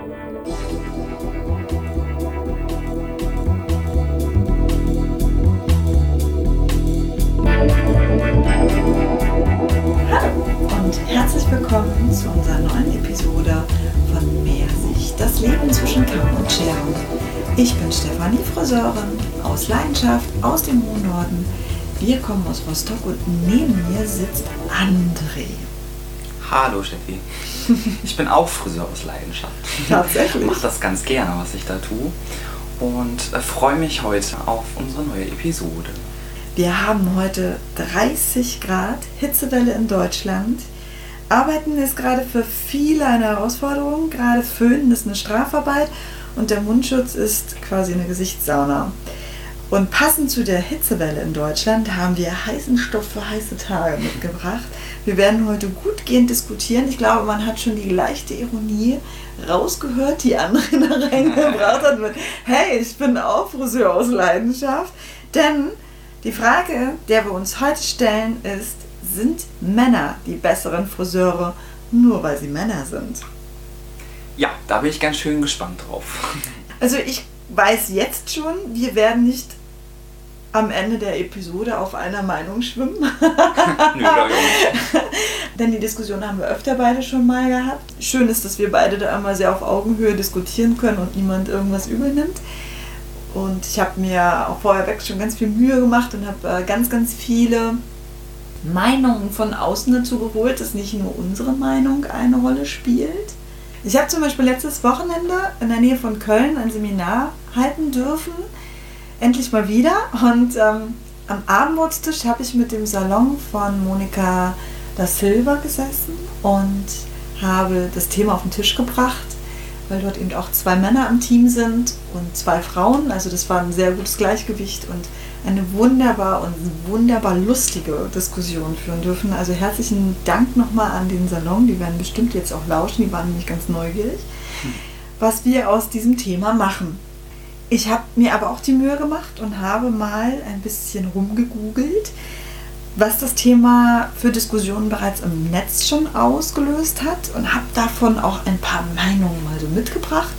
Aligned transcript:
und 0.00 0.08
herzlich 11.06 11.50
willkommen 11.50 12.10
zu 12.10 12.30
unserer 12.30 12.60
neuen 12.60 12.94
Episode 12.94 13.62
von 14.10 14.42
Meersicht, 14.42 15.20
das 15.20 15.40
Leben 15.40 15.70
zwischen 15.70 16.06
Kamm 16.06 16.34
und 16.34 16.50
Schere. 16.50 16.74
Ich 17.58 17.74
bin 17.74 17.92
Stefanie 17.92 18.38
Friseurin 18.54 19.18
aus 19.42 19.68
Leidenschaft 19.68 20.30
aus 20.40 20.62
dem 20.62 20.82
hohen 20.82 21.06
Norden. 21.06 21.44
Wir 21.98 22.20
kommen 22.20 22.46
aus 22.48 22.62
Rostock 22.66 23.04
und 23.04 23.18
neben 23.46 23.74
mir 23.92 24.06
sitzt 24.06 24.46
André. 24.70 25.69
Hallo 26.50 26.82
Steffi. 26.82 27.20
Ich 28.02 28.16
bin 28.16 28.26
auch 28.26 28.48
Friseur 28.48 28.88
aus 28.92 29.04
Leidenschaft. 29.04 29.52
Tatsächlich. 29.88 30.42
Ich 30.42 30.48
mache 30.48 30.62
das 30.62 30.80
ganz 30.80 31.04
gerne, 31.04 31.40
was 31.40 31.54
ich 31.54 31.64
da 31.64 31.78
tue. 31.78 32.10
Und 32.80 33.32
äh, 33.32 33.40
freue 33.40 33.76
mich 33.76 34.02
heute 34.02 34.36
auf 34.46 34.64
unsere 34.74 35.04
neue 35.04 35.26
Episode. 35.26 35.90
Wir 36.56 36.86
haben 36.86 37.14
heute 37.14 37.58
30 37.76 38.60
Grad 38.60 38.98
Hitzewelle 39.20 39.72
in 39.74 39.86
Deutschland. 39.86 40.60
Arbeiten 41.28 41.78
ist 41.78 41.96
gerade 41.96 42.22
für 42.22 42.42
viele 42.42 43.06
eine 43.06 43.26
Herausforderung. 43.26 44.10
Gerade 44.10 44.42
Föhnen 44.42 44.90
ist 44.90 45.06
eine 45.06 45.14
Strafarbeit 45.14 45.88
und 46.34 46.50
der 46.50 46.62
Mundschutz 46.62 47.14
ist 47.14 47.62
quasi 47.62 47.92
eine 47.92 48.06
Gesichtssauna. 48.06 48.90
Und 49.70 49.92
passend 49.92 50.32
zu 50.32 50.42
der 50.42 50.58
Hitzewelle 50.58 51.22
in 51.22 51.32
Deutschland 51.32 51.94
haben 51.94 52.16
wir 52.16 52.46
heißen 52.46 52.76
Stoff 52.76 53.06
für 53.06 53.30
heiße 53.30 53.56
Tage 53.56 53.98
mitgebracht. 53.98 54.64
Wir 55.04 55.16
werden 55.16 55.48
heute 55.48 55.68
gut 55.68 56.04
gehend 56.04 56.28
diskutieren. 56.28 56.88
Ich 56.88 56.98
glaube, 56.98 57.24
man 57.24 57.44
hat 57.46 57.58
schon 57.58 57.76
die 57.76 57.88
leichte 57.88 58.34
Ironie 58.34 58.98
rausgehört, 59.48 60.22
die 60.24 60.38
André 60.38 60.78
da 60.88 61.06
reingebracht 61.06 61.82
hat 61.82 61.98
mit, 61.98 62.12
hey, 62.44 62.78
ich 62.78 62.96
bin 62.96 63.16
auch 63.16 63.50
Friseur 63.50 63.94
aus 63.94 64.08
Leidenschaft. 64.08 64.92
Denn 65.34 65.70
die 66.24 66.32
Frage, 66.32 66.94
der 67.08 67.24
wir 67.24 67.32
uns 67.32 67.60
heute 67.60 67.82
stellen, 67.82 68.42
ist, 68.42 68.76
sind 69.14 69.44
Männer 69.60 70.16
die 70.26 70.34
besseren 70.34 70.86
Friseure, 70.86 71.54
nur 71.90 72.22
weil 72.22 72.36
sie 72.36 72.48
Männer 72.48 72.84
sind? 72.84 73.22
Ja, 74.36 74.50
da 74.68 74.78
bin 74.78 74.90
ich 74.90 75.00
ganz 75.00 75.16
schön 75.16 75.40
gespannt 75.40 75.80
drauf. 75.86 76.04
Also 76.78 76.96
ich 76.96 77.24
weiß 77.48 77.88
jetzt 77.90 78.32
schon, 78.32 78.54
wir 78.74 78.94
werden 78.94 79.24
nicht 79.24 79.48
am 80.52 80.70
Ende 80.70 80.98
der 80.98 81.20
Episode 81.20 81.78
auf 81.78 81.94
einer 81.94 82.22
Meinung 82.22 82.60
schwimmen. 82.62 82.98
Nicht. 83.94 84.10
Denn 85.58 85.72
die 85.72 85.78
Diskussion 85.78 86.26
haben 86.26 86.38
wir 86.38 86.46
öfter 86.46 86.74
beide 86.74 87.02
schon 87.02 87.26
mal 87.26 87.48
gehabt. 87.48 87.92
Schön 88.00 88.28
ist, 88.28 88.44
dass 88.44 88.58
wir 88.58 88.70
beide 88.70 88.98
da 88.98 89.16
immer 89.16 89.34
sehr 89.34 89.52
auf 89.52 89.62
Augenhöhe 89.62 90.14
diskutieren 90.14 90.76
können 90.76 90.98
und 90.98 91.16
niemand 91.16 91.48
irgendwas 91.48 91.86
übel 91.86 92.12
nimmt. 92.12 92.40
Und 93.34 93.64
ich 93.64 93.78
habe 93.78 94.00
mir 94.00 94.48
auch 94.48 94.60
vorher 94.60 94.86
weg 94.86 95.00
schon 95.02 95.18
ganz 95.18 95.36
viel 95.36 95.48
Mühe 95.48 95.78
gemacht 95.78 96.14
und 96.14 96.26
habe 96.26 96.62
äh, 96.62 96.64
ganz, 96.64 96.90
ganz 96.90 97.14
viele 97.14 97.74
Meinungen 98.64 99.30
von 99.30 99.54
außen 99.54 99.92
dazu 99.92 100.18
geholt, 100.18 100.60
dass 100.60 100.74
nicht 100.74 100.94
nur 100.94 101.16
unsere 101.16 101.52
Meinung 101.52 102.06
eine 102.06 102.38
Rolle 102.38 102.66
spielt. 102.66 103.34
Ich 103.84 103.96
habe 103.96 104.08
zum 104.08 104.20
Beispiel 104.20 104.44
letztes 104.44 104.82
Wochenende 104.84 105.34
in 105.60 105.68
der 105.68 105.78
Nähe 105.78 105.96
von 105.96 106.18
Köln 106.18 106.58
ein 106.58 106.70
Seminar 106.70 107.32
halten 107.54 107.92
dürfen, 107.92 108.32
endlich 109.20 109.52
mal 109.52 109.68
wieder. 109.68 109.92
Und 110.12 110.56
ähm, 110.56 110.94
am 111.28 111.42
Abendbrotstisch 111.46 112.24
habe 112.24 112.42
ich 112.42 112.54
mit 112.54 112.72
dem 112.72 112.86
Salon 112.86 113.36
von 113.52 113.84
Monika 113.84 114.54
da 114.96 115.06
Silva 115.06 115.56
gesessen 115.56 116.14
und 116.42 116.86
habe 117.40 117.88
das 117.94 118.08
Thema 118.08 118.34
auf 118.34 118.42
den 118.42 118.50
Tisch 118.50 118.74
gebracht, 118.74 119.26
weil 119.88 120.00
dort 120.00 120.18
eben 120.18 120.34
auch 120.34 120.50
zwei 120.52 120.76
Männer 120.76 121.08
am 121.08 121.20
Team 121.20 121.48
sind 121.48 121.94
und 122.12 122.36
zwei 122.36 122.60
Frauen. 122.60 123.10
Also 123.10 123.30
das 123.30 123.48
war 123.48 123.60
ein 123.60 123.72
sehr 123.72 123.92
gutes 123.92 124.16
Gleichgewicht 124.16 124.88
und 124.88 125.06
eine 125.46 125.72
wunderbar 125.72 126.42
und 126.42 126.54
wunderbar 126.86 127.34
lustige 127.36 128.10
Diskussion 128.14 128.76
führen 128.76 129.00
dürfen. 129.00 129.32
Also 129.32 129.52
herzlichen 129.52 130.16
Dank 130.24 130.56
nochmal 130.56 130.90
an 130.90 131.08
den 131.08 131.28
Salon. 131.28 131.66
Die 131.66 131.80
werden 131.80 131.96
bestimmt 131.96 132.34
jetzt 132.34 132.52
auch 132.52 132.66
lauschen. 132.66 133.04
Die 133.04 133.12
waren 133.12 133.28
nämlich 133.28 133.46
ganz 133.46 133.68
neugierig, 133.68 134.20
was 135.18 135.44
wir 135.44 135.70
aus 135.70 135.88
diesem 135.88 136.16
Thema 136.16 136.52
machen. 136.52 136.98
Ich 137.72 137.88
habe 137.88 138.02
mir 138.16 138.34
aber 138.34 138.50
auch 138.50 138.58
die 138.58 138.72
Mühe 138.72 138.96
gemacht 138.96 139.38
und 139.40 139.60
habe 139.60 139.90
mal 139.90 140.42
ein 140.44 140.60
bisschen 140.60 141.06
rumgegoogelt, 141.14 142.10
was 142.96 143.18
das 143.18 143.36
Thema 143.36 144.10
für 144.16 144.32
Diskussionen 144.32 144.88
bereits 144.88 145.20
im 145.20 145.52
Netz 145.52 145.86
schon 145.86 146.12
ausgelöst 146.16 147.04
hat 147.04 147.30
und 147.36 147.54
habe 147.54 147.66
davon 147.74 148.18
auch 148.18 148.44
ein 148.44 148.58
paar 148.58 148.84
Meinungen 148.96 149.44
mal 149.44 149.58
so 149.60 149.68
mitgebracht. 149.68 150.32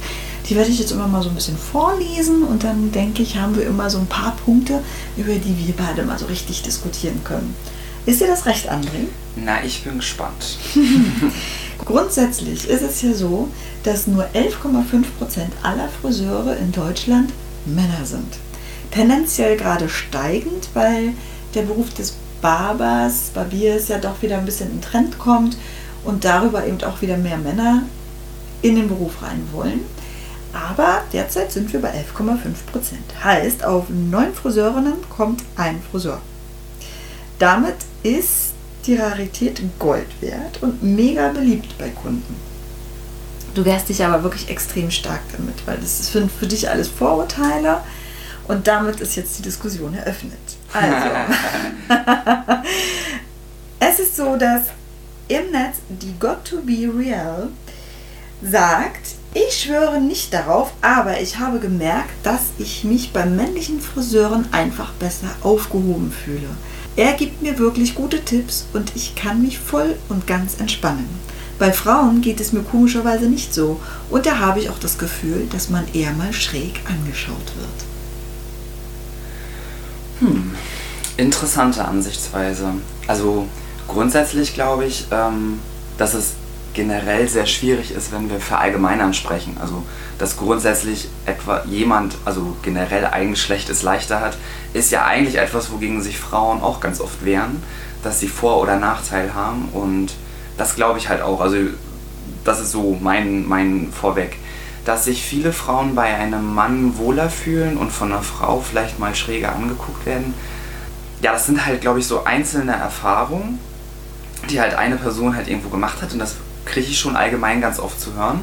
Die 0.49 0.57
werde 0.57 0.71
ich 0.71 0.79
jetzt 0.79 0.91
immer 0.91 1.07
mal 1.07 1.23
so 1.23 1.29
ein 1.29 1.35
bisschen 1.35 1.57
vorlesen 1.57 2.43
und 2.43 2.65
dann 2.65 2.91
denke 2.91 3.23
ich, 3.23 3.37
haben 3.37 3.55
wir 3.55 3.65
immer 3.65 3.89
so 3.89 3.99
ein 3.99 4.07
paar 4.07 4.35
Punkte, 4.43 4.83
über 5.15 5.33
die 5.33 5.57
wir 5.57 5.73
beide 5.77 6.03
mal 6.03 6.19
so 6.19 6.25
richtig 6.25 6.63
diskutieren 6.63 7.21
können. 7.23 7.55
Ist 8.05 8.19
dir 8.19 8.27
das 8.27 8.45
recht, 8.45 8.69
André? 8.69 9.07
Na, 9.37 9.63
ich 9.63 9.83
bin 9.83 9.97
gespannt. 9.97 10.57
Grundsätzlich 11.85 12.67
ist 12.67 12.81
es 12.81 13.01
ja 13.01 13.13
so, 13.13 13.47
dass 13.83 14.07
nur 14.07 14.25
11,5% 14.33 15.03
aller 15.63 15.89
Friseure 16.01 16.57
in 16.57 16.71
Deutschland 16.71 17.31
Männer 17.65 18.05
sind. 18.05 18.37
Tendenziell 18.91 19.57
gerade 19.57 19.89
steigend, 19.89 20.69
weil 20.73 21.13
der 21.53 21.63
Beruf 21.63 21.93
des 21.93 22.15
Barbers, 22.41 23.31
Barbiers 23.33 23.87
ja 23.87 23.99
doch 23.99 24.21
wieder 24.21 24.37
ein 24.37 24.45
bisschen 24.45 24.71
in 24.71 24.81
Trend 24.81 25.17
kommt 25.17 25.57
und 26.03 26.25
darüber 26.25 26.65
eben 26.65 26.83
auch 26.83 27.01
wieder 27.01 27.17
mehr 27.17 27.37
Männer 27.37 27.83
in 28.61 28.75
den 28.75 28.87
Beruf 28.87 29.21
rein 29.21 29.47
wollen. 29.51 29.81
Aber 30.53 31.03
derzeit 31.13 31.51
sind 31.51 31.71
wir 31.71 31.81
bei 31.81 31.89
11,5 31.89 32.37
Prozent. 32.71 33.23
Heißt, 33.23 33.63
auf 33.63 33.85
neun 33.89 34.33
Friseurinnen 34.33 34.95
kommt 35.09 35.43
ein 35.55 35.81
Friseur. 35.89 36.21
Damit 37.39 37.75
ist 38.03 38.53
die 38.85 38.95
Rarität 38.95 39.61
Gold 39.79 40.07
wert 40.19 40.61
und 40.61 40.83
mega 40.83 41.29
beliebt 41.29 41.77
bei 41.77 41.89
Kunden. 41.89 42.50
Du 43.53 43.66
wehrst 43.66 43.89
dich 43.89 44.03
aber 44.03 44.23
wirklich 44.23 44.50
extrem 44.50 44.89
stark 44.91 45.22
damit, 45.35 45.56
weil 45.66 45.78
das 45.78 46.12
sind 46.12 46.31
für 46.31 46.47
dich 46.47 46.69
alles 46.69 46.88
Vorurteile 46.88 47.81
und 48.47 48.67
damit 48.67 49.01
ist 49.01 49.16
jetzt 49.16 49.38
die 49.39 49.44
Diskussion 49.44 49.94
eröffnet. 49.94 50.39
Also, 50.73 51.09
es 53.79 54.00
ist 54.00 54.16
so, 54.16 54.38
dass 54.38 54.63
im 55.28 55.51
Netz 55.51 55.78
die 55.90 56.13
Got 56.19 56.45
to 56.45 56.61
Be 56.61 56.90
Real 56.94 57.50
sagt, 58.41 59.16
ich 59.34 59.61
schwöre 59.61 60.01
nicht 60.01 60.34
darauf, 60.34 60.73
aber 60.81 61.22
ich 61.22 61.40
habe 61.40 61.59
gemerkt, 61.59 62.09
dass 62.23 62.41
ich 62.57 62.84
mich 62.84 63.13
bei 63.13 63.25
männlichen 63.25 63.79
Friseuren 63.79 64.51
einfach 64.51 64.91
besser 64.94 65.29
aufgehoben 65.41 66.11
fühle. 66.11 66.50
Er 66.97 67.13
gibt 67.13 67.41
mir 67.41 67.57
wirklich 67.57 67.95
gute 67.95 68.25
Tipps 68.25 68.66
und 68.73 68.91
ich 68.95 69.16
kann 69.16 69.41
mich 69.41 69.57
voll 69.59 69.95
und 70.09 70.28
ganz 70.28 70.59
entspannen. 70.59 71.07
Bei 71.61 71.72
Frauen 71.72 72.22
geht 72.22 72.41
es 72.41 72.53
mir 72.53 72.63
komischerweise 72.63 73.25
nicht 73.25 73.53
so 73.53 73.79
und 74.09 74.25
da 74.25 74.39
habe 74.39 74.59
ich 74.59 74.72
auch 74.72 74.79
das 74.79 74.97
Gefühl, 74.97 75.47
dass 75.51 75.69
man 75.69 75.85
eher 75.94 76.11
mal 76.13 76.33
schräg 76.33 76.81
angeschaut 76.89 77.51
wird. 77.55 77.67
Hm, 80.31 80.55
interessante 81.17 81.85
Ansichtsweise. 81.85 82.73
Also 83.05 83.45
grundsätzlich 83.88 84.55
glaube 84.55 84.85
ich, 84.85 85.05
ähm, 85.11 85.59
dass 85.99 86.16
es 86.16 86.31
generell 86.73 87.29
sehr 87.29 87.45
schwierig 87.45 87.91
ist, 87.91 88.11
wenn 88.11 88.31
wir 88.31 88.39
verallgemeinern 88.39 89.13
sprechen. 89.13 89.55
Also 89.61 89.83
dass 90.17 90.38
grundsätzlich 90.38 91.09
etwa 91.28 91.63
jemand, 91.66 92.16
also 92.25 92.57
generell 92.63 93.05
ein 93.05 93.29
Geschlecht 93.29 93.69
es 93.69 93.83
leichter 93.83 94.19
hat, 94.19 94.35
ist 94.73 94.89
ja 94.89 95.05
eigentlich 95.05 95.35
etwas, 95.35 95.72
wogegen 95.72 96.01
sich 96.01 96.17
Frauen 96.17 96.59
auch 96.59 96.79
ganz 96.79 96.99
oft 96.99 97.23
wehren, 97.23 97.61
dass 98.01 98.19
sie 98.19 98.29
Vor- 98.29 98.61
oder 98.61 98.78
Nachteil 98.78 99.35
haben 99.35 99.69
und 99.73 100.16
das 100.61 100.75
glaube 100.75 100.99
ich 100.99 101.09
halt 101.09 101.23
auch. 101.23 101.41
Also 101.41 101.57
das 102.44 102.61
ist 102.61 102.72
so 102.72 102.95
mein, 103.01 103.47
mein 103.47 103.91
Vorweg. 103.91 104.38
Dass 104.85 105.05
sich 105.05 105.23
viele 105.23 105.53
Frauen 105.53 105.96
bei 105.96 106.16
einem 106.16 106.53
Mann 106.53 106.97
wohler 106.97 107.29
fühlen 107.29 107.78
und 107.78 107.91
von 107.91 108.11
einer 108.11 108.22
Frau 108.22 108.61
vielleicht 108.61 108.99
mal 108.99 109.16
schräger 109.16 109.55
angeguckt 109.55 110.05
werden. 110.05 110.35
Ja, 111.23 111.34
das 111.34 111.47
sind 111.47 111.66
halt, 111.66 111.81
glaube 111.81 111.99
ich, 111.99 112.05
so 112.05 112.25
einzelne 112.25 112.73
Erfahrungen, 112.73 113.59
die 114.52 114.61
halt 114.61 114.75
eine 114.75 114.97
Person 114.97 115.35
halt 115.35 115.47
irgendwo 115.47 115.69
gemacht 115.69 116.02
hat 116.02 116.13
und 116.13 116.19
das 116.19 116.35
kriege 116.66 116.87
ich 116.87 116.99
schon 116.99 117.16
allgemein 117.16 117.59
ganz 117.59 117.79
oft 117.79 117.99
zu 117.99 118.13
hören 118.13 118.41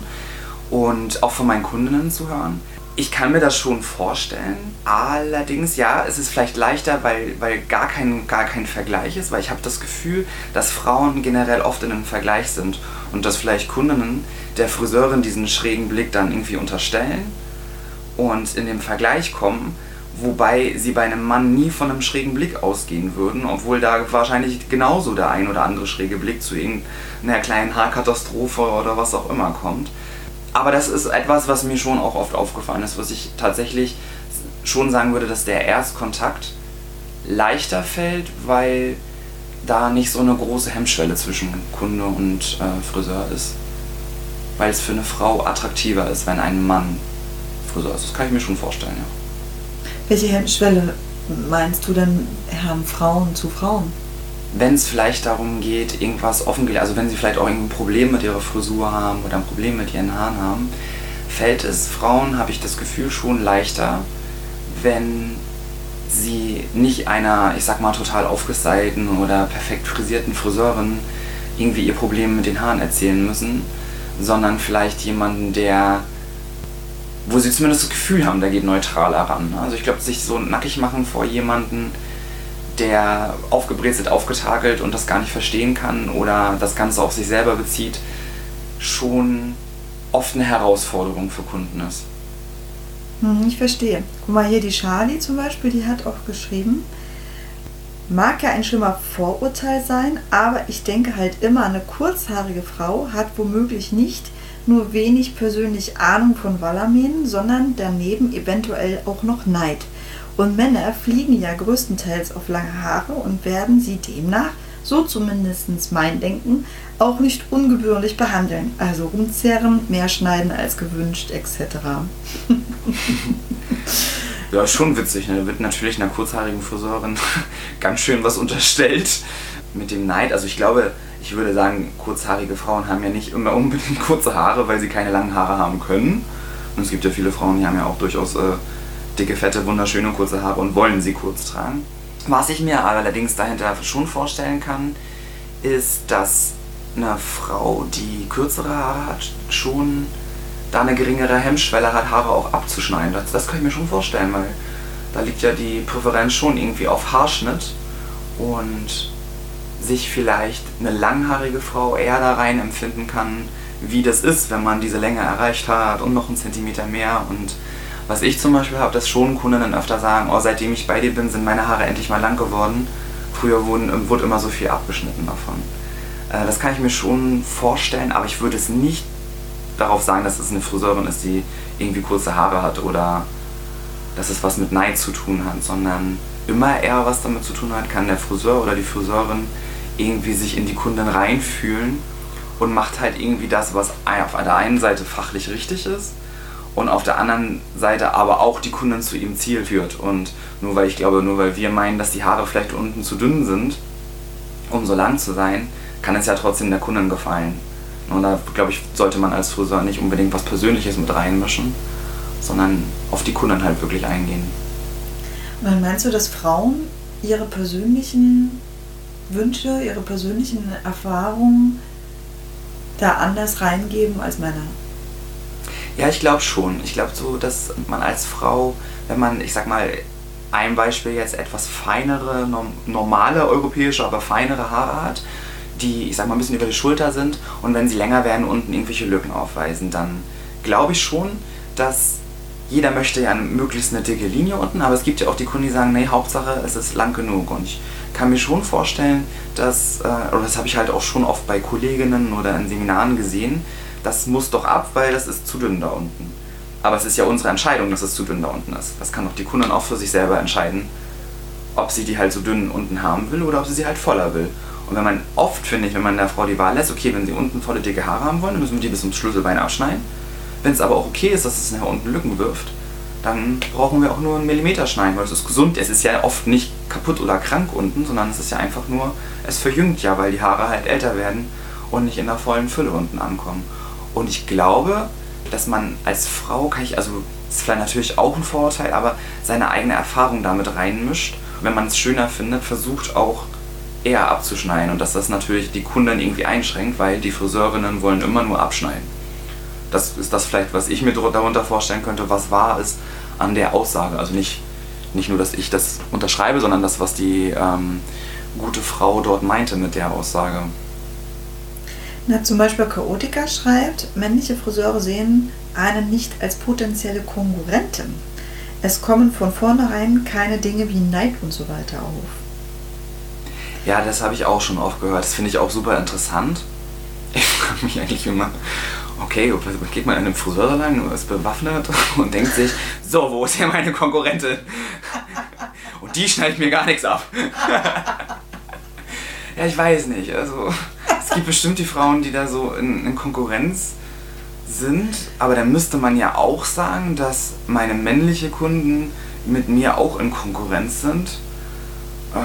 und 0.70 1.22
auch 1.22 1.32
von 1.32 1.46
meinen 1.46 1.62
Kundinnen 1.62 2.10
zu 2.10 2.28
hören. 2.28 2.60
Ich 2.98 3.12
kann 3.12 3.30
mir 3.30 3.38
das 3.38 3.56
schon 3.56 3.80
vorstellen. 3.80 4.56
Allerdings, 4.84 5.76
ja, 5.76 6.04
es 6.08 6.18
ist 6.18 6.30
vielleicht 6.30 6.56
leichter, 6.56 6.98
weil, 7.04 7.36
weil 7.38 7.60
gar, 7.60 7.86
kein, 7.86 8.26
gar 8.26 8.44
kein 8.44 8.66
Vergleich 8.66 9.16
ist, 9.16 9.30
weil 9.30 9.38
ich 9.38 9.50
habe 9.50 9.60
das 9.62 9.78
Gefühl, 9.78 10.26
dass 10.52 10.72
Frauen 10.72 11.22
generell 11.22 11.60
oft 11.60 11.84
in 11.84 11.92
einem 11.92 12.02
Vergleich 12.02 12.50
sind 12.50 12.80
und 13.12 13.24
dass 13.24 13.36
vielleicht 13.36 13.68
Kundinnen 13.68 14.24
der 14.56 14.68
Friseurin 14.68 15.22
diesen 15.22 15.46
schrägen 15.46 15.88
Blick 15.88 16.10
dann 16.10 16.32
irgendwie 16.32 16.56
unterstellen 16.56 17.32
und 18.16 18.56
in 18.56 18.66
den 18.66 18.80
Vergleich 18.80 19.32
kommen, 19.32 19.76
wobei 20.20 20.74
sie 20.76 20.90
bei 20.90 21.02
einem 21.02 21.22
Mann 21.22 21.54
nie 21.54 21.70
von 21.70 21.92
einem 21.92 22.02
schrägen 22.02 22.34
Blick 22.34 22.64
ausgehen 22.64 23.14
würden, 23.14 23.46
obwohl 23.46 23.78
da 23.78 24.10
wahrscheinlich 24.10 24.68
genauso 24.68 25.14
der 25.14 25.30
ein 25.30 25.46
oder 25.46 25.62
andere 25.62 25.86
schräge 25.86 26.16
Blick 26.16 26.42
zu 26.42 26.56
irgendeiner 26.56 27.38
kleinen 27.42 27.76
Haarkatastrophe 27.76 28.62
oder 28.62 28.96
was 28.96 29.14
auch 29.14 29.30
immer 29.30 29.52
kommt. 29.52 29.88
Aber 30.52 30.72
das 30.72 30.88
ist 30.88 31.06
etwas, 31.06 31.48
was 31.48 31.62
mir 31.62 31.76
schon 31.76 31.98
auch 31.98 32.14
oft 32.14 32.34
aufgefallen 32.34 32.82
ist, 32.82 32.98
was 32.98 33.10
ich 33.10 33.30
tatsächlich 33.36 33.96
schon 34.64 34.90
sagen 34.90 35.12
würde, 35.12 35.26
dass 35.26 35.44
der 35.44 35.64
Erstkontakt 35.64 36.52
leichter 37.26 37.82
fällt, 37.82 38.26
weil 38.46 38.96
da 39.66 39.90
nicht 39.90 40.10
so 40.10 40.20
eine 40.20 40.34
große 40.34 40.70
Hemmschwelle 40.70 41.14
zwischen 41.14 41.52
Kunde 41.72 42.04
und 42.04 42.58
äh, 42.60 42.92
Friseur 42.92 43.26
ist. 43.34 43.52
Weil 44.56 44.70
es 44.70 44.80
für 44.80 44.92
eine 44.92 45.02
Frau 45.02 45.44
attraktiver 45.46 46.10
ist, 46.10 46.26
wenn 46.26 46.40
ein 46.40 46.66
Mann 46.66 46.98
Friseur 47.72 47.94
ist. 47.94 48.04
Das 48.04 48.14
kann 48.14 48.26
ich 48.26 48.32
mir 48.32 48.40
schon 48.40 48.56
vorstellen, 48.56 48.96
ja. 48.96 49.90
Welche 50.08 50.28
Hemmschwelle 50.28 50.94
meinst 51.48 51.86
du 51.86 51.92
denn, 51.92 52.26
Herren 52.48 52.84
Frauen 52.84 53.34
zu 53.34 53.50
Frauen? 53.50 53.92
Wenn 54.54 54.74
es 54.74 54.86
vielleicht 54.86 55.26
darum 55.26 55.60
geht, 55.60 56.00
irgendwas 56.00 56.46
offengelegt, 56.46 56.80
also 56.80 56.96
wenn 56.96 57.10
sie 57.10 57.16
vielleicht 57.16 57.38
auch 57.38 57.46
ein 57.46 57.68
Problem 57.68 58.12
mit 58.12 58.22
ihrer 58.22 58.40
Frisur 58.40 58.90
haben 58.90 59.22
oder 59.24 59.36
ein 59.36 59.44
Problem 59.44 59.76
mit 59.76 59.92
ihren 59.92 60.14
Haaren 60.14 60.38
haben, 60.38 60.68
fällt 61.28 61.64
es 61.64 61.86
Frauen, 61.86 62.38
habe 62.38 62.50
ich 62.50 62.60
das 62.60 62.78
Gefühl, 62.78 63.10
schon 63.10 63.44
leichter, 63.44 64.00
wenn 64.82 65.36
sie 66.10 66.64
nicht 66.72 67.08
einer, 67.08 67.54
ich 67.56 67.64
sag 67.64 67.80
mal, 67.80 67.92
total 67.92 68.26
aufgestylten 68.26 69.18
oder 69.18 69.44
perfekt 69.44 69.86
frisierten 69.86 70.32
Friseurin 70.32 70.98
irgendwie 71.58 71.82
ihr 71.82 71.94
Problem 71.94 72.36
mit 72.36 72.46
den 72.46 72.60
Haaren 72.60 72.80
erzählen 72.80 73.26
müssen, 73.26 73.62
sondern 74.20 74.58
vielleicht 74.58 75.00
jemanden, 75.02 75.52
der, 75.52 76.00
wo 77.26 77.38
sie 77.38 77.50
zumindest 77.50 77.84
das 77.84 77.90
Gefühl 77.90 78.24
haben, 78.24 78.40
der 78.40 78.50
geht 78.50 78.64
neutraler 78.64 79.20
ran. 79.20 79.54
Also 79.60 79.76
ich 79.76 79.82
glaube, 79.82 80.00
sich 80.00 80.22
so 80.22 80.38
nackig 80.38 80.78
machen 80.78 81.04
vor 81.04 81.24
jemanden, 81.24 81.92
der 82.78 83.34
aufgebrezelt, 83.50 84.08
aufgetakelt 84.08 84.80
und 84.80 84.92
das 84.94 85.06
gar 85.06 85.20
nicht 85.20 85.32
verstehen 85.32 85.74
kann 85.74 86.08
oder 86.08 86.56
das 86.60 86.74
Ganze 86.74 87.02
auf 87.02 87.12
sich 87.12 87.26
selber 87.26 87.56
bezieht, 87.56 87.98
schon 88.78 89.54
oft 90.12 90.34
eine 90.34 90.44
Herausforderung 90.44 91.30
für 91.30 91.42
Kunden 91.42 91.80
ist. 91.86 92.04
Hm, 93.20 93.44
ich 93.48 93.56
verstehe. 93.56 94.02
Guck 94.24 94.34
mal 94.34 94.46
hier, 94.46 94.60
die 94.60 94.70
Charlie 94.70 95.18
zum 95.18 95.36
Beispiel, 95.36 95.70
die 95.70 95.84
hat 95.84 96.06
auch 96.06 96.24
geschrieben, 96.26 96.84
mag 98.08 98.42
ja 98.42 98.50
ein 98.50 98.64
schlimmer 98.64 98.98
Vorurteil 99.14 99.82
sein, 99.84 100.18
aber 100.30 100.62
ich 100.68 100.82
denke 100.82 101.16
halt 101.16 101.42
immer, 101.42 101.66
eine 101.66 101.80
kurzhaarige 101.80 102.62
Frau 102.62 103.08
hat 103.12 103.26
womöglich 103.36 103.92
nicht 103.92 104.30
nur 104.66 104.92
wenig 104.92 105.36
persönlich 105.36 105.98
Ahnung 105.98 106.36
von 106.36 106.60
Wallamähen, 106.60 107.26
sondern 107.26 107.74
daneben 107.76 108.32
eventuell 108.34 109.00
auch 109.06 109.22
noch 109.22 109.46
Neid. 109.46 109.78
Und 110.38 110.56
Männer 110.56 110.92
fliegen 110.92 111.40
ja 111.40 111.52
größtenteils 111.52 112.36
auf 112.36 112.48
lange 112.48 112.84
Haare 112.84 113.12
und 113.12 113.44
werden 113.44 113.80
sie 113.80 113.96
demnach, 113.96 114.50
so 114.84 115.02
zumindest 115.02 115.90
mein 115.90 116.20
Denken, 116.20 116.64
auch 117.00 117.18
nicht 117.18 117.42
ungebührlich 117.50 118.16
behandeln. 118.16 118.72
Also 118.78 119.08
rumzerren, 119.08 119.80
mehr 119.88 120.08
schneiden 120.08 120.52
als 120.52 120.76
gewünscht, 120.76 121.32
etc. 121.32 121.78
ja, 124.52 124.66
schon 124.68 124.96
witzig. 124.96 125.26
Ne? 125.26 125.40
Da 125.40 125.46
wird 125.46 125.58
natürlich 125.58 126.00
einer 126.00 126.08
kurzhaarigen 126.08 126.62
Friseurin 126.62 127.16
ganz 127.80 127.98
schön 127.98 128.22
was 128.22 128.38
unterstellt 128.38 129.10
mit 129.74 129.90
dem 129.90 130.06
Neid. 130.06 130.32
Also 130.32 130.46
ich 130.46 130.56
glaube, 130.56 130.92
ich 131.20 131.34
würde 131.34 131.52
sagen, 131.52 131.90
kurzhaarige 131.98 132.54
Frauen 132.54 132.86
haben 132.86 133.02
ja 133.02 133.10
nicht 133.10 133.32
immer 133.32 133.54
unbedingt 133.54 134.00
kurze 134.02 134.36
Haare, 134.36 134.68
weil 134.68 134.78
sie 134.78 134.88
keine 134.88 135.10
langen 135.10 135.34
Haare 135.34 135.58
haben 135.58 135.80
können. 135.80 136.24
Und 136.76 136.84
es 136.84 136.90
gibt 136.90 137.04
ja 137.04 137.10
viele 137.10 137.32
Frauen, 137.32 137.58
die 137.58 137.66
haben 137.66 137.76
ja 137.76 137.86
auch 137.86 137.98
durchaus 137.98 138.36
äh, 138.36 138.52
dicke, 139.18 139.36
fette, 139.36 139.66
wunderschöne 139.66 140.12
kurze 140.12 140.42
Haare 140.42 140.60
und 140.60 140.74
wollen 140.74 141.00
sie 141.00 141.12
kurz 141.12 141.52
tragen. 141.52 141.84
Was 142.26 142.48
ich 142.48 142.60
mir 142.60 142.84
allerdings 142.84 143.36
dahinter 143.36 143.76
schon 143.82 144.06
vorstellen 144.06 144.60
kann, 144.60 144.94
ist, 145.62 146.02
dass 146.08 146.52
eine 146.96 147.16
Frau, 147.16 147.86
die 147.94 148.28
kürzere 148.28 148.68
Haare 148.68 149.06
hat, 149.06 149.32
schon 149.48 150.06
da 150.70 150.82
eine 150.82 150.94
geringere 150.94 151.38
Hemmschwelle 151.38 151.92
hat, 151.92 152.10
Haare 152.10 152.30
auch 152.30 152.52
abzuschneiden. 152.52 153.12
Das, 153.12 153.32
das 153.32 153.46
kann 153.46 153.58
ich 153.58 153.62
mir 153.62 153.70
schon 153.70 153.88
vorstellen, 153.88 154.32
weil 154.32 154.48
da 155.14 155.20
liegt 155.20 155.42
ja 155.42 155.52
die 155.52 155.80
Präferenz 155.80 156.34
schon 156.34 156.56
irgendwie 156.56 156.88
auf 156.88 157.12
Haarschnitt 157.12 157.72
und 158.38 159.10
sich 159.80 160.10
vielleicht 160.10 160.62
eine 160.80 160.90
langhaarige 160.90 161.60
Frau 161.60 161.96
eher 161.96 162.20
da 162.20 162.34
rein 162.34 162.60
empfinden 162.60 163.06
kann, 163.06 163.48
wie 163.80 164.02
das 164.02 164.20
ist, 164.20 164.50
wenn 164.50 164.62
man 164.62 164.80
diese 164.80 164.98
Länge 164.98 165.20
erreicht 165.20 165.68
hat 165.68 166.02
und 166.02 166.12
noch 166.12 166.28
einen 166.28 166.36
Zentimeter 166.36 166.86
mehr. 166.86 167.24
Und 167.30 167.54
was 168.08 168.22
ich 168.22 168.40
zum 168.40 168.54
Beispiel 168.54 168.78
habe, 168.78 168.92
dass 168.92 169.06
schon 169.06 169.36
Kundinnen 169.36 169.74
öfter 169.74 170.00
sagen, 170.00 170.30
oh, 170.32 170.40
seitdem 170.40 170.72
ich 170.72 170.86
bei 170.86 170.98
dir 170.98 171.14
bin, 171.14 171.28
sind 171.30 171.44
meine 171.44 171.68
Haare 171.68 171.84
endlich 171.84 172.08
mal 172.08 172.20
lang 172.20 172.38
geworden. 172.38 172.88
Früher 173.34 173.66
wurden, 173.66 174.08
wurde 174.08 174.24
immer 174.24 174.40
so 174.40 174.48
viel 174.48 174.68
abgeschnitten 174.68 175.26
davon. 175.26 175.54
Äh, 176.30 176.46
das 176.46 176.58
kann 176.58 176.72
ich 176.72 176.78
mir 176.80 176.90
schon 176.90 177.44
vorstellen, 177.44 178.10
aber 178.10 178.24
ich 178.24 178.40
würde 178.40 178.56
es 178.56 178.70
nicht 178.70 179.04
darauf 179.76 180.02
sagen, 180.02 180.24
dass 180.24 180.38
es 180.38 180.50
eine 180.50 180.62
Friseurin 180.62 181.06
ist, 181.06 181.22
die 181.22 181.44
irgendwie 181.78 182.00
kurze 182.00 182.34
Haare 182.34 182.62
hat 182.62 182.82
oder 182.82 183.26
dass 184.16 184.30
es 184.30 184.42
was 184.42 184.56
mit 184.56 184.72
Neid 184.72 184.98
zu 184.98 185.12
tun 185.12 185.44
hat, 185.44 185.62
sondern 185.62 186.18
immer 186.48 186.80
eher 186.80 187.04
was 187.04 187.22
damit 187.22 187.44
zu 187.44 187.52
tun 187.52 187.72
hat, 187.72 187.90
kann 187.90 188.08
der 188.08 188.16
Friseur 188.16 188.62
oder 188.62 188.74
die 188.74 188.82
Friseurin 188.82 189.46
irgendwie 189.98 190.32
sich 190.32 190.56
in 190.56 190.64
die 190.64 190.74
Kunden 190.74 191.06
reinfühlen 191.06 191.98
und 192.58 192.72
macht 192.72 193.00
halt 193.00 193.20
irgendwie 193.20 193.48
das, 193.48 193.74
was 193.74 193.90
auf 193.90 194.42
der 194.42 194.56
einen 194.56 194.80
Seite 194.80 195.04
fachlich 195.04 195.50
richtig 195.50 195.86
ist 195.86 196.12
und 196.78 196.88
auf 196.88 197.02
der 197.02 197.18
anderen 197.18 197.60
Seite 197.76 198.14
aber 198.14 198.40
auch 198.40 198.60
die 198.60 198.70
Kunden 198.70 199.02
zu 199.02 199.16
ihrem 199.16 199.36
Ziel 199.36 199.64
führt. 199.64 199.98
Und 199.98 200.30
nur 200.60 200.76
weil 200.76 200.86
ich 200.86 200.94
glaube, 200.94 201.22
nur 201.22 201.36
weil 201.36 201.56
wir 201.56 201.70
meinen, 201.70 201.98
dass 201.98 202.12
die 202.12 202.22
Haare 202.22 202.46
vielleicht 202.46 202.72
unten 202.72 203.02
zu 203.02 203.16
dünn 203.16 203.44
sind, 203.44 203.76
um 204.70 204.86
so 204.86 204.94
lang 204.94 205.18
zu 205.18 205.32
sein, 205.32 205.68
kann 206.02 206.14
es 206.14 206.26
ja 206.26 206.34
trotzdem 206.34 206.70
der 206.70 206.78
Kunden 206.78 207.08
gefallen. 207.08 207.54
Und 208.10 208.22
da, 208.22 208.38
glaube 208.54 208.70
ich, 208.70 208.80
sollte 208.94 209.18
man 209.18 209.32
als 209.32 209.50
Friseur 209.50 209.82
nicht 209.82 210.00
unbedingt 210.00 210.32
was 210.32 210.42
Persönliches 210.42 210.96
mit 210.96 211.12
reinmischen, 211.12 211.74
sondern 212.40 212.84
auf 213.10 213.24
die 213.24 213.32
Kunden 213.34 213.62
halt 213.62 213.82
wirklich 213.82 214.06
eingehen. 214.06 214.44
Dann 215.60 215.80
meinst 215.80 216.04
du, 216.04 216.10
dass 216.10 216.28
Frauen 216.28 216.82
ihre 217.22 217.44
persönlichen 217.44 218.60
Wünsche, 219.30 219.82
ihre 219.82 220.00
persönlichen 220.00 220.72
Erfahrungen 220.84 221.80
da 222.98 223.14
anders 223.14 223.60
reingeben 223.60 224.20
als 224.20 224.38
Männer? 224.38 224.62
Ja, 225.98 226.08
ich 226.08 226.20
glaube 226.20 226.40
schon. 226.40 226.80
Ich 226.84 226.92
glaube 226.92 227.10
so, 227.12 227.36
dass 227.36 227.74
man 227.88 228.00
als 228.02 228.24
Frau, 228.24 228.74
wenn 229.08 229.18
man, 229.18 229.40
ich 229.40 229.52
sag 229.52 229.66
mal, 229.66 229.90
ein 230.52 230.76
Beispiel 230.76 231.12
jetzt 231.12 231.34
etwas 231.36 231.66
feinere, 231.66 232.48
normale 232.86 233.46
europäische, 233.48 234.04
aber 234.04 234.20
feinere 234.20 234.70
Haare 234.70 235.02
hat, 235.02 235.22
die, 235.80 236.08
ich 236.08 236.16
sag 236.16 236.28
mal, 236.28 236.36
ein 236.36 236.38
bisschen 236.38 236.54
über 236.54 236.66
die 236.66 236.72
Schulter 236.72 237.12
sind 237.12 237.38
und 237.62 237.74
wenn 237.74 237.88
sie 237.88 237.96
länger 237.96 238.24
werden, 238.24 238.46
unten 238.46 238.72
irgendwelche 238.72 239.06
Lücken 239.06 239.32
aufweisen, 239.32 239.90
dann 239.90 240.22
glaube 240.62 240.92
ich 240.92 241.02
schon, 241.02 241.30
dass 241.74 242.14
jeder 242.70 242.92
möchte 242.92 243.20
ja 243.20 243.34
möglichst 243.34 243.92
eine 243.92 244.02
dicke 244.02 244.26
Linie 244.26 244.56
unten, 244.56 244.80
aber 244.80 244.94
es 244.94 245.02
gibt 245.02 245.20
ja 245.20 245.28
auch 245.28 245.36
die 245.36 245.44
Kunden, 245.44 245.66
die 245.66 245.72
sagen, 245.72 245.92
nee, 245.92 246.06
Hauptsache 246.06 246.62
es 246.64 246.76
ist 246.76 246.94
lang 246.94 247.12
genug 247.12 247.50
und 247.50 247.64
ich 247.64 247.80
kann 248.14 248.30
mir 248.30 248.38
schon 248.38 248.62
vorstellen, 248.62 249.24
dass, 249.54 250.00
äh, 250.00 250.04
oder 250.32 250.42
das 250.42 250.56
habe 250.56 250.66
ich 250.66 250.76
halt 250.76 250.90
auch 250.90 251.02
schon 251.02 251.24
oft 251.24 251.46
bei 251.46 251.60
Kolleginnen 251.60 252.32
oder 252.32 252.56
in 252.56 252.68
Seminaren 252.68 253.16
gesehen, 253.16 253.62
das 254.02 254.26
muss 254.26 254.50
doch 254.50 254.64
ab, 254.64 254.90
weil 254.94 255.12
das 255.12 255.26
ist 255.26 255.46
zu 255.46 255.58
dünn 255.58 255.80
da 255.80 255.88
unten. 255.88 256.32
Aber 256.82 256.96
es 256.96 257.04
ist 257.04 257.16
ja 257.16 257.24
unsere 257.24 257.48
Entscheidung, 257.48 257.90
dass 257.90 258.02
es 258.02 258.14
zu 258.14 258.24
dünn 258.24 258.42
da 258.42 258.48
unten 258.48 258.72
ist. 258.74 258.94
Das 259.00 259.10
kann 259.10 259.24
doch 259.24 259.34
die 259.34 259.44
Kundin 259.44 259.70
auch 259.70 259.82
für 259.82 259.96
sich 259.96 260.10
selber 260.10 260.38
entscheiden, 260.38 260.88
ob 261.74 261.90
sie 261.90 262.04
die 262.04 262.18
halt 262.18 262.32
so 262.32 262.40
dünn 262.40 262.70
unten 262.70 263.02
haben 263.02 263.30
will 263.30 263.42
oder 263.42 263.60
ob 263.60 263.66
sie 263.66 263.74
sie 263.74 263.86
halt 263.86 263.98
voller 263.98 264.34
will. 264.34 264.48
Und 264.88 264.96
wenn 264.96 265.04
man 265.04 265.20
oft, 265.36 265.66
finde 265.66 265.88
ich, 265.88 265.94
wenn 265.94 266.02
man 266.02 266.16
der 266.16 266.28
Frau 266.28 266.46
die 266.46 266.58
Wahl 266.58 266.74
lässt, 266.74 266.90
okay, 266.90 267.12
wenn 267.14 267.26
sie 267.26 267.32
unten 267.32 267.60
volle 267.60 267.80
dicke 267.80 268.06
Haare 268.06 268.24
haben 268.24 268.40
wollen, 268.40 268.54
dann 268.54 268.62
müssen 268.62 268.74
wir 268.74 268.80
die 268.80 268.88
bis 268.88 269.02
zum 269.02 269.12
Schlüsselbein 269.12 269.58
abschneiden. 269.58 270.00
Wenn 270.62 270.72
es 270.72 270.80
aber 270.80 270.96
auch 270.96 271.06
okay 271.06 271.28
ist, 271.28 271.44
dass 271.44 271.58
es 271.58 271.72
nachher 271.72 271.88
unten 271.88 272.12
Lücken 272.12 272.38
wirft, 272.38 272.68
dann 273.22 273.60
brauchen 273.74 274.00
wir 274.00 274.10
auch 274.10 274.20
nur 274.20 274.36
einen 274.36 274.46
Millimeter 274.46 274.86
schneiden, 274.86 275.16
weil 275.16 275.24
es 275.24 275.32
ist 275.32 275.46
gesund. 275.46 275.76
Es 275.76 275.90
ist 275.90 276.04
ja 276.04 276.24
oft 276.24 276.46
nicht 276.46 276.72
kaputt 276.88 277.20
oder 277.20 277.38
krank 277.38 277.70
unten, 277.74 278.06
sondern 278.06 278.30
es 278.30 278.38
ist 278.38 278.50
ja 278.50 278.58
einfach 278.58 278.88
nur, 278.88 279.12
es 279.46 279.58
verjüngt 279.58 280.02
ja, 280.02 280.16
weil 280.16 280.32
die 280.32 280.40
Haare 280.40 280.68
halt 280.68 280.86
älter 280.86 281.16
werden 281.16 281.48
und 281.90 282.04
nicht 282.04 282.18
in 282.18 282.26
der 282.26 282.36
vollen 282.36 282.68
Fülle 282.68 282.90
unten 282.90 283.18
ankommen. 283.18 283.64
Und 284.14 284.28
ich 284.28 284.46
glaube, 284.46 285.08
dass 285.50 285.66
man 285.66 285.96
als 286.04 286.26
Frau, 286.26 286.68
kann 286.68 286.84
ich, 286.84 286.96
also 286.96 287.22
ist 287.48 287.62
vielleicht 287.62 287.80
natürlich 287.80 288.18
auch 288.18 288.36
ein 288.36 288.42
Vorurteil, 288.42 288.92
aber 288.92 289.16
seine 289.42 289.70
eigene 289.70 289.94
Erfahrung 289.94 290.42
damit 290.42 290.74
reinmischt. 290.74 291.34
Wenn 291.62 291.74
man 291.74 291.86
es 291.86 291.96
schöner 291.96 292.28
findet, 292.28 292.62
versucht 292.62 293.16
auch 293.16 293.44
eher 294.04 294.30
abzuschneiden 294.30 294.90
und 294.90 295.00
dass 295.00 295.12
das 295.12 295.28
natürlich 295.28 295.72
die 295.72 295.82
Kunden 295.82 296.20
irgendwie 296.20 296.46
einschränkt, 296.46 296.98
weil 296.98 297.20
die 297.20 297.30
Friseurinnen 297.32 298.02
wollen 298.02 298.20
immer 298.20 298.42
nur 298.42 298.60
abschneiden. 298.60 299.02
Das 299.90 300.16
ist 300.18 300.32
das 300.32 300.44
vielleicht, 300.44 300.74
was 300.74 300.88
ich 300.88 301.02
mir 301.02 301.12
darunter 301.12 301.64
vorstellen 301.64 302.02
könnte, 302.02 302.28
was 302.28 302.50
wahr 302.50 302.78
ist 302.78 302.98
an 303.38 303.54
der 303.54 303.74
Aussage. 303.74 304.18
Also 304.18 304.34
nicht, 304.34 304.60
nicht 305.14 305.30
nur, 305.30 305.38
dass 305.38 305.54
ich 305.54 305.70
das 305.70 305.98
unterschreibe, 306.12 306.60
sondern 306.60 306.82
das, 306.82 307.00
was 307.00 307.14
die 307.14 307.50
ähm, 307.50 308.00
gute 308.58 308.80
Frau 308.80 309.20
dort 309.20 309.42
meinte 309.42 309.76
mit 309.76 309.94
der 309.94 310.12
Aussage. 310.12 310.62
Na, 312.30 312.44
zum 312.44 312.58
Beispiel 312.58 312.84
Chaotica 312.84 313.48
schreibt, 313.48 314.14
männliche 314.14 314.54
Friseure 314.54 315.00
sehen 315.00 315.50
einen 315.74 316.10
nicht 316.10 316.30
als 316.42 316.56
potenzielle 316.56 317.22
Konkurrentin. 317.22 318.14
Es 318.82 319.00
kommen 319.00 319.32
von 319.32 319.50
vornherein 319.50 320.26
keine 320.26 320.58
Dinge 320.58 320.90
wie 320.90 321.00
Neid 321.00 321.36
und 321.40 321.54
so 321.54 321.66
weiter 321.70 322.02
auf. 322.02 322.12
Ja, 323.86 324.04
das 324.04 324.20
habe 324.20 324.34
ich 324.34 324.44
auch 324.44 324.60
schon 324.60 324.76
oft 324.76 325.00
gehört. 325.00 325.24
Das 325.24 325.32
finde 325.32 325.48
ich 325.48 325.56
auch 325.56 325.70
super 325.70 325.96
interessant. 325.96 326.60
Ich 327.32 327.46
frage 327.46 327.86
mich 327.86 327.98
eigentlich 327.98 328.26
immer, 328.26 328.50
okay, 329.24 329.50
geht 329.94 330.04
man 330.04 330.18
in 330.18 330.26
einem 330.26 330.34
Friseursalon, 330.34 331.10
ist 331.10 331.30
bewaffnet 331.30 331.88
und 332.18 332.34
denkt 332.34 332.52
sich, 332.52 332.72
so, 333.08 333.30
wo 333.30 333.46
ist 333.46 333.54
hier 333.54 333.68
meine 333.68 333.90
Konkurrentin? 333.90 334.58
Und 336.02 336.14
die 336.14 336.28
schneidet 336.28 336.58
mir 336.58 336.68
gar 336.68 336.84
nichts 336.84 337.06
ab. 337.06 337.24
ja, 339.56 339.64
ich 339.64 339.78
weiß 339.78 340.08
nicht. 340.08 340.34
Also, 340.34 340.74
gibt 341.38 341.46
bestimmt 341.46 341.78
die 341.78 341.84
Frauen, 341.84 342.20
die 342.20 342.32
da 342.32 342.48
so 342.48 342.72
in, 342.72 343.06
in 343.06 343.14
Konkurrenz 343.14 343.92
sind, 344.68 345.14
aber 345.38 345.54
dann 345.54 345.70
müsste 345.70 345.96
man 345.96 346.16
ja 346.16 346.34
auch 346.34 346.64
sagen, 346.64 347.14
dass 347.14 347.52
meine 347.68 347.94
männliche 347.94 348.48
Kunden 348.48 349.12
mit 349.46 349.68
mir 349.68 349.98
auch 349.98 350.18
in 350.18 350.32
Konkurrenz 350.32 351.02
sind. 351.02 351.28
Äh. 352.34 352.40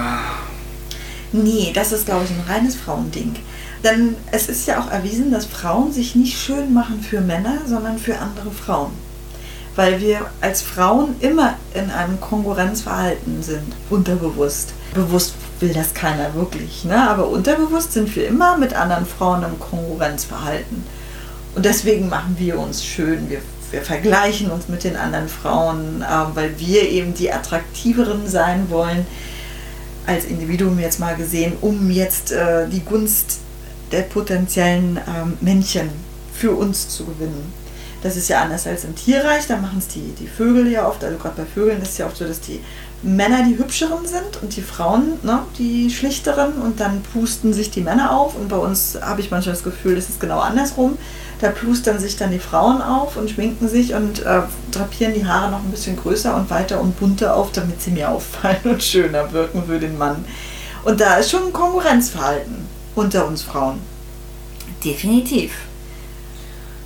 Nee, 1.32 1.72
das 1.74 1.90
ist, 1.90 2.06
glaube 2.06 2.24
ich, 2.24 2.30
ein 2.30 2.44
reines 2.46 2.76
Frauending. 2.76 3.34
Denn 3.82 4.14
es 4.30 4.48
ist 4.48 4.64
ja 4.68 4.80
auch 4.80 4.88
erwiesen, 4.88 5.32
dass 5.32 5.46
Frauen 5.46 5.92
sich 5.92 6.14
nicht 6.14 6.38
schön 6.38 6.72
machen 6.72 7.02
für 7.02 7.20
Männer, 7.20 7.62
sondern 7.66 7.98
für 7.98 8.20
andere 8.20 8.52
Frauen. 8.52 8.92
Weil 9.74 10.00
wir 10.00 10.30
als 10.40 10.62
Frauen 10.62 11.16
immer 11.18 11.54
in 11.74 11.90
einem 11.90 12.20
Konkurrenzverhalten 12.20 13.42
sind, 13.42 13.74
unterbewusst. 13.90 14.72
Bewusst 14.94 15.34
will 15.60 15.72
das 15.72 15.94
keiner 15.94 16.34
wirklich, 16.34 16.84
ne? 16.84 17.08
aber 17.08 17.28
unterbewusst 17.28 17.92
sind 17.92 18.14
wir 18.16 18.26
immer 18.26 18.58
mit 18.58 18.74
anderen 18.74 19.06
Frauen 19.06 19.42
im 19.44 19.58
Konkurrenzverhalten. 19.58 20.84
Und 21.54 21.64
deswegen 21.64 22.08
machen 22.08 22.36
wir 22.38 22.58
uns 22.58 22.84
schön. 22.84 23.30
Wir, 23.30 23.40
wir 23.70 23.82
vergleichen 23.82 24.50
uns 24.50 24.68
mit 24.68 24.84
den 24.84 24.96
anderen 24.96 25.28
Frauen, 25.28 26.02
äh, 26.02 26.06
weil 26.34 26.58
wir 26.58 26.88
eben 26.88 27.14
die 27.14 27.32
attraktiveren 27.32 28.28
sein 28.28 28.68
wollen, 28.70 29.06
als 30.06 30.24
Individuum 30.24 30.78
jetzt 30.78 31.00
mal 31.00 31.16
gesehen, 31.16 31.54
um 31.60 31.90
jetzt 31.90 32.32
äh, 32.32 32.68
die 32.68 32.80
Gunst 32.80 33.38
der 33.92 34.02
potenziellen 34.02 34.98
ähm, 35.08 35.38
Männchen 35.40 35.88
für 36.32 36.50
uns 36.50 36.88
zu 36.88 37.04
gewinnen. 37.04 37.52
Das 38.02 38.16
ist 38.16 38.28
ja 38.28 38.42
anders 38.42 38.66
als 38.66 38.84
im 38.84 38.94
Tierreich, 38.94 39.46
da 39.46 39.56
machen 39.56 39.78
es 39.78 39.88
die, 39.88 40.12
die 40.20 40.26
Vögel 40.26 40.68
ja 40.70 40.86
oft, 40.86 41.02
also 41.02 41.16
gerade 41.16 41.36
bei 41.36 41.46
Vögeln 41.46 41.80
ist 41.80 41.92
es 41.92 41.98
ja 41.98 42.06
oft 42.06 42.18
so, 42.18 42.26
dass 42.26 42.40
die 42.40 42.60
Männer 43.04 43.44
die 43.44 43.58
hübscheren 43.58 44.06
sind 44.06 44.42
und 44.42 44.56
die 44.56 44.62
Frauen 44.62 45.18
ne, 45.22 45.40
die 45.58 45.90
schlichteren 45.90 46.54
und 46.54 46.80
dann 46.80 47.02
pusten 47.02 47.52
sich 47.52 47.70
die 47.70 47.82
Männer 47.82 48.16
auf 48.16 48.34
und 48.34 48.48
bei 48.48 48.56
uns 48.56 48.98
habe 49.00 49.20
ich 49.20 49.30
manchmal 49.30 49.54
das 49.54 49.62
Gefühl, 49.62 49.94
das 49.94 50.08
ist 50.08 50.20
genau 50.20 50.40
andersrum. 50.40 50.98
Da 51.40 51.50
plustern 51.50 51.98
sich 51.98 52.16
dann 52.16 52.30
die 52.30 52.38
Frauen 52.38 52.80
auf 52.80 53.16
und 53.16 53.28
schminken 53.28 53.68
sich 53.68 53.92
und 53.92 54.24
äh, 54.24 54.42
drapieren 54.70 55.12
die 55.12 55.26
Haare 55.26 55.50
noch 55.50 55.58
ein 55.58 55.70
bisschen 55.70 55.96
größer 55.96 56.34
und 56.34 56.48
weiter 56.48 56.80
und 56.80 56.98
bunter 56.98 57.36
auf, 57.36 57.52
damit 57.52 57.82
sie 57.82 57.90
mir 57.90 58.10
auffallen 58.10 58.62
und 58.64 58.82
schöner 58.82 59.30
wirken 59.32 59.64
für 59.66 59.78
den 59.78 59.98
Mann. 59.98 60.24
Und 60.84 61.00
da 61.00 61.16
ist 61.16 61.30
schon 61.30 61.46
ein 61.46 61.52
Konkurrenzverhalten 61.52 62.66
unter 62.94 63.26
uns 63.26 63.42
Frauen. 63.42 63.80
Definitiv. 64.82 65.52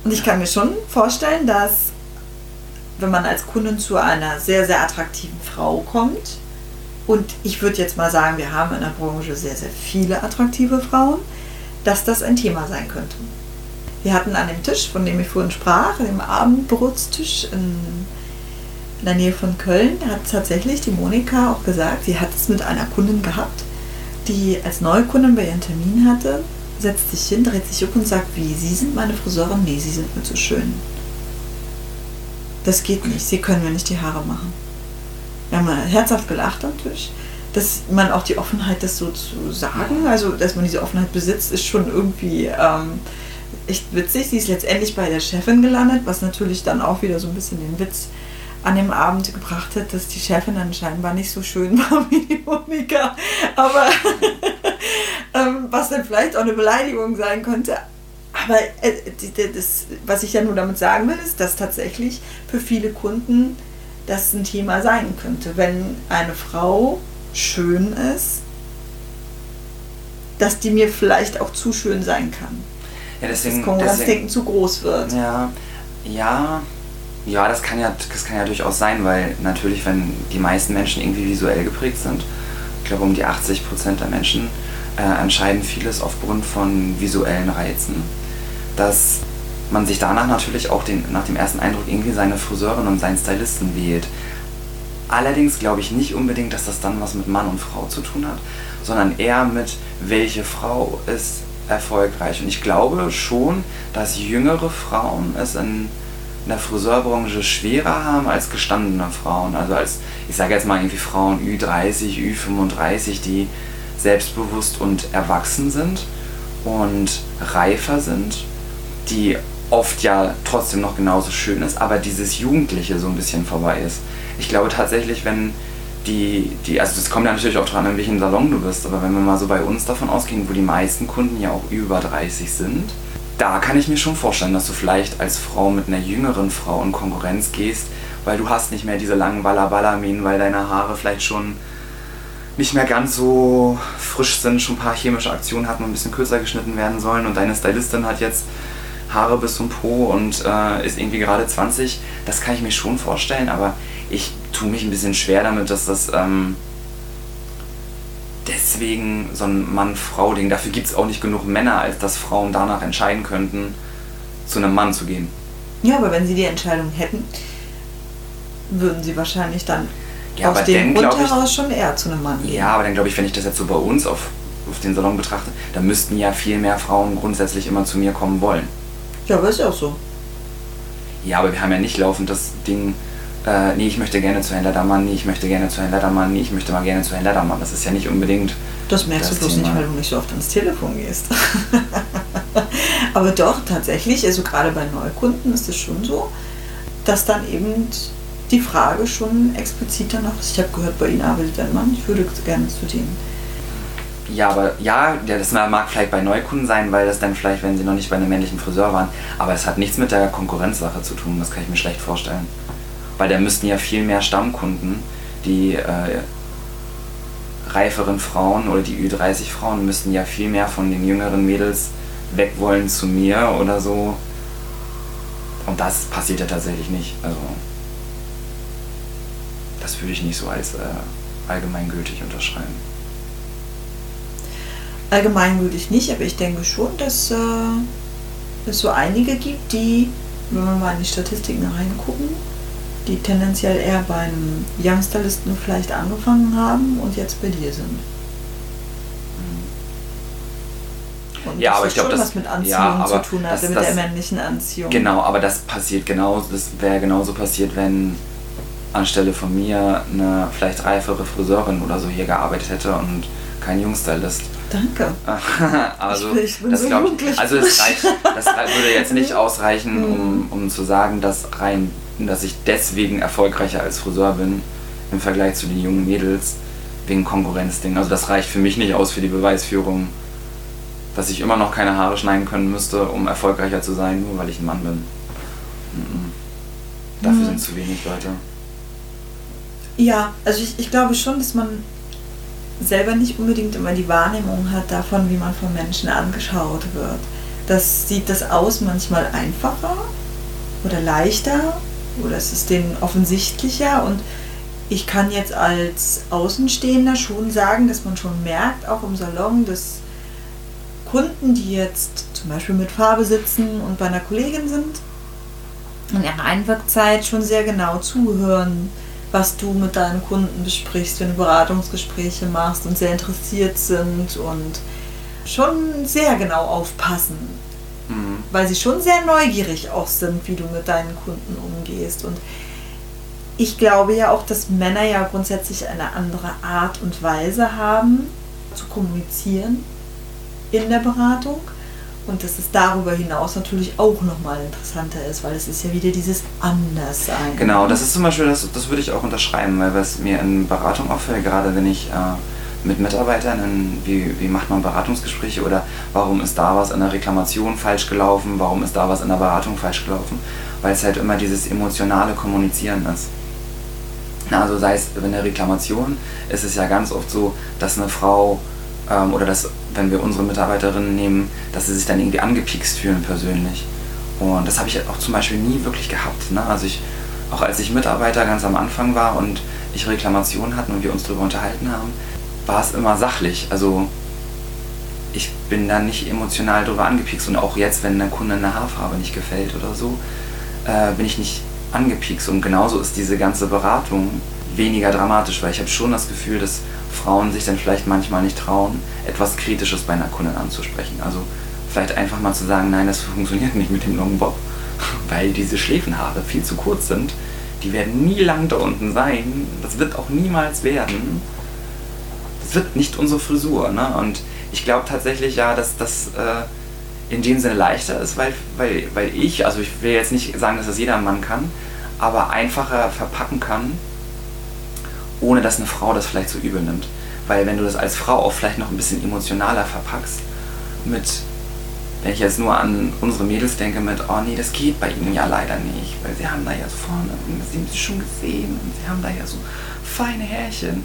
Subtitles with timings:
[0.03, 1.91] Und ich kann mir schon vorstellen, dass
[2.99, 6.37] wenn man als Kundin zu einer sehr, sehr attraktiven Frau kommt,
[7.07, 10.79] und ich würde jetzt mal sagen, wir haben in der Branche sehr, sehr viele attraktive
[10.79, 11.19] Frauen,
[11.83, 13.15] dass das ein Thema sein könnte.
[14.03, 17.73] Wir hatten an dem Tisch, von dem ich vorhin sprach, dem Abendbrotstisch in,
[18.99, 22.61] in der Nähe von Köln, hat tatsächlich die Monika auch gesagt, sie hat es mit
[22.61, 23.63] einer Kundin gehabt,
[24.27, 26.43] die als Neukundin bei ihren Termin hatte,
[26.79, 29.63] setzt sich hin, dreht sich um und sagt, wie, Sie sind meine Friseurin?
[29.65, 30.73] Nee, Sie sind mir zu schön.
[32.65, 34.53] Das geht nicht, Sie können mir nicht die Haare machen.
[35.49, 37.09] Wir haben herzhaft gelacht Tisch
[37.53, 41.51] dass man auch die Offenheit, das so zu sagen, also dass man diese Offenheit besitzt,
[41.51, 42.99] ist schon irgendwie ähm,
[43.67, 44.29] echt witzig.
[44.29, 47.59] Sie ist letztendlich bei der Chefin gelandet, was natürlich dann auch wieder so ein bisschen
[47.59, 48.09] den Witz
[48.61, 52.25] an dem Abend gebracht hat, dass die Chefin dann scheinbar nicht so schön war wie
[52.25, 53.15] die Monika.
[53.55, 53.87] Aber
[55.33, 57.77] ähm, was dann vielleicht auch eine Beleidigung sein könnte.
[58.43, 58.93] Aber äh,
[59.53, 63.57] das, was ich ja nur damit sagen will, ist, dass tatsächlich für viele Kunden
[64.07, 65.55] das ein Thema sein könnte.
[65.55, 66.99] Wenn eine Frau
[67.33, 68.41] schön ist,
[70.39, 72.63] dass die mir vielleicht auch zu schön sein kann.
[73.21, 75.11] Ja, deswegen, das Konkurrenzdenken zu groß wird.
[75.11, 75.51] Ja,
[76.05, 76.61] ja,
[77.25, 81.03] ja, das kann ja, das kann ja durchaus sein, weil natürlich, wenn die meisten Menschen
[81.03, 82.23] irgendwie visuell geprägt sind,
[82.81, 84.47] ich glaube um die 80 Prozent der Menschen
[84.97, 88.01] äh, entscheiden vieles aufgrund von visuellen Reizen,
[88.79, 89.19] dass
[89.71, 93.17] man sich danach natürlich auch den, nach dem ersten Eindruck irgendwie seine Friseurin und seinen
[93.17, 94.07] Stylisten wählt.
[95.09, 98.25] Allerdings glaube ich nicht unbedingt, dass das dann was mit Mann und Frau zu tun
[98.25, 98.39] hat,
[98.83, 102.41] sondern eher mit, welche Frau ist erfolgreich.
[102.41, 105.89] Und ich glaube schon, dass jüngere Frauen es in
[106.47, 109.55] der Friseurbranche schwerer haben als gestandene Frauen.
[109.55, 113.47] Also als, ich sage jetzt mal irgendwie Frauen Ü30, Ü35, die
[113.97, 116.05] selbstbewusst und erwachsen sind
[116.63, 118.45] und reifer sind,
[119.09, 119.37] die
[119.69, 123.99] oft ja trotzdem noch genauso schön ist, aber dieses Jugendliche so ein bisschen vorbei ist.
[124.39, 125.53] Ich glaube tatsächlich, wenn
[126.07, 129.01] die, die also das kommt ja natürlich auch dran, in welchem Salon du bist, aber
[129.03, 131.99] wenn wir mal so bei uns davon ausgehen, wo die meisten Kunden ja auch über
[131.99, 132.89] 30 sind,
[133.37, 136.81] da kann ich mir schon vorstellen, dass du vielleicht als Frau mit einer jüngeren Frau
[136.83, 137.87] in Konkurrenz gehst,
[138.25, 141.55] weil du hast nicht mehr diese langen Walla-Walla-Mähen, weil deine Haare vielleicht schon
[142.57, 146.11] nicht mehr ganz so frisch sind, schon ein paar chemische Aktionen hatten und ein bisschen
[146.11, 148.43] kürzer geschnitten werden sollen und deine Stylistin hat jetzt
[149.13, 151.99] Haare bis zum Po und äh, ist irgendwie gerade 20.
[152.25, 153.73] Das kann ich mir schon vorstellen, aber
[154.09, 156.55] ich tue mich ein bisschen schwer damit, dass das ähm,
[158.47, 160.49] deswegen so ein Mann-Frau-Ding.
[160.49, 163.73] Dafür gibt es auch nicht genug Männer, als dass Frauen danach entscheiden könnten,
[164.47, 165.27] zu einem Mann zu gehen.
[165.83, 167.23] Ja, aber wenn sie die Entscheidung hätten,
[168.71, 169.87] würden sie wahrscheinlich dann
[170.35, 172.53] ja, aus dem Grund heraus schon eher zu einem Mann gehen.
[172.53, 174.27] Ja, aber dann glaube ich, wenn ich das jetzt so bei uns auf,
[174.69, 178.41] auf den Salon betrachte, dann müssten ja viel mehr Frauen grundsätzlich immer zu mir kommen
[178.41, 178.67] wollen.
[179.29, 179.95] Ja, aber ist ja auch so.
[181.23, 182.95] Ja, aber wir haben ja nicht laufend das Ding,
[183.45, 186.33] äh, nee, ich möchte gerne zu Herrn Ledermann, nee, ich möchte gerne zu Herrn Ledermann,
[186.33, 187.59] nee, ich möchte mal gerne zu Herrn Ledermann.
[187.59, 188.55] Das ist ja nicht unbedingt.
[188.89, 189.67] Das merkst das du bloß Thema.
[189.67, 191.25] nicht, weil du nicht so oft ans Telefon gehst.
[193.13, 196.31] Aber doch, tatsächlich, also gerade bei Neukunden ist es schon so,
[197.05, 197.87] dass dann eben
[198.49, 200.53] die Frage schon explizit danach ist.
[200.53, 203.15] Ich habe gehört, bei Ihnen arbeitet ein Mann, ich würde gerne zu denen.
[204.33, 207.83] Ja, aber ja, das mag vielleicht bei Neukunden sein, weil das dann vielleicht, wenn sie
[207.83, 211.15] noch nicht bei einem männlichen Friseur waren, aber es hat nichts mit der Konkurrenzsache zu
[211.15, 212.47] tun, das kann ich mir schlecht vorstellen.
[213.17, 214.99] Weil da müssten ja viel mehr Stammkunden,
[215.45, 216.19] die äh,
[217.69, 221.89] reiferen Frauen oder die Ü30-Frauen müssten ja viel mehr von den jüngeren Mädels
[222.35, 224.15] weg wollen zu mir oder so.
[225.65, 227.15] Und das passiert ja tatsächlich nicht.
[227.23, 227.37] Also
[229.81, 230.77] das würde ich nicht so als äh,
[231.47, 232.75] allgemeingültig unterschreiben.
[235.09, 237.35] Allgemeingültig nicht, aber ich denke schon, dass äh,
[238.67, 240.09] es so einige gibt, die,
[240.51, 242.29] wenn wir mal in die Statistiken reingucken,
[243.07, 247.99] die tendenziell eher beim Youngsterlisten vielleicht angefangen haben und jetzt bei dir sind.
[251.45, 253.53] Und ja, das aber ich glaube, das was mit Anziehung ja, aber zu tun hat,
[253.53, 254.89] das- mit das- der männlichen Anziehung.
[254.91, 258.15] Genau, aber das passiert genau, das wäre genauso passiert, wenn
[258.91, 263.23] anstelle von mir eine vielleicht reifere Friseurin oder so hier gearbeitet hätte und
[263.61, 264.41] kein Jungstylist.
[264.69, 265.11] Danke.
[265.99, 270.03] also, Ich ich bin das so ich, also es reicht, das würde jetzt nicht ausreichen,
[270.03, 274.61] um, um zu sagen, dass rein, dass ich deswegen erfolgreicher als Friseur bin
[275.11, 276.55] im Vergleich zu den jungen Mädels
[277.07, 277.97] wegen Konkurrenzding.
[277.97, 280.07] Also das reicht für mich nicht aus für die Beweisführung,
[281.15, 284.49] dass ich immer noch keine Haare schneiden können müsste, um erfolgreicher zu sein, nur weil
[284.49, 285.03] ich ein Mann bin.
[285.95, 286.31] Mhm.
[287.21, 287.45] Dafür Mhm.
[287.45, 288.29] sind zu wenig Leute.
[289.97, 291.67] Ja, also ich, ich glaube schon, dass man
[292.81, 297.19] selber nicht unbedingt immer die Wahrnehmung hat davon, wie man von Menschen angeschaut wird.
[297.67, 299.97] Das sieht das aus manchmal einfacher
[300.83, 301.77] oder leichter
[302.23, 304.19] oder es ist denen offensichtlicher und
[304.89, 309.99] ich kann jetzt als Außenstehender schon sagen, dass man schon merkt, auch im Salon, dass
[311.11, 314.99] Kunden, die jetzt zum Beispiel mit Farbe sitzen und bei einer Kollegin sind,
[316.11, 318.89] in ihrer Einwirkzeit schon sehr genau zuhören,
[319.31, 324.79] was du mit deinen Kunden besprichst, wenn du Beratungsgespräche machst und sehr interessiert sind und
[325.45, 327.37] schon sehr genau aufpassen,
[328.09, 328.43] Mhm.
[328.51, 332.25] weil sie schon sehr neugierig auch sind, wie du mit deinen Kunden umgehst.
[332.25, 332.37] Und
[333.57, 338.27] ich glaube ja auch, dass Männer ja grundsätzlich eine andere Art und Weise haben
[338.73, 339.83] zu kommunizieren
[340.71, 341.61] in der Beratung.
[342.27, 346.11] Und dass es darüber hinaus natürlich auch nochmal interessanter ist, weil es ist ja wieder
[346.11, 347.55] dieses Anderssein.
[347.57, 350.67] Genau, das ist zum Beispiel, das, das würde ich auch unterschreiben, weil was mir in
[350.67, 352.37] Beratung auffällt, gerade wenn ich äh,
[352.83, 357.11] mit Mitarbeitern, in, wie, wie macht man Beratungsgespräche oder warum ist da was in der
[357.11, 360.39] Reklamation falsch gelaufen, warum ist da was in der Beratung falsch gelaufen,
[360.81, 363.27] weil es halt immer dieses emotionale Kommunizieren ist.
[364.51, 366.17] Also sei es in der Reklamation,
[366.49, 368.59] ist es ja ganz oft so, dass eine Frau
[369.09, 373.21] ähm, oder dass, wenn wir unsere Mitarbeiterinnen nehmen, dass sie sich dann irgendwie angepikst fühlen
[373.21, 373.85] persönlich.
[374.39, 376.51] Und das habe ich auch zum Beispiel nie wirklich gehabt.
[376.51, 376.63] Ne?
[376.65, 377.01] Also ich,
[377.51, 379.61] auch als ich Mitarbeiter ganz am Anfang war und
[379.93, 382.13] ich Reklamationen hatten und wir uns darüber unterhalten haben,
[382.65, 383.67] war es immer sachlich.
[383.69, 384.07] Also
[385.33, 389.17] ich bin da nicht emotional darüber angepikst und auch jetzt, wenn der Kunde eine Haarfarbe
[389.17, 390.17] nicht gefällt oder so,
[390.85, 392.49] äh, bin ich nicht angepikst.
[392.49, 394.41] Und genauso ist diese ganze Beratung
[394.79, 396.79] weniger dramatisch, weil ich habe schon das Gefühl, dass
[397.11, 401.19] Frauen sich dann vielleicht manchmal nicht trauen, etwas Kritisches bei einer Kundin anzusprechen.
[401.23, 401.43] Also
[401.91, 404.55] vielleicht einfach mal zu sagen, nein, das funktioniert nicht mit dem Long Bob,
[405.29, 407.33] weil diese Schläfenhaare viel zu kurz sind.
[407.83, 409.67] Die werden nie lang da unten sein.
[409.83, 411.41] Das wird auch niemals werden.
[412.63, 413.89] Das wird nicht unsere Frisur.
[413.89, 414.15] Ne?
[414.17, 419.07] Und ich glaube tatsächlich ja, dass das äh, in dem Sinne leichter ist, weil, weil,
[419.13, 421.71] weil ich, also ich will jetzt nicht sagen, dass das jeder Mann kann,
[422.17, 423.91] aber einfacher verpacken kann,
[425.41, 427.07] ohne dass eine Frau das vielleicht so übel nimmt.
[427.47, 430.39] Weil wenn du das als Frau auch vielleicht noch ein bisschen emotionaler verpackst,
[431.05, 431.23] mit,
[432.23, 435.33] wenn ich jetzt nur an unsere Mädels denke, mit, oh nee, das geht bei ihnen
[435.33, 437.29] ja leider nicht, weil sie haben da ja so vorne,
[437.71, 439.57] sie haben sie schon gesehen, und sie haben da ja so
[440.03, 441.03] feine Härchen,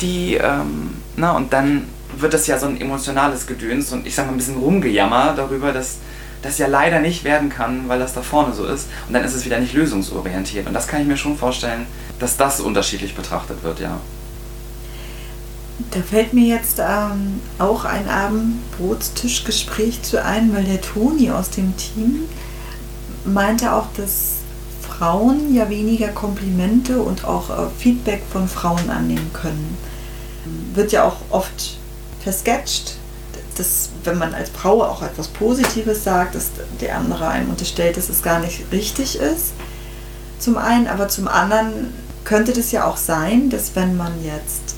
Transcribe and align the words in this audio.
die, 0.00 0.34
ähm, 0.34 0.96
na, 1.16 1.32
und 1.32 1.52
dann 1.52 1.84
wird 2.16 2.34
das 2.34 2.46
ja 2.46 2.58
so 2.58 2.66
ein 2.66 2.80
emotionales 2.80 3.46
Gedöns 3.46 3.92
und 3.92 4.06
ich 4.06 4.14
sag 4.14 4.26
mal 4.26 4.32
ein 4.32 4.38
bisschen 4.38 4.56
rumgejammer 4.56 5.34
darüber, 5.36 5.72
dass 5.72 5.98
das 6.42 6.58
ja 6.58 6.66
leider 6.66 7.00
nicht 7.00 7.24
werden 7.24 7.48
kann, 7.48 7.88
weil 7.88 7.98
das 7.98 8.14
da 8.14 8.22
vorne 8.22 8.54
so 8.54 8.64
ist. 8.66 8.88
Und 9.06 9.14
dann 9.14 9.24
ist 9.24 9.34
es 9.34 9.44
wieder 9.44 9.58
nicht 9.58 9.74
lösungsorientiert. 9.74 10.66
Und 10.66 10.74
das 10.74 10.86
kann 10.86 11.00
ich 11.00 11.06
mir 11.06 11.16
schon 11.16 11.36
vorstellen, 11.36 11.86
dass 12.18 12.36
das 12.36 12.60
unterschiedlich 12.60 13.14
betrachtet 13.14 13.62
wird, 13.62 13.80
ja. 13.80 13.98
Da 15.92 16.00
fällt 16.00 16.32
mir 16.32 16.46
jetzt 16.46 16.80
ähm, 16.80 17.40
auch 17.58 17.84
ein 17.84 18.08
Abendbrotstischgespräch 18.08 20.02
zu 20.02 20.22
ein, 20.22 20.52
weil 20.54 20.64
der 20.64 20.80
Toni 20.80 21.30
aus 21.30 21.50
dem 21.50 21.76
Team 21.76 22.28
meinte 23.24 23.72
auch, 23.72 23.86
dass 23.96 24.38
Frauen 24.82 25.54
ja 25.54 25.70
weniger 25.70 26.08
Komplimente 26.08 27.00
und 27.00 27.24
auch 27.24 27.50
äh, 27.50 27.68
Feedback 27.78 28.22
von 28.32 28.48
Frauen 28.48 28.90
annehmen 28.90 29.30
können. 29.32 29.78
Wird 30.74 30.90
ja 30.90 31.04
auch 31.04 31.18
oft 31.30 31.78
versketcht, 32.20 32.97
dass 33.58 33.90
wenn 34.04 34.18
man 34.18 34.34
als 34.34 34.50
Frau 34.50 34.82
auch 34.82 35.02
etwas 35.02 35.28
Positives 35.28 36.04
sagt, 36.04 36.34
dass 36.34 36.50
der 36.80 36.96
andere 36.96 37.28
einem 37.28 37.50
unterstellt, 37.50 37.96
dass 37.96 38.08
es 38.08 38.22
gar 38.22 38.40
nicht 38.40 38.64
richtig 38.72 39.18
ist. 39.18 39.52
Zum 40.38 40.56
einen, 40.56 40.86
aber 40.86 41.08
zum 41.08 41.28
anderen 41.28 41.92
könnte 42.24 42.52
das 42.52 42.72
ja 42.72 42.86
auch 42.86 42.96
sein, 42.96 43.50
dass 43.50 43.74
wenn 43.74 43.96
man 43.96 44.12
jetzt 44.24 44.76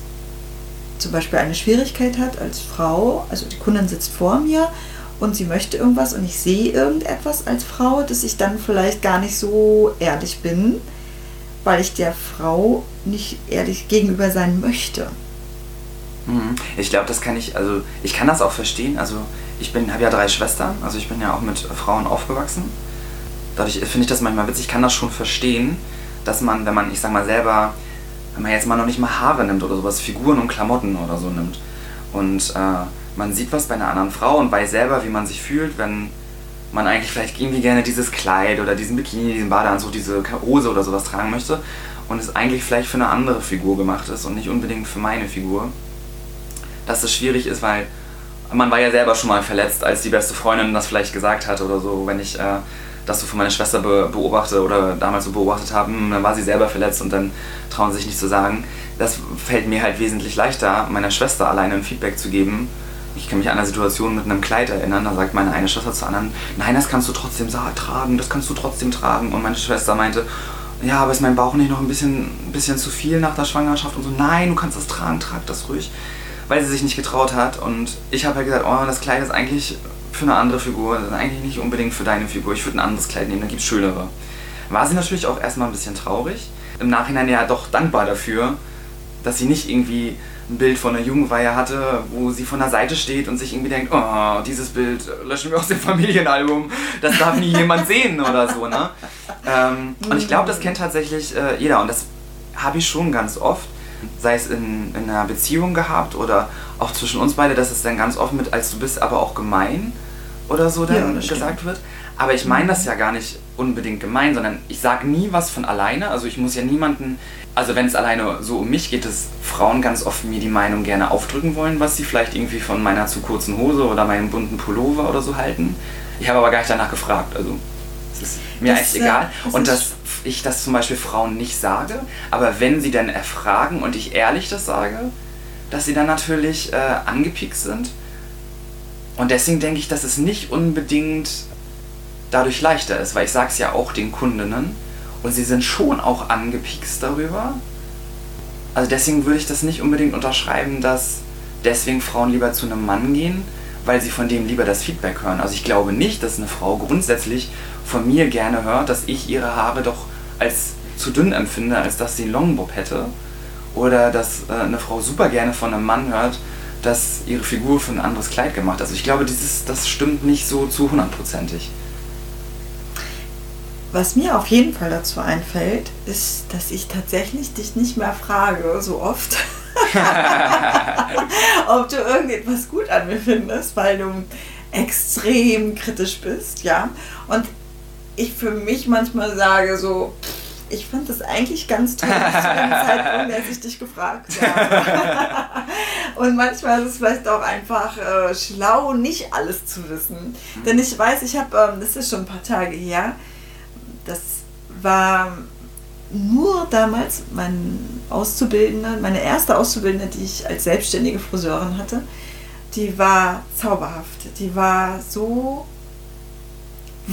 zum 0.98 1.12
Beispiel 1.12 1.38
eine 1.38 1.54
Schwierigkeit 1.54 2.18
hat 2.18 2.38
als 2.40 2.60
Frau, 2.60 3.26
also 3.28 3.46
die 3.46 3.58
Kundin 3.58 3.88
sitzt 3.88 4.12
vor 4.12 4.38
mir 4.40 4.68
und 5.18 5.34
sie 5.34 5.44
möchte 5.44 5.76
irgendwas 5.76 6.12
und 6.12 6.24
ich 6.24 6.38
sehe 6.38 6.72
irgendetwas 6.72 7.46
als 7.46 7.64
Frau, 7.64 8.02
dass 8.02 8.22
ich 8.22 8.36
dann 8.36 8.58
vielleicht 8.58 9.02
gar 9.02 9.18
nicht 9.18 9.36
so 9.36 9.94
ehrlich 9.98 10.40
bin, 10.40 10.80
weil 11.64 11.80
ich 11.80 11.94
der 11.94 12.12
Frau 12.12 12.84
nicht 13.04 13.38
ehrlich 13.48 13.88
gegenüber 13.88 14.30
sein 14.30 14.60
möchte. 14.60 15.08
Mhm. 16.26 16.56
Ich 16.76 16.90
glaube, 16.90 17.06
das 17.06 17.20
kann 17.20 17.36
ich, 17.36 17.56
also 17.56 17.82
ich 18.02 18.14
kann 18.14 18.26
das 18.26 18.42
auch 18.42 18.52
verstehen. 18.52 18.98
Also 18.98 19.16
ich 19.58 19.74
habe 19.74 20.02
ja 20.02 20.10
drei 20.10 20.28
Schwestern, 20.28 20.74
also 20.82 20.98
ich 20.98 21.08
bin 21.08 21.20
ja 21.20 21.34
auch 21.34 21.40
mit 21.40 21.58
Frauen 21.58 22.06
aufgewachsen. 22.06 22.64
Dadurch 23.56 23.78
finde 23.80 24.00
ich 24.00 24.06
das 24.06 24.20
manchmal 24.20 24.46
witzig, 24.46 24.66
ich 24.66 24.70
kann 24.70 24.82
das 24.82 24.92
schon 24.92 25.10
verstehen, 25.10 25.76
dass 26.24 26.40
man, 26.40 26.64
wenn 26.64 26.74
man, 26.74 26.90
ich 26.92 27.00
sag 27.00 27.12
mal 27.12 27.24
selber, 27.24 27.74
wenn 28.34 28.42
man 28.42 28.52
jetzt 28.52 28.66
mal 28.66 28.76
noch 28.76 28.86
nicht 28.86 28.98
mal 28.98 29.20
Haare 29.20 29.44
nimmt 29.44 29.62
oder 29.62 29.76
sowas, 29.76 30.00
Figuren 30.00 30.38
und 30.38 30.48
Klamotten 30.48 30.96
oder 30.96 31.18
so 31.18 31.28
nimmt 31.28 31.58
und 32.12 32.50
äh, 32.54 32.86
man 33.16 33.34
sieht 33.34 33.52
was 33.52 33.66
bei 33.66 33.74
einer 33.74 33.88
anderen 33.88 34.10
Frau 34.10 34.38
und 34.38 34.50
weiß 34.50 34.70
selber, 34.70 35.04
wie 35.04 35.08
man 35.08 35.26
sich 35.26 35.42
fühlt, 35.42 35.76
wenn 35.78 36.10
man 36.72 36.86
eigentlich 36.86 37.10
vielleicht 37.10 37.40
irgendwie 37.40 37.60
gerne 37.60 37.82
dieses 37.82 38.12
Kleid 38.12 38.60
oder 38.60 38.74
diesen 38.74 38.96
Bikini, 38.96 39.34
diesen 39.34 39.50
Badeanzug, 39.50 39.92
diese 39.92 40.22
Hose 40.42 40.70
oder 40.70 40.84
sowas 40.84 41.04
tragen 41.04 41.30
möchte 41.30 41.60
und 42.08 42.20
es 42.20 42.34
eigentlich 42.34 42.62
vielleicht 42.62 42.88
für 42.88 42.96
eine 42.96 43.08
andere 43.08 43.40
Figur 43.40 43.76
gemacht 43.76 44.08
ist 44.08 44.24
und 44.24 44.36
nicht 44.36 44.48
unbedingt 44.48 44.86
für 44.86 45.00
meine 45.00 45.26
Figur, 45.26 45.68
dass 46.90 47.02
das 47.02 47.14
schwierig 47.14 47.46
ist, 47.46 47.62
weil 47.62 47.86
man 48.52 48.70
war 48.70 48.80
ja 48.80 48.90
selber 48.90 49.14
schon 49.14 49.28
mal 49.28 49.42
verletzt, 49.42 49.84
als 49.84 50.02
die 50.02 50.08
beste 50.08 50.34
Freundin 50.34 50.74
das 50.74 50.88
vielleicht 50.88 51.12
gesagt 51.12 51.46
hat 51.46 51.60
oder 51.60 51.78
so, 51.78 52.04
wenn 52.06 52.18
ich 52.18 52.38
äh, 52.38 52.58
das 53.06 53.20
so 53.20 53.26
von 53.26 53.38
meiner 53.38 53.50
Schwester 53.50 53.80
be 53.80 54.08
beobachte 54.10 54.62
oder 54.62 54.96
damals 54.98 55.24
so 55.24 55.30
beobachtet 55.30 55.72
habe, 55.72 55.92
dann 55.92 56.22
war 56.22 56.34
sie 56.34 56.42
selber 56.42 56.68
verletzt 56.68 57.00
und 57.00 57.12
dann 57.12 57.30
trauen 57.70 57.92
sie 57.92 57.98
sich 57.98 58.06
nicht 58.06 58.18
zu 58.18 58.28
sagen. 58.28 58.64
Das 58.98 59.18
fällt 59.44 59.68
mir 59.68 59.82
halt 59.82 59.98
wesentlich 59.98 60.36
leichter, 60.36 60.88
meiner 60.90 61.10
Schwester 61.10 61.48
alleine 61.48 61.74
ein 61.74 61.84
Feedback 61.84 62.18
zu 62.18 62.28
geben. 62.28 62.68
Ich 63.16 63.28
kann 63.28 63.38
mich 63.38 63.50
an 63.50 63.58
eine 63.58 63.66
Situation 63.66 64.16
mit 64.16 64.24
einem 64.24 64.40
Kleid 64.40 64.70
erinnern, 64.70 65.04
da 65.04 65.14
sagt 65.14 65.32
meine 65.32 65.52
eine 65.52 65.68
Schwester 65.68 65.92
zur 65.92 66.08
anderen, 66.08 66.32
nein, 66.56 66.74
das 66.74 66.88
kannst 66.88 67.08
du 67.08 67.12
trotzdem 67.12 67.48
tragen, 67.48 68.18
das 68.18 68.28
kannst 68.28 68.50
du 68.50 68.54
trotzdem 68.54 68.90
tragen. 68.90 69.32
Und 69.32 69.42
meine 69.42 69.56
Schwester 69.56 69.94
meinte, 69.94 70.26
ja, 70.82 71.00
aber 71.00 71.12
ist 71.12 71.20
mein 71.20 71.36
Bauch 71.36 71.54
nicht 71.54 71.70
noch 71.70 71.80
ein 71.80 71.88
bisschen, 71.88 72.30
bisschen 72.52 72.78
zu 72.78 72.90
viel 72.90 73.20
nach 73.20 73.34
der 73.34 73.44
Schwangerschaft? 73.44 73.96
Und 73.96 74.04
so, 74.04 74.10
nein, 74.10 74.48
du 74.48 74.54
kannst 74.54 74.76
das 74.76 74.86
tragen, 74.86 75.20
trag 75.20 75.46
das 75.46 75.68
ruhig 75.68 75.90
weil 76.50 76.64
sie 76.64 76.72
sich 76.72 76.82
nicht 76.82 76.96
getraut 76.96 77.32
hat. 77.32 77.58
Und 77.60 77.96
ich 78.10 78.26
habe 78.26 78.34
halt 78.34 78.46
gesagt, 78.46 78.64
oh, 78.66 78.84
das 78.84 79.00
Kleid 79.00 79.22
ist 79.22 79.30
eigentlich 79.30 79.78
für 80.10 80.24
eine 80.24 80.34
andere 80.34 80.58
Figur, 80.58 80.96
das 80.96 81.06
ist 81.06 81.12
eigentlich 81.12 81.44
nicht 81.44 81.58
unbedingt 81.60 81.94
für 81.94 82.02
deine 82.02 82.26
Figur. 82.26 82.52
Ich 82.54 82.66
würde 82.66 82.78
ein 82.78 82.80
anderes 82.80 83.06
Kleid 83.06 83.28
nehmen, 83.28 83.40
da 83.40 83.46
gibt 83.46 83.60
es 83.60 83.66
schönere. 83.66 84.08
War 84.68 84.84
sie 84.84 84.94
natürlich 84.94 85.26
auch 85.26 85.40
erstmal 85.40 85.68
ein 85.68 85.72
bisschen 85.72 85.94
traurig. 85.94 86.50
Im 86.80 86.90
Nachhinein 86.90 87.28
ja 87.28 87.46
doch 87.46 87.68
dankbar 87.70 88.04
dafür, 88.04 88.54
dass 89.22 89.38
sie 89.38 89.44
nicht 89.44 89.70
irgendwie 89.70 90.16
ein 90.48 90.58
Bild 90.58 90.76
von 90.76 90.96
einer 90.96 91.04
Jugendweihe 91.04 91.54
hatte, 91.54 92.02
wo 92.10 92.32
sie 92.32 92.44
von 92.44 92.58
der 92.58 92.68
Seite 92.68 92.96
steht 92.96 93.28
und 93.28 93.38
sich 93.38 93.52
irgendwie 93.52 93.70
denkt, 93.70 93.92
oh, 93.94 94.42
dieses 94.44 94.70
Bild 94.70 95.04
löschen 95.24 95.52
wir 95.52 95.58
aus 95.58 95.68
dem 95.68 95.78
Familienalbum, 95.78 96.68
das 97.00 97.16
darf 97.16 97.36
nie 97.36 97.54
jemand 97.56 97.86
sehen 97.86 98.20
oder 98.20 98.52
so. 98.52 98.66
Ne? 98.66 98.90
Ähm, 99.46 99.94
und 100.08 100.18
ich 100.18 100.26
glaube, 100.26 100.48
das 100.48 100.58
kennt 100.58 100.78
tatsächlich 100.78 101.36
äh, 101.36 101.58
jeder 101.60 101.80
und 101.80 101.86
das 101.86 102.06
habe 102.56 102.78
ich 102.78 102.88
schon 102.88 103.12
ganz 103.12 103.38
oft 103.38 103.68
sei 104.20 104.34
es 104.34 104.48
in, 104.48 104.94
in 104.94 105.10
einer 105.10 105.24
Beziehung 105.24 105.74
gehabt 105.74 106.14
oder 106.14 106.48
auch 106.78 106.92
zwischen 106.92 107.20
uns 107.20 107.34
beide, 107.34 107.54
dass 107.54 107.70
es 107.70 107.82
dann 107.82 107.96
ganz 107.96 108.16
oft 108.16 108.32
mit, 108.32 108.52
als 108.52 108.70
du 108.70 108.78
bist, 108.78 109.02
aber 109.02 109.20
auch 109.20 109.34
gemein 109.34 109.92
oder 110.48 110.70
so 110.70 110.84
dann 110.84 111.20
ja, 111.20 111.28
gesagt 111.28 111.64
wird. 111.64 111.80
Aber 112.16 112.34
ich 112.34 112.44
meine 112.44 112.68
das 112.68 112.84
ja 112.84 112.94
gar 112.94 113.12
nicht 113.12 113.38
unbedingt 113.56 114.00
gemein, 114.00 114.34
sondern 114.34 114.58
ich 114.68 114.80
sage 114.80 115.06
nie 115.06 115.28
was 115.30 115.48
von 115.48 115.64
alleine. 115.64 116.10
Also 116.10 116.26
ich 116.26 116.36
muss 116.36 116.54
ja 116.54 116.62
niemanden, 116.62 117.18
also 117.54 117.74
wenn 117.74 117.86
es 117.86 117.94
alleine 117.94 118.42
so 118.42 118.58
um 118.58 118.68
mich 118.68 118.90
geht, 118.90 119.06
dass 119.06 119.28
Frauen 119.42 119.80
ganz 119.80 120.04
oft 120.04 120.24
mir 120.24 120.40
die 120.40 120.48
Meinung 120.48 120.82
gerne 120.82 121.10
aufdrücken 121.10 121.54
wollen, 121.54 121.80
was 121.80 121.96
sie 121.96 122.04
vielleicht 122.04 122.34
irgendwie 122.34 122.60
von 122.60 122.82
meiner 122.82 123.06
zu 123.06 123.20
kurzen 123.20 123.56
Hose 123.56 123.86
oder 123.86 124.04
meinem 124.04 124.30
bunten 124.30 124.58
Pullover 124.58 125.08
oder 125.08 125.22
so 125.22 125.36
halten. 125.36 125.74
Ich 126.20 126.28
habe 126.28 126.38
aber 126.38 126.50
gar 126.50 126.58
nicht 126.58 126.70
danach 126.70 126.90
gefragt. 126.90 127.34
Also 127.36 127.58
es 128.12 128.22
ist 128.22 128.38
mir 128.60 128.72
das, 128.72 128.80
eigentlich 128.80 129.02
egal. 129.02 129.30
Das 129.44 129.54
Und 129.54 129.68
das 129.68 129.92
ich 130.24 130.42
das 130.42 130.64
zum 130.64 130.72
Beispiel 130.72 130.96
Frauen 130.96 131.36
nicht 131.36 131.58
sage, 131.58 132.00
aber 132.30 132.60
wenn 132.60 132.80
sie 132.80 132.90
dann 132.90 133.08
erfragen 133.08 133.82
und 133.82 133.96
ich 133.96 134.14
ehrlich 134.14 134.48
das 134.48 134.66
sage, 134.66 135.10
dass 135.70 135.84
sie 135.84 135.94
dann 135.94 136.06
natürlich 136.06 136.72
äh, 136.72 136.76
angepiekst 136.76 137.64
sind. 137.64 137.90
Und 139.16 139.30
deswegen 139.30 139.60
denke 139.60 139.78
ich, 139.78 139.88
dass 139.88 140.04
es 140.04 140.18
nicht 140.18 140.50
unbedingt 140.50 141.30
dadurch 142.30 142.60
leichter 142.60 142.98
ist, 142.98 143.14
weil 143.14 143.24
ich 143.24 143.32
sage 143.32 143.48
es 143.50 143.58
ja 143.58 143.72
auch 143.72 143.92
den 143.92 144.12
Kundinnen 144.12 144.74
und 145.22 145.32
sie 145.32 145.44
sind 145.44 145.62
schon 145.62 146.00
auch 146.00 146.28
angepiekst 146.28 147.02
darüber. 147.02 147.54
Also 148.74 148.88
deswegen 148.88 149.26
würde 149.26 149.38
ich 149.38 149.46
das 149.46 149.62
nicht 149.62 149.82
unbedingt 149.82 150.14
unterschreiben, 150.14 150.80
dass 150.80 151.18
deswegen 151.64 152.00
Frauen 152.00 152.30
lieber 152.30 152.52
zu 152.52 152.66
einem 152.66 152.86
Mann 152.86 153.12
gehen, 153.12 153.42
weil 153.84 154.00
sie 154.00 154.10
von 154.10 154.28
dem 154.28 154.46
lieber 154.46 154.64
das 154.64 154.82
Feedback 154.82 155.22
hören. 155.22 155.40
Also 155.40 155.54
ich 155.54 155.64
glaube 155.64 155.92
nicht, 155.92 156.22
dass 156.22 156.38
eine 156.38 156.46
Frau 156.46 156.76
grundsätzlich 156.76 157.50
von 157.84 158.06
mir 158.06 158.28
gerne 158.28 158.62
hört, 158.62 158.88
dass 158.88 159.04
ich 159.06 159.28
ihre 159.28 159.56
Haare 159.56 159.82
doch 159.82 160.06
als 160.40 160.72
zu 160.96 161.10
dünn 161.10 161.32
empfinde, 161.32 161.78
als 161.78 161.96
dass 161.96 162.16
sie 162.16 162.24
einen 162.24 162.32
Longbob 162.32 162.74
hätte. 162.74 163.06
Oder 163.74 164.10
dass 164.10 164.48
äh, 164.48 164.52
eine 164.52 164.78
Frau 164.78 165.00
super 165.00 165.28
gerne 165.28 165.52
von 165.54 165.72
einem 165.72 165.84
Mann 165.84 166.12
hört, 166.12 166.38
dass 166.82 167.20
ihre 167.26 167.44
Figur 167.44 167.78
für 167.78 167.92
ein 167.92 168.00
anderes 168.00 168.30
Kleid 168.30 168.54
gemacht 168.54 168.76
ist. 168.76 168.82
Also 168.82 168.94
ich 168.94 169.04
glaube, 169.04 169.24
dieses, 169.24 169.64
das 169.64 169.88
stimmt 169.88 170.24
nicht 170.24 170.48
so 170.48 170.66
zu 170.66 170.90
hundertprozentig. 170.90 171.70
Was 173.92 174.16
mir 174.16 174.38
auf 174.38 174.46
jeden 174.46 174.72
Fall 174.72 174.90
dazu 174.90 175.20
einfällt, 175.20 175.90
ist, 176.06 176.44
dass 176.52 176.70
ich 176.70 176.86
tatsächlich 176.86 177.54
dich 177.54 177.74
nicht 177.74 177.96
mehr 177.96 178.12
frage, 178.12 178.80
so 178.80 179.02
oft, 179.02 179.36
ob 181.66 181.88
du 181.88 181.96
irgendetwas 181.96 182.68
gut 182.68 182.88
an 182.88 183.08
mir 183.08 183.18
findest, 183.18 183.76
weil 183.76 183.98
du 183.98 184.12
extrem 184.70 185.74
kritisch 185.74 186.20
bist, 186.20 186.62
ja. 186.62 186.90
Und 187.26 187.46
ich 188.20 188.32
für 188.32 188.50
mich 188.50 188.86
manchmal 188.86 189.34
sage 189.36 189.76
so, 189.78 190.14
ich 190.68 190.86
fand 190.86 191.08
das 191.08 191.20
eigentlich 191.20 191.66
ganz 191.66 191.96
toll 191.96 192.08
zu 192.08 192.14
dem 192.14 192.70
Zeitpunkt, 192.86 193.34
als 193.34 193.48
ich 193.50 193.60
dich 193.60 193.78
gefragt 193.78 194.40
habe. 194.40 195.64
und 196.16 196.36
manchmal 196.36 196.82
ist 196.82 196.92
es 196.92 196.96
vielleicht 196.98 197.26
auch 197.26 197.42
einfach 197.42 197.96
äh, 197.98 198.34
schlau, 198.34 198.92
nicht 198.92 199.32
alles 199.32 199.66
zu 199.66 199.88
wissen. 199.88 200.36
Mhm. 200.54 200.64
Denn 200.64 200.78
ich 200.78 200.96
weiß, 200.96 201.22
ich 201.22 201.36
habe, 201.36 201.72
ähm, 201.72 201.80
das 201.80 201.96
ist 201.96 202.10
schon 202.10 202.20
ein 202.20 202.26
paar 202.26 202.42
Tage 202.42 202.76
her, 202.76 203.16
das 204.04 204.20
war 204.80 205.38
nur 206.12 206.66
damals 206.70 207.22
mein 207.32 208.02
Auszubildende, 208.08 208.98
meine 209.00 209.22
erste 209.22 209.56
Auszubildende, 209.56 210.06
die 210.06 210.24
ich 210.24 210.48
als 210.48 210.64
selbstständige 210.64 211.18
Friseurin 211.18 211.78
hatte, 211.78 212.02
die 212.74 212.96
war 212.96 213.42
zauberhaft. 213.56 214.38
Die 214.38 214.54
war 214.54 215.00
so 215.00 215.66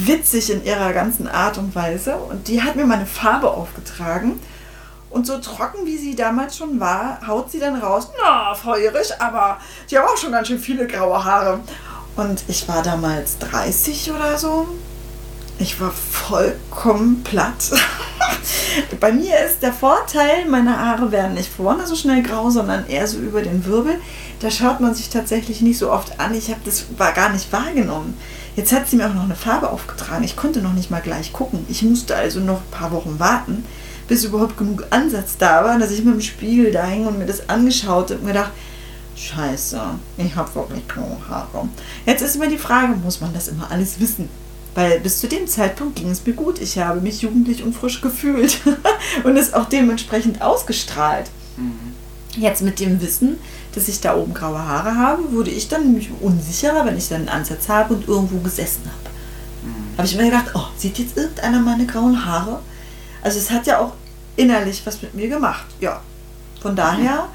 witzig 0.05 0.51
in 0.51 0.63
ihrer 0.63 0.93
ganzen 0.93 1.27
Art 1.27 1.57
und 1.57 1.75
Weise. 1.75 2.15
Und 2.15 2.47
die 2.47 2.61
hat 2.61 2.75
mir 2.75 2.85
meine 2.85 3.05
Farbe 3.05 3.49
aufgetragen. 3.49 4.39
Und 5.09 5.25
so 5.25 5.37
trocken 5.37 5.85
wie 5.85 5.97
sie 5.97 6.15
damals 6.15 6.57
schon 6.57 6.79
war, 6.79 7.25
haut 7.25 7.49
sie 7.49 7.59
dann 7.59 7.75
raus, 7.75 8.09
na, 8.19 8.53
Erich, 8.75 9.19
aber 9.19 9.57
die 9.89 9.97
haben 9.97 10.07
auch 10.07 10.17
schon 10.17 10.33
ganz 10.33 10.47
schön 10.47 10.59
viele 10.59 10.85
graue 10.85 11.23
Haare. 11.23 11.59
Und 12.17 12.43
ich 12.47 12.67
war 12.67 12.83
damals 12.83 13.37
30 13.39 14.11
oder 14.11 14.37
so. 14.37 14.67
Ich 15.59 15.79
war 15.79 15.91
vollkommen 15.91 17.23
platt. 17.23 17.71
Bei 18.99 19.11
mir 19.11 19.39
ist 19.39 19.63
der 19.63 19.73
Vorteil, 19.73 20.45
meine 20.47 20.77
Haare 20.77 21.11
werden 21.11 21.33
nicht 21.33 21.51
vorne 21.51 21.87
so 21.87 21.95
schnell 21.95 22.21
grau, 22.21 22.49
sondern 22.49 22.87
eher 22.87 23.07
so 23.07 23.17
über 23.17 23.41
den 23.41 23.65
Wirbel. 23.65 23.99
Da 24.39 24.51
schaut 24.51 24.81
man 24.81 24.93
sich 24.93 25.09
tatsächlich 25.09 25.61
nicht 25.61 25.79
so 25.79 25.91
oft 25.91 26.19
an. 26.19 26.35
Ich 26.35 26.49
habe 26.49 26.59
das 26.63 26.85
war 26.97 27.11
gar 27.13 27.29
nicht 27.29 27.51
wahrgenommen. 27.51 28.17
Jetzt 28.57 28.73
hat 28.73 28.89
sie 28.89 28.95
mir 28.95 29.07
auch 29.07 29.13
noch 29.13 29.25
eine 29.25 29.35
Farbe 29.35 29.69
aufgetragen. 29.69 30.23
Ich 30.23 30.35
konnte 30.35 30.63
noch 30.63 30.73
nicht 30.73 30.89
mal 30.89 30.99
gleich 30.99 31.31
gucken. 31.31 31.63
Ich 31.69 31.83
musste 31.83 32.15
also 32.15 32.39
noch 32.39 32.57
ein 32.57 32.71
paar 32.71 32.91
Wochen 32.91 33.19
warten, 33.19 33.63
bis 34.07 34.23
überhaupt 34.23 34.57
genug 34.57 34.87
Ansatz 34.89 35.37
da 35.37 35.63
war, 35.63 35.77
dass 35.77 35.91
ich 35.91 36.03
mit 36.03 36.15
dem 36.15 36.21
Spiegel 36.21 36.71
da 36.71 36.83
hing 36.83 37.05
und 37.05 37.19
mir 37.19 37.27
das 37.27 37.49
angeschaut 37.49 38.09
und 38.09 38.23
mir 38.23 38.29
gedacht, 38.29 38.51
Scheiße, 39.15 39.79
ich 40.17 40.35
habe 40.35 40.55
wirklich 40.55 40.87
graue 40.87 41.17
Haare. 41.29 41.69
Jetzt 42.07 42.23
ist 42.23 42.35
immer 42.35 42.47
die 42.47 42.57
Frage, 42.57 42.95
muss 42.95 43.21
man 43.21 43.31
das 43.31 43.47
immer 43.47 43.69
alles 43.69 43.99
wissen? 43.99 44.27
Weil 44.73 45.01
bis 45.01 45.19
zu 45.19 45.27
dem 45.27 45.45
Zeitpunkt 45.45 45.95
ging 45.95 46.09
es 46.09 46.25
mir 46.25 46.33
gut. 46.33 46.59
Ich 46.59 46.79
habe 46.79 46.99
mich 46.99 47.21
jugendlich 47.21 47.61
und 47.63 47.75
frisch 47.75 48.01
gefühlt 48.01 48.57
und 49.23 49.37
es 49.37 49.53
auch 49.53 49.65
dementsprechend 49.65 50.41
ausgestrahlt. 50.41 51.29
Mhm. 51.57 51.93
Jetzt 52.35 52.63
mit 52.63 52.79
dem 52.79 53.01
Wissen, 53.01 53.37
dass 53.77 53.87
ich 53.87 54.01
da 54.01 54.15
oben 54.15 54.33
graue 54.33 54.59
Haare 54.59 54.95
habe, 54.95 55.31
wurde 55.31 55.51
ich 55.51 55.67
dann 55.67 55.83
nämlich 55.83 56.09
unsicherer, 56.19 56.85
wenn 56.85 56.97
ich 56.97 57.09
dann 57.09 57.21
einen 57.21 57.29
Ansatz 57.29 57.69
habe 57.69 57.93
und 57.93 58.07
irgendwo 58.07 58.39
gesessen 58.39 58.83
habe. 58.85 59.09
Mhm. 59.63 59.97
Habe 59.97 60.07
ich 60.07 60.15
mir 60.17 60.25
gedacht, 60.25 60.51
oh, 60.55 60.65
sieht 60.77 60.97
jetzt 60.97 61.15
irgendeiner 61.15 61.59
meine 61.59 61.85
grauen 61.85 62.25
Haare? 62.25 62.59
Also 63.21 63.37
es 63.37 63.51
hat 63.51 63.67
ja 63.67 63.79
auch 63.79 63.93
innerlich 64.35 64.81
was 64.85 65.01
mit 65.01 65.13
mir 65.13 65.27
gemacht. 65.27 65.65
Ja, 65.79 66.01
von 66.61 66.75
daher 66.75 67.27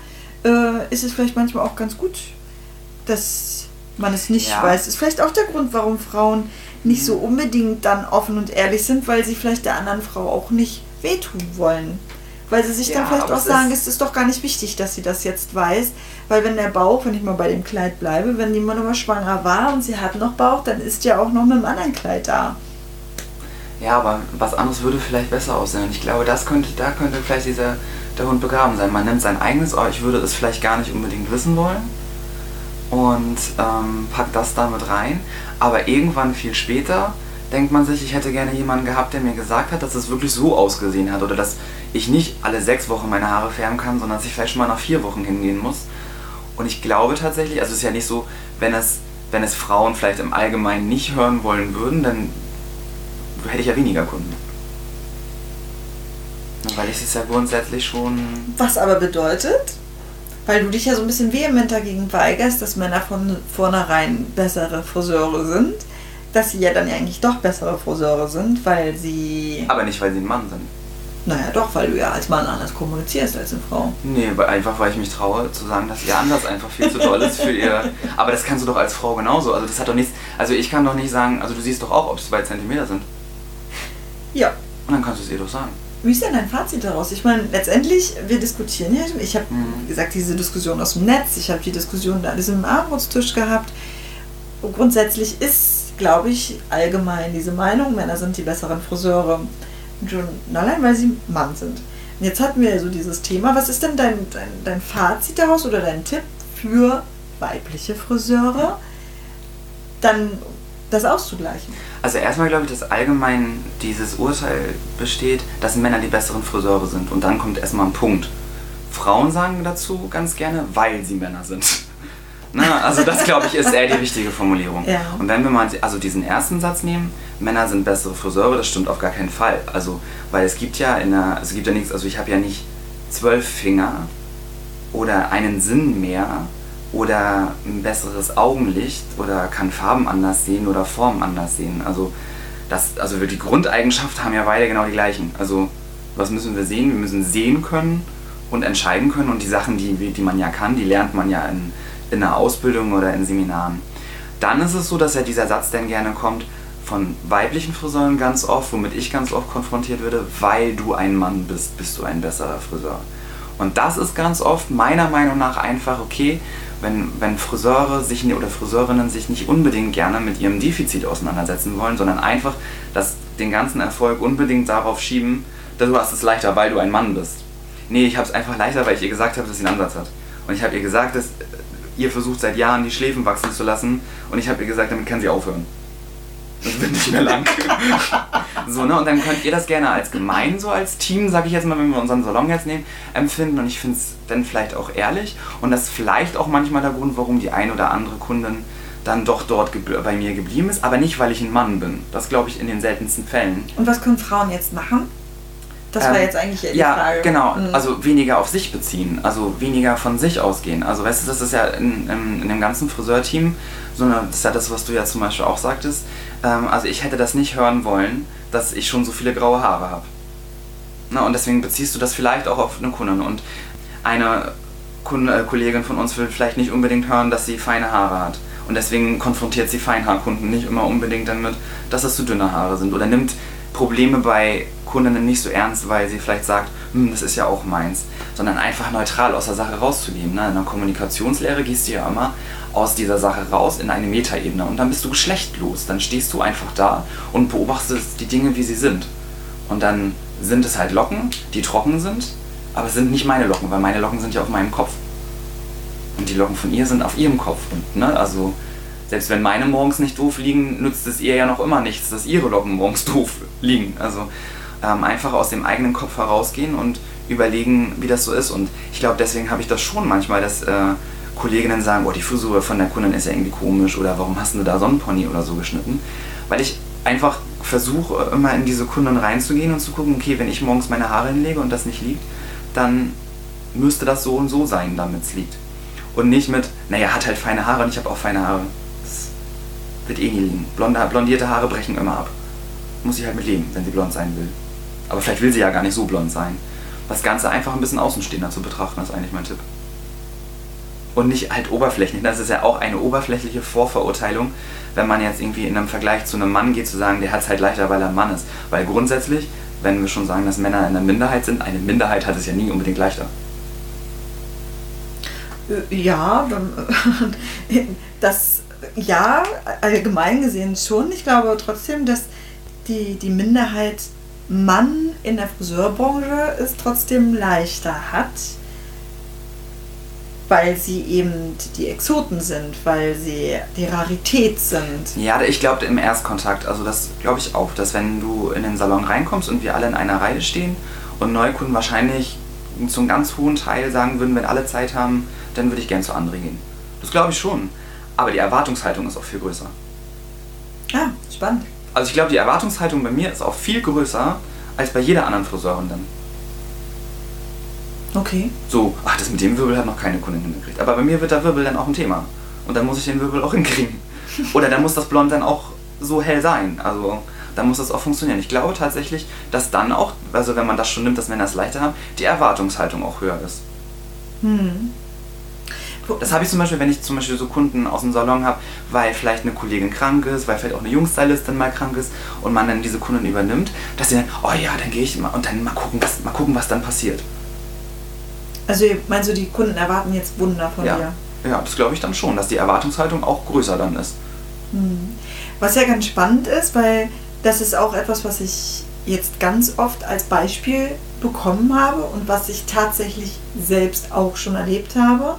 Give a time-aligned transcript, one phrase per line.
[0.45, 2.19] äh, ist es vielleicht manchmal auch ganz gut,
[3.07, 3.67] dass
[3.99, 4.63] man es nicht ja.
[4.63, 4.89] weiß.
[4.89, 6.51] Ist vielleicht auch der Grund, warum Frauen
[6.83, 7.25] nicht so mhm.
[7.25, 11.41] unbedingt dann offen und ehrlich sind, weil sie vielleicht der anderen Frau auch nicht wehtun
[11.57, 12.01] wollen.
[12.51, 14.95] Weil sie sich ja, dann vielleicht auch sagen, es ist doch gar nicht wichtig, dass
[14.95, 15.93] sie das jetzt weiß.
[16.29, 19.45] Weil wenn der Bauch, wenn ich mal bei dem Kleid bleibe, wenn jemand mal schwanger
[19.45, 22.29] war und sie hat noch Bauch, dann ist ja auch noch mit einem anderen Kleid
[22.29, 22.57] da.
[23.81, 25.85] Ja, aber was anderes würde vielleicht besser aussehen.
[25.85, 27.77] Und ich glaube, das könnte, da könnte vielleicht dieser,
[28.17, 28.93] der Hund begraben sein.
[28.93, 31.83] Man nimmt sein eigenes, aber ich würde es vielleicht gar nicht unbedingt wissen wollen
[32.93, 35.21] und ähm, packt das damit rein.
[35.59, 37.15] Aber irgendwann viel später
[37.51, 40.33] denkt man sich, ich hätte gerne jemanden gehabt, der mir gesagt hat, dass es wirklich
[40.33, 41.57] so ausgesehen hat oder dass
[41.93, 44.69] ich nicht alle sechs Wochen meine Haare färben kann, sondern dass ich vielleicht schon mal
[44.69, 45.87] nach vier Wochen hingehen muss.
[46.57, 48.27] Und ich glaube tatsächlich, also es ist ja nicht so,
[48.61, 48.99] wenn es,
[49.31, 52.29] wenn es Frauen vielleicht im Allgemeinen nicht hören wollen würden, dann
[53.49, 54.35] hätte ich ja weniger Kunden.
[56.77, 58.21] Weil ich es ja grundsätzlich schon.
[58.57, 59.75] Was aber bedeutet,
[60.47, 64.83] weil du dich ja so ein bisschen vehement dagegen weigerst, dass Männer von vornherein bessere
[64.83, 65.75] Friseure sind,
[66.33, 69.65] dass sie ja dann ja eigentlich doch bessere Friseure sind, weil sie.
[69.69, 70.63] Aber nicht, weil sie ein Mann sind.
[71.25, 73.93] Naja, doch, weil du ja als Mann anders kommunizierst als eine Frau.
[74.03, 76.99] Nee, weil einfach, weil ich mich traue zu sagen, dass ihr anders einfach viel zu
[76.99, 77.93] toll ist für ihr.
[78.17, 79.55] Aber das kannst du doch als Frau genauso.
[79.55, 80.13] Also das hat doch nichts.
[80.37, 82.87] Also ich kann doch nicht sagen, also du siehst doch auch, ob es zwei Zentimeter
[82.87, 83.03] sind.
[84.35, 84.53] Ja.
[84.89, 85.69] Und dann kannst du es ihr doch sagen.
[86.03, 87.13] Wie ist denn dein Fazit daraus?
[87.13, 89.03] Ich meine, letztendlich, wir diskutieren ja.
[89.21, 89.87] Ich habe, Mhm.
[89.87, 93.73] gesagt, diese Diskussion aus dem Netz, ich habe die Diskussion da an diesem Abendbrotstisch gehabt.
[94.61, 99.41] Und grundsätzlich ist, glaube ich, allgemein diese Meinung, Männer sind die besseren Friseure.
[100.55, 101.81] Allein, weil sie Mann sind.
[102.21, 103.55] Und jetzt hatten wir so dieses Thema.
[103.55, 106.23] Was ist denn dein, dein, dein Fazit daraus oder dein Tipp
[106.55, 107.03] für
[107.41, 108.79] weibliche Friseure,
[110.01, 110.31] dann
[110.91, 111.75] das auszugleichen?
[112.03, 117.11] Also erstmal glaube ich, dass allgemein dieses Urteil besteht, dass Männer die besseren Friseure sind.
[117.11, 118.29] Und dann kommt erstmal ein Punkt.
[118.91, 121.65] Frauen sagen dazu ganz gerne, weil sie Männer sind.
[122.55, 124.85] Na, also das glaube ich ist eher die richtige Formulierung.
[124.87, 125.01] Ja.
[125.19, 127.11] Und wenn wir mal also diesen ersten Satz nehmen,
[127.41, 129.61] Männer sind bessere Friseure, das stimmt auf gar keinen Fall.
[129.73, 132.37] Also, weil es gibt ja in der, es gibt ja nichts, also ich habe ja
[132.37, 132.65] nicht
[133.11, 134.07] zwölf Finger
[134.93, 136.47] oder einen Sinn mehr
[136.93, 141.81] oder ein besseres Augenlicht oder kann Farben anders sehen oder Formen anders sehen.
[141.85, 142.13] Also
[142.69, 145.35] das, also die Grundeigenschaften haben ja beide genau die gleichen.
[145.39, 145.69] Also
[146.17, 146.91] was müssen wir sehen?
[146.91, 148.03] Wir müssen sehen können
[148.51, 151.47] und entscheiden können und die Sachen, die, die man ja kann, die lernt man ja
[151.47, 151.73] in,
[152.13, 153.81] in der Ausbildung oder in Seminaren.
[154.41, 156.45] Dann ist es so, dass ja dieser Satz dann gerne kommt
[156.85, 161.45] von weiblichen Friseuren ganz oft, womit ich ganz oft konfrontiert werde, weil du ein Mann
[161.45, 163.01] bist, bist du ein besserer Friseur.
[163.59, 166.41] Und das ist ganz oft meiner Meinung nach einfach okay,
[166.81, 171.97] wenn, wenn Friseure sich oder Friseurinnen sich nicht unbedingt gerne mit ihrem Defizit auseinandersetzen wollen,
[171.97, 172.55] sondern einfach
[172.93, 175.45] das, den ganzen Erfolg unbedingt darauf schieben,
[175.79, 177.45] dass du hast es leichter, weil du ein Mann bist.
[177.89, 179.95] Nee, ich habe es einfach leichter, weil ich ihr gesagt habe, dass sie einen Ansatz
[179.95, 180.09] hat.
[180.49, 181.29] Und ich habe ihr gesagt, dass
[181.97, 184.01] ihr versucht seit Jahren die Schläfen wachsen zu lassen
[184.31, 185.67] und ich habe ihr gesagt, damit kann sie aufhören.
[186.63, 187.45] Das wird nicht mehr lang.
[188.69, 188.99] so, ne?
[188.99, 191.77] Und dann könnt ihr das gerne als gemein, so als Team, sag ich jetzt mal,
[191.77, 193.59] wenn wir unseren Salon jetzt nehmen, empfinden.
[193.59, 195.37] Und ich finde es dann vielleicht auch ehrlich.
[195.61, 198.59] Und das ist vielleicht auch manchmal der Grund, warum die ein oder andere Kundin
[199.05, 199.73] dann doch dort
[200.05, 200.85] bei mir geblieben ist.
[200.85, 202.01] Aber nicht, weil ich ein Mann bin.
[202.13, 203.65] Das glaube ich in den seltensten Fällen.
[203.77, 205.09] Und was können Frauen jetzt machen?
[205.93, 207.21] Das war Ähm, jetzt eigentlich die ja, Frage.
[207.23, 207.55] genau.
[207.55, 207.75] Mhm.
[207.75, 210.83] Also weniger auf sich beziehen, also weniger von sich ausgehen.
[210.83, 213.55] Also weißt du, das ist ja in, in, in dem ganzen Friseurteam,
[213.95, 216.05] so eine, das ist ja das, was du ja zum Beispiel auch sagtest.
[216.43, 219.91] Ähm, also ich hätte das nicht hören wollen, dass ich schon so viele graue Haare
[219.91, 220.03] habe.
[221.11, 223.21] Na, und deswegen beziehst du das vielleicht auch auf eine Kundin.
[223.21, 223.43] Und
[224.03, 224.53] eine
[225.05, 228.39] Kunde, äh, Kollegin von uns will vielleicht nicht unbedingt hören, dass sie feine Haare hat.
[228.67, 231.55] Und deswegen konfrontiert sie Feinhaarkunden nicht immer unbedingt damit,
[231.91, 232.95] dass das zu dünne Haare sind.
[232.95, 233.35] Oder nimmt
[233.73, 237.65] Probleme bei Kundinnen nicht so ernst, weil sie vielleicht sagt, hm, das ist ja auch
[237.65, 238.05] meins.
[238.35, 240.35] Sondern einfach neutral aus der Sache rauszugehen.
[240.35, 240.49] Ne?
[240.49, 242.35] In der Kommunikationslehre gehst du ja immer
[242.73, 244.65] aus dieser Sache raus in eine Metaebene.
[244.65, 245.87] Und dann bist du geschlechtlos.
[245.87, 249.07] Dann stehst du einfach da und beobachtest die Dinge, wie sie sind.
[249.69, 252.33] Und dann sind es halt Locken, die trocken sind,
[252.75, 254.91] aber es sind nicht meine Locken, weil meine Locken sind ja auf meinem Kopf.
[256.19, 257.61] Und die Locken von ihr sind auf ihrem Kopf.
[257.71, 258.53] Und, ne, also,
[259.13, 262.25] selbst wenn meine morgens nicht doof liegen, nützt es ihr ja noch immer nichts, dass
[262.25, 263.93] ihre Locken morgens doof liegen.
[263.99, 264.21] Also
[264.83, 266.99] ähm, einfach aus dem eigenen Kopf herausgehen und
[267.29, 268.51] überlegen, wie das so ist.
[268.51, 270.95] Und ich glaube, deswegen habe ich das schon manchmal, dass äh,
[271.37, 274.55] Kolleginnen sagen, oh, die Frisur von der Kundin ist ja irgendwie komisch oder warum hast
[274.55, 276.01] du da so einen Pony oder so geschnitten?
[276.49, 280.63] Weil ich einfach versuche, immer in diese Kunden reinzugehen und zu gucken, okay, wenn ich
[280.63, 282.23] morgens meine Haare hinlege und das nicht liegt,
[282.73, 283.13] dann
[283.75, 285.55] müsste das so und so sein, damit es liegt.
[286.17, 288.63] Und nicht mit, naja, hat halt feine Haare und ich habe auch feine Haare.
[290.07, 290.67] Wird eh nie liegen.
[290.77, 292.31] Blonde, blondierte Haare brechen immer ab.
[293.05, 294.49] Muss ich halt mit leben, wenn sie blond sein will.
[295.09, 296.57] Aber vielleicht will sie ja gar nicht so blond sein.
[297.09, 299.59] Das Ganze einfach ein bisschen außenstehender zu betrachten, ist eigentlich mein Tipp.
[301.15, 302.23] Und nicht halt oberflächlich.
[302.23, 304.53] Das ist ja auch eine oberflächliche Vorverurteilung,
[304.95, 307.41] wenn man jetzt irgendwie in einem Vergleich zu einem Mann geht, zu sagen, der hat
[307.43, 308.47] es halt leichter, weil er ein Mann ist.
[308.71, 309.49] Weil grundsätzlich,
[309.83, 312.55] wenn wir schon sagen, dass Männer in der Minderheit sind, eine Minderheit hat es ja
[312.55, 313.27] nie unbedingt leichter.
[315.69, 316.73] Äh, Ja, dann,
[318.21, 318.62] das
[318.97, 319.43] ja,
[319.81, 321.13] allgemein gesehen schon.
[321.13, 322.25] Ich glaube trotzdem, dass
[322.89, 323.97] die, die Minderheit
[324.49, 328.31] Mann in der Friseurbranche es trotzdem leichter hat,
[330.49, 335.17] weil sie eben die Exoten sind, weil sie die Rarität sind.
[335.17, 338.77] Ja, ich glaube im Erstkontakt, also das glaube ich auch, dass wenn du in den
[338.77, 340.77] Salon reinkommst und wir alle in einer Reihe stehen
[341.21, 342.37] und Neukunden wahrscheinlich
[342.89, 346.03] zu einem ganz hohen Teil sagen würden, wenn alle Zeit haben, dann würde ich gern
[346.03, 346.59] zu André gehen.
[347.01, 347.71] Das glaube ich schon.
[348.23, 349.67] Aber die Erwartungshaltung ist auch viel größer.
[350.95, 351.65] Ah, spannend.
[351.93, 354.37] Also ich glaube, die Erwartungshaltung bei mir ist auch viel größer
[354.77, 356.07] als bei jeder anderen Friseurin dann.
[358.15, 358.53] Okay.
[358.69, 360.79] So, ach, das mit dem Wirbel hat noch keine Kundin hingekriegt.
[360.79, 362.25] Aber bei mir wird der Wirbel dann auch ein Thema.
[362.69, 363.99] Und dann muss ich den Wirbel auch hinkriegen.
[364.53, 366.81] Oder dann muss das Blond dann auch so hell sein.
[366.81, 367.19] Also
[367.57, 368.39] dann muss das auch funktionieren.
[368.39, 371.55] Ich glaube tatsächlich, dass dann auch, also wenn man das schon nimmt, dass Männer es
[371.55, 373.63] leichter haben, die Erwartungshaltung auch höher ist.
[374.43, 374.93] Hm.
[376.19, 378.59] Das habe ich zum Beispiel, wenn ich zum Beispiel so Kunden aus dem Salon habe,
[378.91, 382.53] weil vielleicht eine Kollegin krank ist, weil vielleicht auch eine Jungstylistin mal krank ist und
[382.53, 385.47] man dann diese Kunden übernimmt, dass sie dann, oh ja, dann gehe ich mal und
[385.47, 387.21] dann mal gucken, was, mal gucken, was dann passiert.
[388.67, 390.97] Also meinst du, die Kunden erwarten jetzt Wunder von ja.
[390.97, 391.13] dir?
[391.45, 394.15] Ja, das glaube ich dann schon, dass die Erwartungshaltung auch größer dann ist.
[394.73, 395.17] Hm.
[395.59, 397.09] Was ja ganz spannend ist, weil
[397.43, 402.49] das ist auch etwas, was ich jetzt ganz oft als Beispiel bekommen habe und was
[402.49, 405.37] ich tatsächlich selbst auch schon erlebt habe.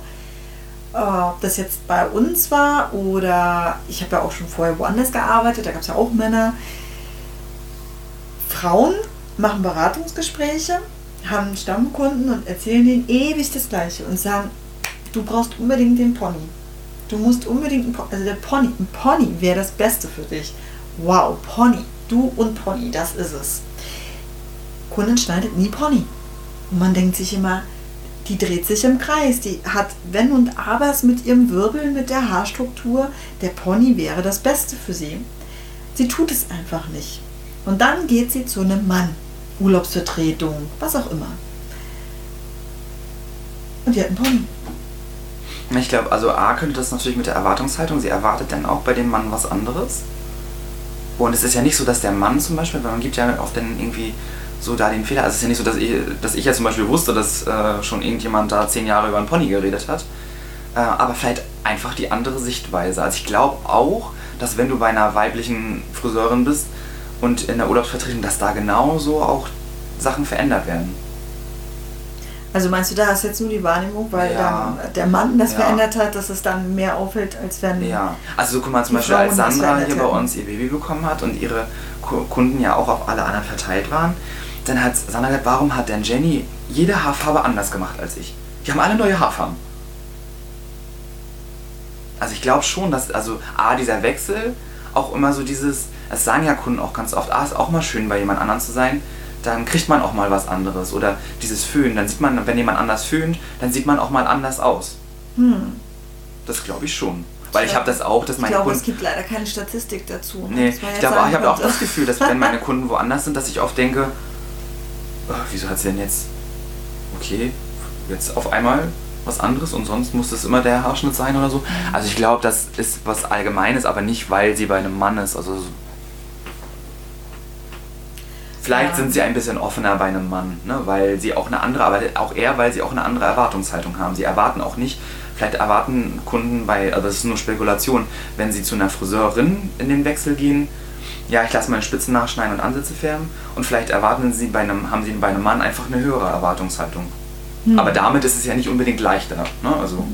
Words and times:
Äh, 0.94 0.98
Ob 0.98 1.42
das 1.42 1.58
jetzt 1.58 1.86
bei 1.88 2.08
uns 2.08 2.52
war 2.52 2.94
oder 2.94 3.80
ich 3.88 4.02
habe 4.02 4.16
ja 4.16 4.22
auch 4.22 4.32
schon 4.32 4.48
vorher 4.48 4.78
woanders 4.78 5.12
gearbeitet, 5.12 5.66
da 5.66 5.72
gab 5.72 5.82
es 5.82 5.88
ja 5.88 5.96
auch 5.96 6.12
Männer. 6.12 6.54
Frauen 8.48 8.94
machen 9.38 9.64
Beratungsgespräche, 9.64 10.80
haben 11.26 11.58
Stammkunden 11.58 12.32
und 12.32 12.48
erzählen 12.48 12.86
denen 12.86 13.10
ewig 13.10 13.52
das 13.52 13.68
Gleiche 13.68 14.06
und 14.06 14.20
sagen, 14.20 14.52
du 15.12 15.24
brauchst 15.24 15.58
unbedingt 15.58 15.98
den 15.98 16.14
Pony. 16.14 16.38
Du 17.10 17.18
musst 17.18 17.48
unbedingt 17.48 17.86
einen 17.86 17.98
also 18.12 18.24
der 18.24 18.36
Pony, 18.36 18.68
ein 18.68 18.88
Pony 18.94 19.36
wäre 19.40 19.58
das 19.58 19.72
Beste 19.72 20.08
für 20.08 20.22
dich. 20.22 20.54
Wow, 20.98 21.38
Pony, 21.42 21.80
du 22.08 22.32
und 22.36 22.64
Pony, 22.64 22.92
das 22.92 23.16
ist 23.16 23.34
es. 23.34 23.62
Kundin 24.92 25.18
schneidet 25.18 25.58
nie 25.58 25.70
Pony. 25.70 26.06
Und 26.70 26.80
man 26.80 26.94
denkt 26.94 27.16
sich 27.16 27.34
immer, 27.34 27.64
die 28.28 28.38
dreht 28.38 28.66
sich 28.66 28.84
im 28.84 28.98
Kreis. 28.98 29.40
Die 29.40 29.60
hat 29.68 29.90
Wenn 30.12 30.32
und 30.32 30.58
Abers 30.58 31.04
mit 31.04 31.26
ihrem 31.26 31.50
Wirbel, 31.50 31.92
mit 31.92 32.10
der 32.10 32.30
Haarstruktur. 32.30 33.10
Der 33.42 33.50
Pony 33.50 33.98
wäre 33.98 34.22
das 34.22 34.40
Beste 34.40 34.76
für 34.76 34.94
sie. 34.94 35.18
Sie 35.96 36.08
tut 36.08 36.32
es 36.32 36.46
einfach 36.50 36.88
nicht. 36.90 37.22
Und 37.66 37.82
dann 37.82 38.08
geht 38.08 38.32
sie 38.32 38.46
zu 38.46 38.62
einem 38.62 38.88
Mann. 38.88 39.10
Urlaubsvertretung, 39.60 40.68
was 40.80 40.96
auch 40.96 41.12
immer. 41.12 41.28
Und 43.86 43.96
die 43.96 44.00
hat 44.00 44.08
einen 44.08 44.16
Pony. 44.16 44.44
Ich 45.80 45.90
glaube, 45.90 46.12
also 46.12 46.32
A 46.32 46.54
könnte 46.54 46.76
das 46.76 46.92
natürlich 46.92 47.18
mit 47.18 47.26
der 47.26 47.36
Erwartungshaltung, 47.36 48.00
sie 48.00 48.10
erwartet 48.10 48.52
dann 48.52 48.66
auch 48.66 48.82
bei 48.82 48.94
dem 48.94 49.10
Mann 49.10 49.32
was 49.32 49.50
anderes. 49.50 50.02
Und 51.18 51.34
es 51.34 51.44
ist 51.44 51.54
ja 51.54 51.62
nicht 51.62 51.78
so, 51.78 51.84
dass 51.84 52.02
der 52.02 52.12
Mann 52.12 52.40
zum 52.40 52.56
Beispiel, 52.56 52.84
weil 52.84 52.92
man 52.92 53.00
gibt 53.00 53.16
ja 53.16 53.40
oft 53.40 53.56
dann 53.56 53.80
irgendwie 53.80 54.14
so 54.64 54.76
da 54.76 54.90
den 54.90 55.04
Fehler, 55.04 55.24
also 55.24 55.32
es 55.32 55.36
ist 55.38 55.42
ja 55.44 55.48
nicht 55.50 55.58
so, 55.58 55.64
dass 55.64 55.76
ich, 55.76 55.92
dass 56.22 56.36
ich 56.36 56.46
ja 56.46 56.54
zum 56.54 56.64
Beispiel 56.64 56.88
wusste, 56.88 57.14
dass 57.14 57.46
äh, 57.46 57.84
schon 57.84 58.02
irgendjemand 58.02 58.52
da 58.52 58.68
zehn 58.68 58.88
Jahre 58.88 59.10
über 59.10 59.18
einen 59.18 59.28
Pony 59.28 59.48
geredet 59.48 59.88
hat. 59.90 60.06
Äh, 60.76 60.80
aber 60.80 61.14
vielleicht 61.14 61.42
einfach 61.66 61.94
die 61.96 62.10
andere 62.12 62.40
Sichtweise. 62.40 63.04
Also 63.04 63.18
ich 63.18 63.26
glaube 63.26 63.68
auch, 63.70 64.12
dass 64.40 64.56
wenn 64.58 64.70
du 64.70 64.80
bei 64.80 64.88
einer 64.88 65.14
weiblichen 65.16 65.84
Friseurin 65.94 66.46
bist 66.46 66.68
und 67.20 67.44
in 67.50 67.58
der 67.58 67.70
Urlaubsvertretung, 67.70 68.22
dass 68.22 68.40
da 68.40 68.52
genauso 68.54 69.22
auch 69.22 69.48
Sachen 70.00 70.26
verändert 70.26 70.66
werden. 70.66 70.96
Also 72.54 72.70
meinst 72.70 72.92
du, 72.92 72.96
da 72.96 73.08
hast 73.08 73.24
du 73.24 73.28
jetzt 73.30 73.42
nur 73.42 73.50
die 73.50 73.64
Wahrnehmung, 73.64 74.08
weil 74.12 74.32
Ja. 74.34 74.76
dann 74.84 74.94
der 74.94 75.08
Mann 75.08 75.38
das 75.40 75.54
Ja. 75.54 75.60
verändert 75.60 75.96
hat, 75.98 76.14
dass 76.14 76.30
es 76.30 76.42
dann 76.42 76.76
mehr 76.76 76.96
auffällt, 76.98 77.36
als 77.42 77.62
wenn. 77.64 77.84
Ja, 77.88 78.16
also 78.38 78.54
so 78.58 78.62
guck 78.62 78.72
mal 78.72 78.86
zum 78.86 78.96
Beispiel, 78.98 79.16
als 79.16 79.36
Sandra 79.36 79.80
hier 79.80 79.96
bei 79.96 80.06
uns 80.06 80.36
ihr 80.36 80.46
Baby 80.46 80.68
bekommen 80.68 81.04
hat 81.06 81.24
und 81.24 81.42
ihre 81.42 81.66
Ku- 82.02 82.26
Kunden 82.30 82.62
ja 82.62 82.76
auch 82.76 82.88
auf 82.88 83.10
alle 83.10 83.24
anderen 83.24 83.44
verteilt 83.46 83.90
waren, 83.90 84.14
dann 84.66 84.84
hat 84.84 84.96
Sandra 84.96 85.30
gesagt, 85.30 85.46
warum 85.46 85.76
hat 85.76 85.90
denn 85.90 86.04
Jenny 86.04 86.46
jede 86.70 87.04
Haarfarbe 87.04 87.44
anders 87.44 87.72
gemacht 87.72 88.00
als 88.00 88.18
ich? 88.18 88.34
Die 88.66 88.72
haben 88.72 88.80
alle 88.80 88.96
neue 88.96 89.20
Haarfarben. 89.20 89.56
Also 92.20 92.34
ich 92.34 92.42
glaube 92.42 92.64
schon, 92.64 92.92
dass, 92.92 93.12
also 93.12 93.40
A, 93.58 93.76
dieser 93.76 94.02
Wechsel, 94.02 94.54
auch 94.94 95.14
immer 95.14 95.34
so 95.34 95.44
dieses, 95.44 95.86
das 96.10 96.24
sagen 96.24 96.46
ja 96.46 96.54
Kunden 96.54 96.80
auch 96.80 96.94
ganz 96.94 97.14
oft, 97.14 97.32
ah, 97.32 97.44
ist 97.44 97.56
auch 97.56 97.70
mal 97.70 97.82
schön 97.82 98.08
bei 98.08 98.20
jemand 98.20 98.40
anderem 98.40 98.62
zu 98.62 98.72
sein, 98.72 99.02
dann 99.42 99.66
kriegt 99.66 99.90
man 99.90 100.02
auch 100.02 100.14
mal 100.14 100.32
was 100.32 100.48
anderes. 100.48 100.94
Oder 100.94 101.18
dieses 101.42 101.66
Föhnen, 101.66 101.96
dann 101.96 102.08
sieht 102.08 102.22
man, 102.22 102.48
wenn 102.48 102.58
jemand 102.58 102.78
anders 102.78 103.04
föhnt, 103.04 103.38
dann 103.60 103.74
sieht 103.74 103.86
man 103.86 104.00
auch 104.00 104.10
mal 104.10 104.26
anders 104.26 104.60
aus. 104.60 104.96
Hm. 105.36 105.74
Das 106.46 106.64
glaube 106.64 106.86
ich 106.86 106.96
schon. 106.96 107.26
Weil 107.52 107.66
ich 107.68 107.76
habe 107.76 107.86
das 107.86 108.02
auch, 108.02 108.26
dass 108.26 108.38
Ich 108.38 108.42
meine 108.42 108.54
glaube, 108.54 108.66
Kunden... 108.66 108.80
es 108.80 108.86
gibt 108.86 109.02
leider 109.02 109.22
keine 109.24 109.46
Statistik 109.46 110.08
dazu. 110.08 110.48
ne, 110.48 110.56
Nee, 110.56 110.70
ich 110.70 110.80
glaube, 111.00 111.18
ich 111.30 111.36
habe 111.36 111.50
auch 111.50 111.60
das 111.60 111.78
Gefühl, 111.80 112.06
dass 112.06 112.20
wenn 112.20 112.40
meine 112.40 112.58
Kunden 112.60 112.90
woanders 112.90 113.26
sind, 113.26 113.38
dass 113.38 113.48
ich 113.48 113.60
oft 113.60 113.78
denke, 113.78 114.08
oh, 115.30 115.34
wieso 115.52 115.70
hat 115.70 115.80
sie 115.80 115.90
denn 115.90 116.00
jetzt, 116.00 116.26
okay, 117.20 117.52
jetzt 118.10 118.36
auf 118.38 118.52
einmal 118.52 118.88
was 119.26 119.40
anderes 119.40 119.74
und 119.74 119.86
sonst 119.86 120.14
muss 120.14 120.32
das 120.32 120.44
immer 120.44 120.62
der 120.62 120.84
Haarschnitt 120.84 121.16
sein 121.16 121.36
oder 121.38 121.50
so. 121.50 121.64
Also 121.94 122.08
ich 122.08 122.16
glaube, 122.18 122.42
das 122.42 122.68
ist 122.78 123.00
was 123.06 123.24
Allgemeines, 123.24 123.86
aber 123.86 124.02
nicht, 124.02 124.30
weil 124.30 124.56
sie 124.58 124.66
bei 124.66 124.78
einem 124.80 124.98
Mann 125.00 125.18
ist. 125.18 125.36
Also 125.38 125.56
so- 125.58 125.68
Vielleicht 128.62 128.92
Ja. 128.92 128.96
sind 128.96 129.14
sie 129.14 129.22
ein 129.22 129.34
bisschen 129.34 129.58
offener 129.58 129.96
bei 129.98 130.06
einem 130.06 130.30
Mann, 130.30 130.58
ne? 130.64 130.80
weil 130.86 131.20
sie 131.20 131.36
auch 131.36 131.48
eine 131.48 131.60
andere, 131.60 131.84
aber 131.84 132.00
auch 132.16 132.34
eher, 132.34 132.58
weil 132.58 132.72
sie 132.72 132.82
auch 132.82 132.92
eine 132.92 133.04
andere 133.04 133.26
Erwartungshaltung 133.26 133.98
haben. 134.00 134.16
Sie 134.16 134.24
erwarten 134.24 134.62
auch 134.62 134.78
nicht, 134.78 135.00
vielleicht 135.36 135.56
erwarten 135.56 136.22
Kunden 136.24 136.66
bei, 136.66 136.94
also 136.94 137.08
das 137.08 137.18
ist 137.18 137.26
nur 137.26 137.36
Spekulation, 137.36 138.06
wenn 138.38 138.54
sie 138.54 138.64
zu 138.64 138.76
einer 138.76 138.90
Friseurin 138.90 139.70
in 139.80 139.90
den 139.90 140.06
Wechsel 140.06 140.36
gehen, 140.36 140.70
ja, 141.30 141.44
ich 141.44 141.54
lasse 141.54 141.72
meine 141.72 141.84
Spitzen 141.84 142.14
nachschneiden 142.14 142.56
und 142.56 142.60
Ansätze 142.60 142.94
färben 142.94 143.30
und 143.56 143.66
vielleicht 143.66 143.90
erwarten 143.90 144.34
sie 144.34 144.48
bei 144.48 144.60
einem, 144.60 144.92
haben 144.92 145.04
sie 145.04 145.12
bei 145.12 145.28
einem 145.28 145.44
Mann 145.44 145.62
einfach 145.62 145.88
eine 145.88 146.00
höhere 146.00 146.30
Erwartungshaltung. 146.30 147.06
Hm. 147.66 147.80
Aber 147.80 147.92
damit 147.92 148.24
ist 148.24 148.38
es 148.38 148.46
ja 148.46 148.56
nicht 148.56 148.68
unbedingt 148.68 149.00
leichter. 149.00 149.44
Ne? 149.62 149.76
Also, 149.76 150.06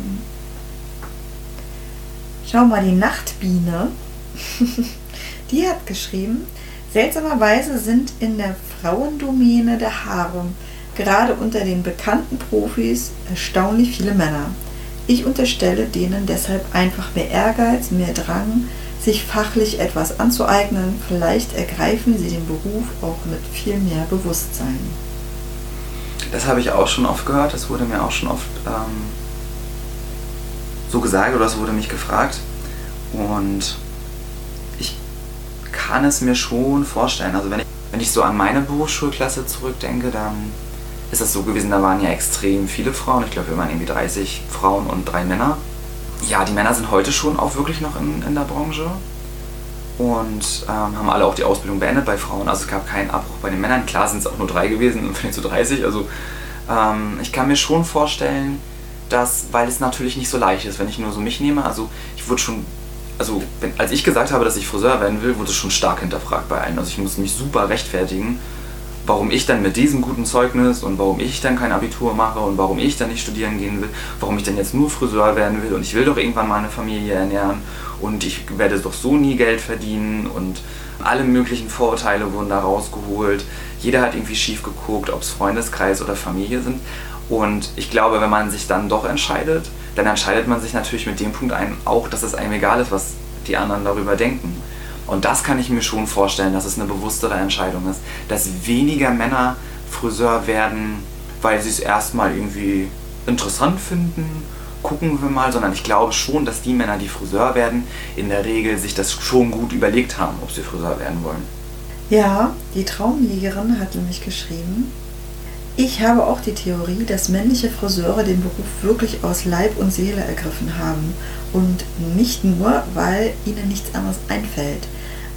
Schau 2.51 2.65
mal, 2.65 2.83
die 2.83 2.93
Nachtbiene, 2.93 3.89
die 5.51 5.67
hat 5.67 5.85
geschrieben, 5.85 6.47
seltsamerweise 6.93 7.77
sind 7.77 8.11
in 8.19 8.39
der 8.39 8.55
Frauendomäne 8.81 9.77
der 9.77 10.05
Haare 10.05 10.45
gerade 10.95 11.33
unter 11.35 11.61
den 11.61 11.83
bekannten 11.83 12.37
Profis 12.37 13.11
erstaunlich 13.29 13.95
viele 13.95 14.13
Männer. 14.13 14.47
Ich 15.07 15.25
unterstelle 15.25 15.85
denen 15.85 16.25
deshalb 16.25 16.63
einfach 16.73 17.15
mehr 17.15 17.29
Ehrgeiz, 17.29 17.89
mehr 17.89 18.13
Drang, 18.13 18.65
sich 19.03 19.23
fachlich 19.23 19.79
etwas 19.79 20.19
anzueignen. 20.19 20.99
Vielleicht 21.07 21.55
ergreifen 21.55 22.17
sie 22.17 22.29
den 22.29 22.45
Beruf 22.45 22.85
auch 23.01 23.17
mit 23.25 23.41
viel 23.51 23.77
mehr 23.77 24.05
Bewusstsein. 24.09 24.79
das 26.31 26.45
habe 26.45 26.59
ich 26.59 26.71
auch 26.71 26.87
schon 26.87 27.05
oft 27.05 27.25
gehört, 27.25 27.53
das 27.53 27.69
wurde 27.69 27.85
mir 27.85 28.03
auch 28.03 28.11
schon 28.11 28.29
oft 28.29 28.45
ähm, 28.67 29.09
so 30.91 30.99
gesagt 30.99 31.35
oder 31.35 31.45
es 31.45 31.57
wurde 31.57 31.71
mich 31.71 31.89
gefragt. 31.89 32.39
Und 33.13 33.77
ich 34.79 34.95
kann 35.71 36.05
es 36.05 36.21
mir 36.21 36.35
schon 36.35 36.85
vorstellen. 36.85 37.35
Also 37.35 37.49
wenn 37.49 37.61
ich, 37.61 37.65
wenn 37.91 37.99
ich 37.99 38.11
so 38.11 38.21
an 38.21 38.37
meine 38.37 38.61
Berufsschulklasse 38.61 39.47
zurückdenke, 39.47 40.11
dann 40.11 40.51
ist 41.11 41.21
das 41.21 41.33
so 41.33 41.41
gewesen, 41.41 41.71
da 41.71 41.81
waren 41.81 42.01
ja 42.03 42.09
extrem 42.09 42.67
viele 42.67 42.93
Frauen. 42.93 43.23
Ich 43.23 43.31
glaube, 43.31 43.49
wir 43.49 43.57
waren 43.57 43.69
irgendwie 43.69 43.87
30 43.87 44.43
Frauen 44.49 44.85
und 44.87 45.05
drei 45.05 45.23
Männer. 45.23 45.57
Ja, 46.27 46.43
die 46.45 46.51
Männer 46.51 46.73
sind 46.73 46.91
heute 46.91 47.11
schon 47.11 47.39
auch 47.39 47.55
wirklich 47.55 47.81
noch 47.81 47.99
in, 47.99 48.21
in 48.23 48.35
der 48.35 48.41
Branche 48.41 48.89
und 49.97 50.65
ähm, 50.67 50.97
haben 50.97 51.09
alle 51.09 51.25
auch 51.25 51.35
die 51.35 51.43
Ausbildung 51.43 51.79
beendet 51.79 52.05
bei 52.05 52.17
Frauen. 52.17 52.47
Also 52.47 52.63
es 52.63 52.67
gab 52.67 52.87
keinen 52.87 53.09
Abbruch 53.09 53.35
bei 53.41 53.49
den 53.49 53.61
Männern. 53.61 53.85
Klar 53.85 54.07
sind 54.07 54.19
es 54.19 54.27
auch 54.27 54.37
nur 54.37 54.47
drei 54.47 54.67
gewesen 54.67 55.09
vielleicht 55.13 55.35
so 55.35 55.41
30. 55.41 55.83
Also 55.85 56.07
ähm, 56.69 57.19
ich 57.21 57.31
kann 57.31 57.47
mir 57.47 57.55
schon 57.55 57.83
vorstellen, 57.85 58.59
dass, 59.09 59.47
weil 59.51 59.67
es 59.67 59.79
natürlich 59.79 60.17
nicht 60.17 60.29
so 60.29 60.37
leicht 60.37 60.65
ist, 60.65 60.77
wenn 60.79 60.87
ich 60.87 60.99
nur 60.99 61.11
so 61.11 61.19
mich 61.19 61.39
nehme, 61.39 61.65
also 61.65 61.89
ich 62.15 62.27
wurde 62.29 62.41
schon 62.41 62.65
also 63.19 63.43
wenn, 63.59 63.73
als 63.77 63.91
ich 63.91 64.03
gesagt 64.03 64.31
habe, 64.31 64.45
dass 64.45 64.55
ich 64.55 64.65
Friseur 64.65 65.01
werden 65.01 65.21
will, 65.21 65.37
wurde 65.37 65.49
es 65.49 65.55
schon 65.55 65.69
stark 65.69 65.99
hinterfragt 65.99 66.47
bei 66.49 66.61
allen. 66.61 66.79
Also 66.79 66.89
ich 66.89 66.97
musste 66.97 67.21
mich 67.21 67.33
super 67.33 67.69
rechtfertigen, 67.69 68.39
warum 69.09 69.31
ich 69.31 69.47
dann 69.47 69.63
mit 69.63 69.75
diesem 69.75 70.01
guten 70.01 70.23
Zeugnis 70.23 70.83
und 70.83 70.99
warum 70.99 71.19
ich 71.19 71.41
dann 71.41 71.57
kein 71.57 71.71
Abitur 71.71 72.13
mache 72.13 72.39
und 72.39 72.59
warum 72.59 72.77
ich 72.77 72.95
dann 72.95 73.09
nicht 73.09 73.23
studieren 73.23 73.57
gehen 73.57 73.81
will, 73.81 73.89
warum 74.19 74.37
ich 74.37 74.43
dann 74.43 74.55
jetzt 74.55 74.75
nur 74.75 74.87
Friseur 74.87 75.35
werden 75.35 75.63
will 75.63 75.73
und 75.73 75.81
ich 75.81 75.95
will 75.95 76.05
doch 76.05 76.15
irgendwann 76.15 76.47
mal 76.47 76.59
eine 76.59 76.69
Familie 76.69 77.15
ernähren 77.15 77.57
und 78.01 78.23
ich 78.23 78.45
werde 78.55 78.79
doch 78.79 78.93
so 78.93 79.15
nie 79.15 79.35
Geld 79.35 79.61
verdienen 79.61 80.27
und 80.27 80.61
alle 81.03 81.23
möglichen 81.23 81.69
Vorurteile 81.69 82.31
wurden 82.33 82.49
da 82.49 82.59
rausgeholt. 82.59 83.43
Jeder 83.79 84.01
hat 84.01 84.13
irgendwie 84.13 84.35
schief 84.35 84.61
geguckt, 84.61 85.09
ob 85.09 85.23
es 85.23 85.29
Freundeskreis 85.31 86.03
oder 86.03 86.15
Familie 86.15 86.61
sind. 86.61 86.79
Und 87.29 87.71
ich 87.77 87.89
glaube, 87.89 88.21
wenn 88.21 88.29
man 88.29 88.51
sich 88.51 88.67
dann 88.67 88.89
doch 88.89 89.05
entscheidet, 89.05 89.69
dann 89.95 90.05
entscheidet 90.05 90.47
man 90.47 90.61
sich 90.61 90.73
natürlich 90.73 91.07
mit 91.07 91.19
dem 91.19 91.31
Punkt 91.31 91.53
ein, 91.53 91.75
auch, 91.83 92.09
dass 92.09 92.21
es 92.21 92.35
einem 92.35 92.51
egal 92.51 92.79
ist, 92.81 92.91
was 92.91 93.13
die 93.47 93.57
anderen 93.57 93.85
darüber 93.85 94.15
denken. 94.15 94.55
Und 95.09 95.25
das 95.25 95.43
kann 95.43 95.59
ich 95.59 95.69
mir 95.69 95.81
schon 95.81 96.07
vorstellen, 96.07 96.53
dass 96.53 96.65
es 96.65 96.77
eine 96.77 96.87
bewusstere 96.87 97.33
Entscheidung 97.33 97.89
ist, 97.89 97.99
dass 98.27 98.47
weniger 98.65 99.09
Männer 99.09 99.55
Friseur 99.89 100.45
werden, 100.47 101.03
weil 101.41 101.61
sie 101.61 101.69
es 101.69 101.79
erstmal 101.79 102.35
irgendwie 102.35 102.89
interessant 103.25 103.79
finden, 103.79 104.43
gucken 104.83 105.21
wir 105.21 105.29
mal, 105.29 105.51
sondern 105.51 105.73
ich 105.73 105.83
glaube 105.83 106.13
schon, 106.13 106.45
dass 106.45 106.61
die 106.61 106.73
Männer, 106.73 106.97
die 106.97 107.07
Friseur 107.07 107.55
werden, 107.55 107.85
in 108.15 108.29
der 108.29 108.45
Regel 108.45 108.77
sich 108.77 108.93
das 108.93 109.11
schon 109.11 109.51
gut 109.51 109.73
überlegt 109.73 110.17
haben, 110.17 110.37
ob 110.41 110.51
sie 110.51 110.61
Friseur 110.61 110.99
werden 110.99 111.23
wollen. 111.23 111.43
Ja, 112.09 112.53
die 112.73 112.85
Traumjägerin 112.85 113.79
hat 113.79 113.95
nämlich 113.95 114.23
geschrieben, 114.23 114.91
ich 115.75 116.01
habe 116.01 116.25
auch 116.25 116.41
die 116.41 116.53
Theorie, 116.53 117.05
dass 117.05 117.29
männliche 117.29 117.69
Friseure 117.69 118.23
den 118.23 118.41
Beruf 118.41 118.65
wirklich 118.81 119.23
aus 119.23 119.45
Leib 119.45 119.77
und 119.77 119.93
Seele 119.93 120.21
ergriffen 120.21 120.77
haben 120.77 121.13
und 121.53 121.85
nicht 122.17 122.43
nur, 122.43 122.83
weil 122.93 123.33
ihnen 123.45 123.67
nichts 123.69 123.93
anderes 123.95 124.17
einfällt. 124.27 124.87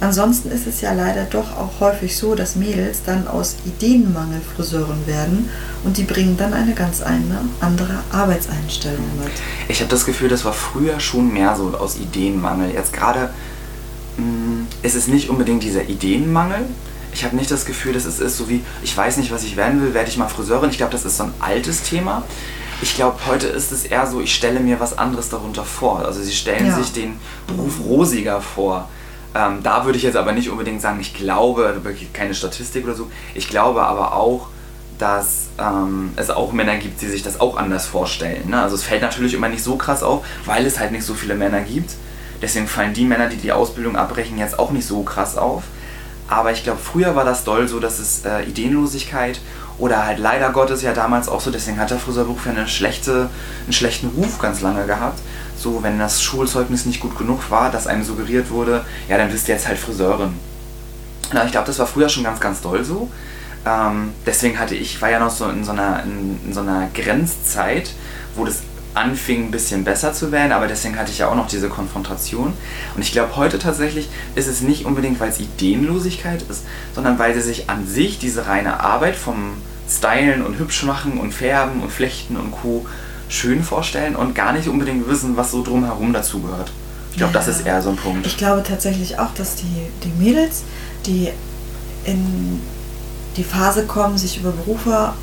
Ansonsten 0.03 0.51
ist 0.51 0.67
es 0.67 0.81
ja 0.81 0.91
leider 0.91 1.23
doch 1.23 1.55
auch 1.57 1.79
häufig 1.79 2.17
so, 2.17 2.35
dass 2.35 2.57
Mädels 2.57 3.03
dann 3.05 3.25
aus 3.25 3.55
Ideenmangel 3.65 4.41
Friseuren 4.53 5.07
werden 5.07 5.49
und 5.85 5.95
die 5.95 6.03
bringen 6.03 6.35
dann 6.35 6.53
eine 6.53 6.73
ganz 6.73 7.01
eine 7.01 7.39
andere 7.61 7.99
Arbeitseinstellung 8.11 9.05
mit. 9.23 9.31
Ich 9.69 9.79
habe 9.79 9.89
das 9.89 10.05
Gefühl, 10.05 10.27
das 10.27 10.43
war 10.43 10.51
früher 10.51 10.99
schon 10.99 11.31
mehr 11.31 11.55
so 11.55 11.73
aus 11.77 11.95
Ideenmangel. 11.95 12.71
Jetzt 12.73 12.91
gerade 12.91 13.29
mm, 14.17 14.63
ist 14.81 14.95
es 14.95 15.07
nicht 15.07 15.29
unbedingt 15.29 15.63
dieser 15.63 15.87
Ideenmangel, 15.87 16.65
ich 17.13 17.23
habe 17.23 17.37
nicht 17.37 17.49
das 17.49 17.63
Gefühl, 17.63 17.93
dass 17.93 18.03
es 18.03 18.19
ist 18.19 18.35
so 18.37 18.49
wie, 18.49 18.61
ich 18.81 18.97
weiß 18.97 19.15
nicht, 19.17 19.31
was 19.31 19.45
ich 19.45 19.55
werden 19.55 19.81
will, 19.81 19.93
werde 19.93 20.09
ich 20.09 20.17
mal 20.17 20.27
Friseurin. 20.27 20.69
Ich 20.69 20.77
glaube, 20.77 20.91
das 20.91 21.05
ist 21.05 21.15
so 21.15 21.23
ein 21.23 21.33
altes 21.39 21.83
Thema. 21.83 22.23
Ich 22.81 22.95
glaube, 22.95 23.19
heute 23.27 23.47
ist 23.47 23.71
es 23.71 23.85
eher 23.85 24.05
so, 24.07 24.19
ich 24.19 24.35
stelle 24.35 24.59
mir 24.59 24.81
was 24.81 24.97
anderes 24.97 25.29
darunter 25.29 25.63
vor. 25.63 25.99
Also 25.99 26.21
sie 26.21 26.33
stellen 26.33 26.65
ja. 26.65 26.75
sich 26.75 26.91
den 26.91 27.19
Beruf 27.47 27.79
rosiger 27.85 28.41
vor. 28.41 28.89
Ähm, 29.35 29.63
da 29.63 29.85
würde 29.85 29.97
ich 29.97 30.03
jetzt 30.03 30.15
aber 30.15 30.31
nicht 30.31 30.49
unbedingt 30.49 30.81
sagen, 30.81 30.99
ich 30.99 31.13
glaube, 31.13 31.65
also 31.65 31.79
keine 32.13 32.35
Statistik 32.35 32.85
oder 32.85 32.93
so, 32.93 33.09
ich 33.33 33.49
glaube 33.49 33.83
aber 33.83 34.15
auch, 34.15 34.47
dass 34.99 35.47
ähm, 35.57 36.11
es 36.15 36.29
auch 36.29 36.53
Männer 36.53 36.77
gibt, 36.77 37.01
die 37.01 37.07
sich 37.07 37.23
das 37.23 37.41
auch 37.41 37.57
anders 37.57 37.87
vorstellen. 37.87 38.49
Ne? 38.49 38.61
Also 38.61 38.75
es 38.75 38.83
fällt 38.83 39.01
natürlich 39.01 39.33
immer 39.33 39.49
nicht 39.49 39.63
so 39.63 39.75
krass 39.75 40.03
auf, 40.03 40.23
weil 40.45 40.65
es 40.65 40.79
halt 40.79 40.91
nicht 40.91 41.05
so 41.05 41.13
viele 41.13 41.35
Männer 41.35 41.61
gibt. 41.61 41.91
Deswegen 42.41 42.67
fallen 42.67 42.93
die 42.93 43.05
Männer, 43.05 43.27
die 43.27 43.37
die 43.37 43.51
Ausbildung 43.51 43.95
abbrechen, 43.95 44.37
jetzt 44.37 44.59
auch 44.59 44.71
nicht 44.71 44.85
so 44.85 45.01
krass 45.03 45.37
auf. 45.37 45.63
Aber 46.27 46.51
ich 46.51 46.63
glaube, 46.63 46.79
früher 46.81 47.15
war 47.15 47.25
das 47.25 47.43
doll 47.43 47.67
so, 47.67 47.79
dass 47.79 47.99
es 47.99 48.25
äh, 48.25 48.43
Ideenlosigkeit 48.43 49.39
oder 49.77 50.05
halt 50.05 50.19
leider 50.19 50.51
Gottes 50.51 50.81
ja 50.81 50.93
damals 50.93 51.27
auch 51.27 51.41
so, 51.41 51.51
deswegen 51.51 51.79
hat 51.79 51.89
der 51.89 51.97
Friseurberuf 51.97 52.45
ja 52.45 52.51
eine 52.51 52.67
schlechte, 52.67 53.29
einen 53.63 53.73
schlechten 53.73 54.07
Ruf 54.07 54.39
ganz 54.39 54.61
lange 54.61 54.85
gehabt. 54.85 55.19
So, 55.63 55.81
wenn 55.81 55.97
das 55.97 56.21
Schulzeugnis 56.21 56.85
nicht 56.85 56.99
gut 56.99 57.17
genug 57.17 57.49
war, 57.49 57.71
dass 57.71 57.87
einem 57.87 58.03
suggeriert 58.03 58.49
wurde, 58.49 58.83
ja, 59.07 59.17
dann 59.17 59.31
bist 59.31 59.47
du 59.47 59.53
jetzt 59.53 59.65
halt 59.65 59.79
Friseurin. 59.79 60.33
Na, 61.31 61.45
ich 61.45 61.53
glaube, 61.53 61.67
das 61.67 61.79
war 61.79 61.87
früher 61.87 62.09
schon 62.09 62.25
ganz, 62.25 62.41
ganz 62.41 62.59
doll 62.59 62.83
so. 62.83 63.09
Ähm, 63.65 64.11
deswegen 64.25 64.59
hatte 64.59 64.75
ich, 64.75 65.01
war 65.01 65.09
ja 65.09 65.19
noch 65.19 65.29
so 65.29 65.47
in 65.47 65.63
so 65.63 65.71
einer, 65.71 66.03
in, 66.03 66.37
in 66.45 66.53
so 66.53 66.59
einer 66.59 66.89
Grenzzeit, 66.93 67.91
wo 68.35 68.43
das 68.43 68.59
anfing 68.93 69.45
ein 69.45 69.51
bisschen 69.51 69.85
besser 69.85 70.11
zu 70.11 70.33
werden, 70.33 70.51
aber 70.51 70.67
deswegen 70.67 70.99
hatte 70.99 71.11
ich 71.11 71.19
ja 71.19 71.29
auch 71.29 71.35
noch 71.35 71.47
diese 71.47 71.69
Konfrontation. 71.69 72.51
Und 72.93 73.01
ich 73.01 73.13
glaube, 73.13 73.37
heute 73.37 73.57
tatsächlich 73.57 74.09
ist 74.35 74.47
es 74.47 74.59
nicht 74.59 74.83
unbedingt, 74.83 75.21
weil 75.21 75.29
es 75.29 75.39
Ideenlosigkeit 75.39 76.41
ist, 76.41 76.65
sondern 76.93 77.17
weil 77.19 77.33
sie 77.35 77.41
sich 77.41 77.69
an 77.69 77.87
sich 77.87 78.19
diese 78.19 78.47
reine 78.47 78.81
Arbeit 78.81 79.15
vom 79.15 79.53
Stylen 79.89 80.45
und 80.45 80.59
hübsch 80.59 80.83
machen 80.83 81.17
und 81.17 81.33
färben 81.33 81.81
und 81.81 81.89
flechten 81.89 82.35
und 82.35 82.51
Co. 82.51 82.85
schön 83.33 83.63
vorstellen 83.63 84.15
und 84.15 84.35
gar 84.35 84.53
nicht 84.53 84.67
unbedingt 84.67 85.07
wissen, 85.07 85.35
was 85.35 85.51
so 85.51 85.63
drumherum 85.63 86.13
dazugehört. 86.13 86.71
Ich 87.11 87.17
glaube, 87.17 87.33
ja. 87.33 87.39
das 87.39 87.47
ist 87.47 87.65
eher 87.65 87.81
so 87.81 87.89
ein 87.89 87.95
Punkt. 87.95 88.25
Ich 88.25 88.37
glaube 88.37 88.63
tatsächlich 88.63 89.19
auch, 89.19 89.33
dass 89.35 89.55
die, 89.55 89.87
die 90.03 90.23
Mädels, 90.23 90.63
die 91.05 91.29
in 92.05 92.61
die 93.37 93.43
Phase 93.43 93.85
kommen, 93.85 94.17
sich 94.17 94.37
über 94.37 94.51
Berufe 94.51 95.13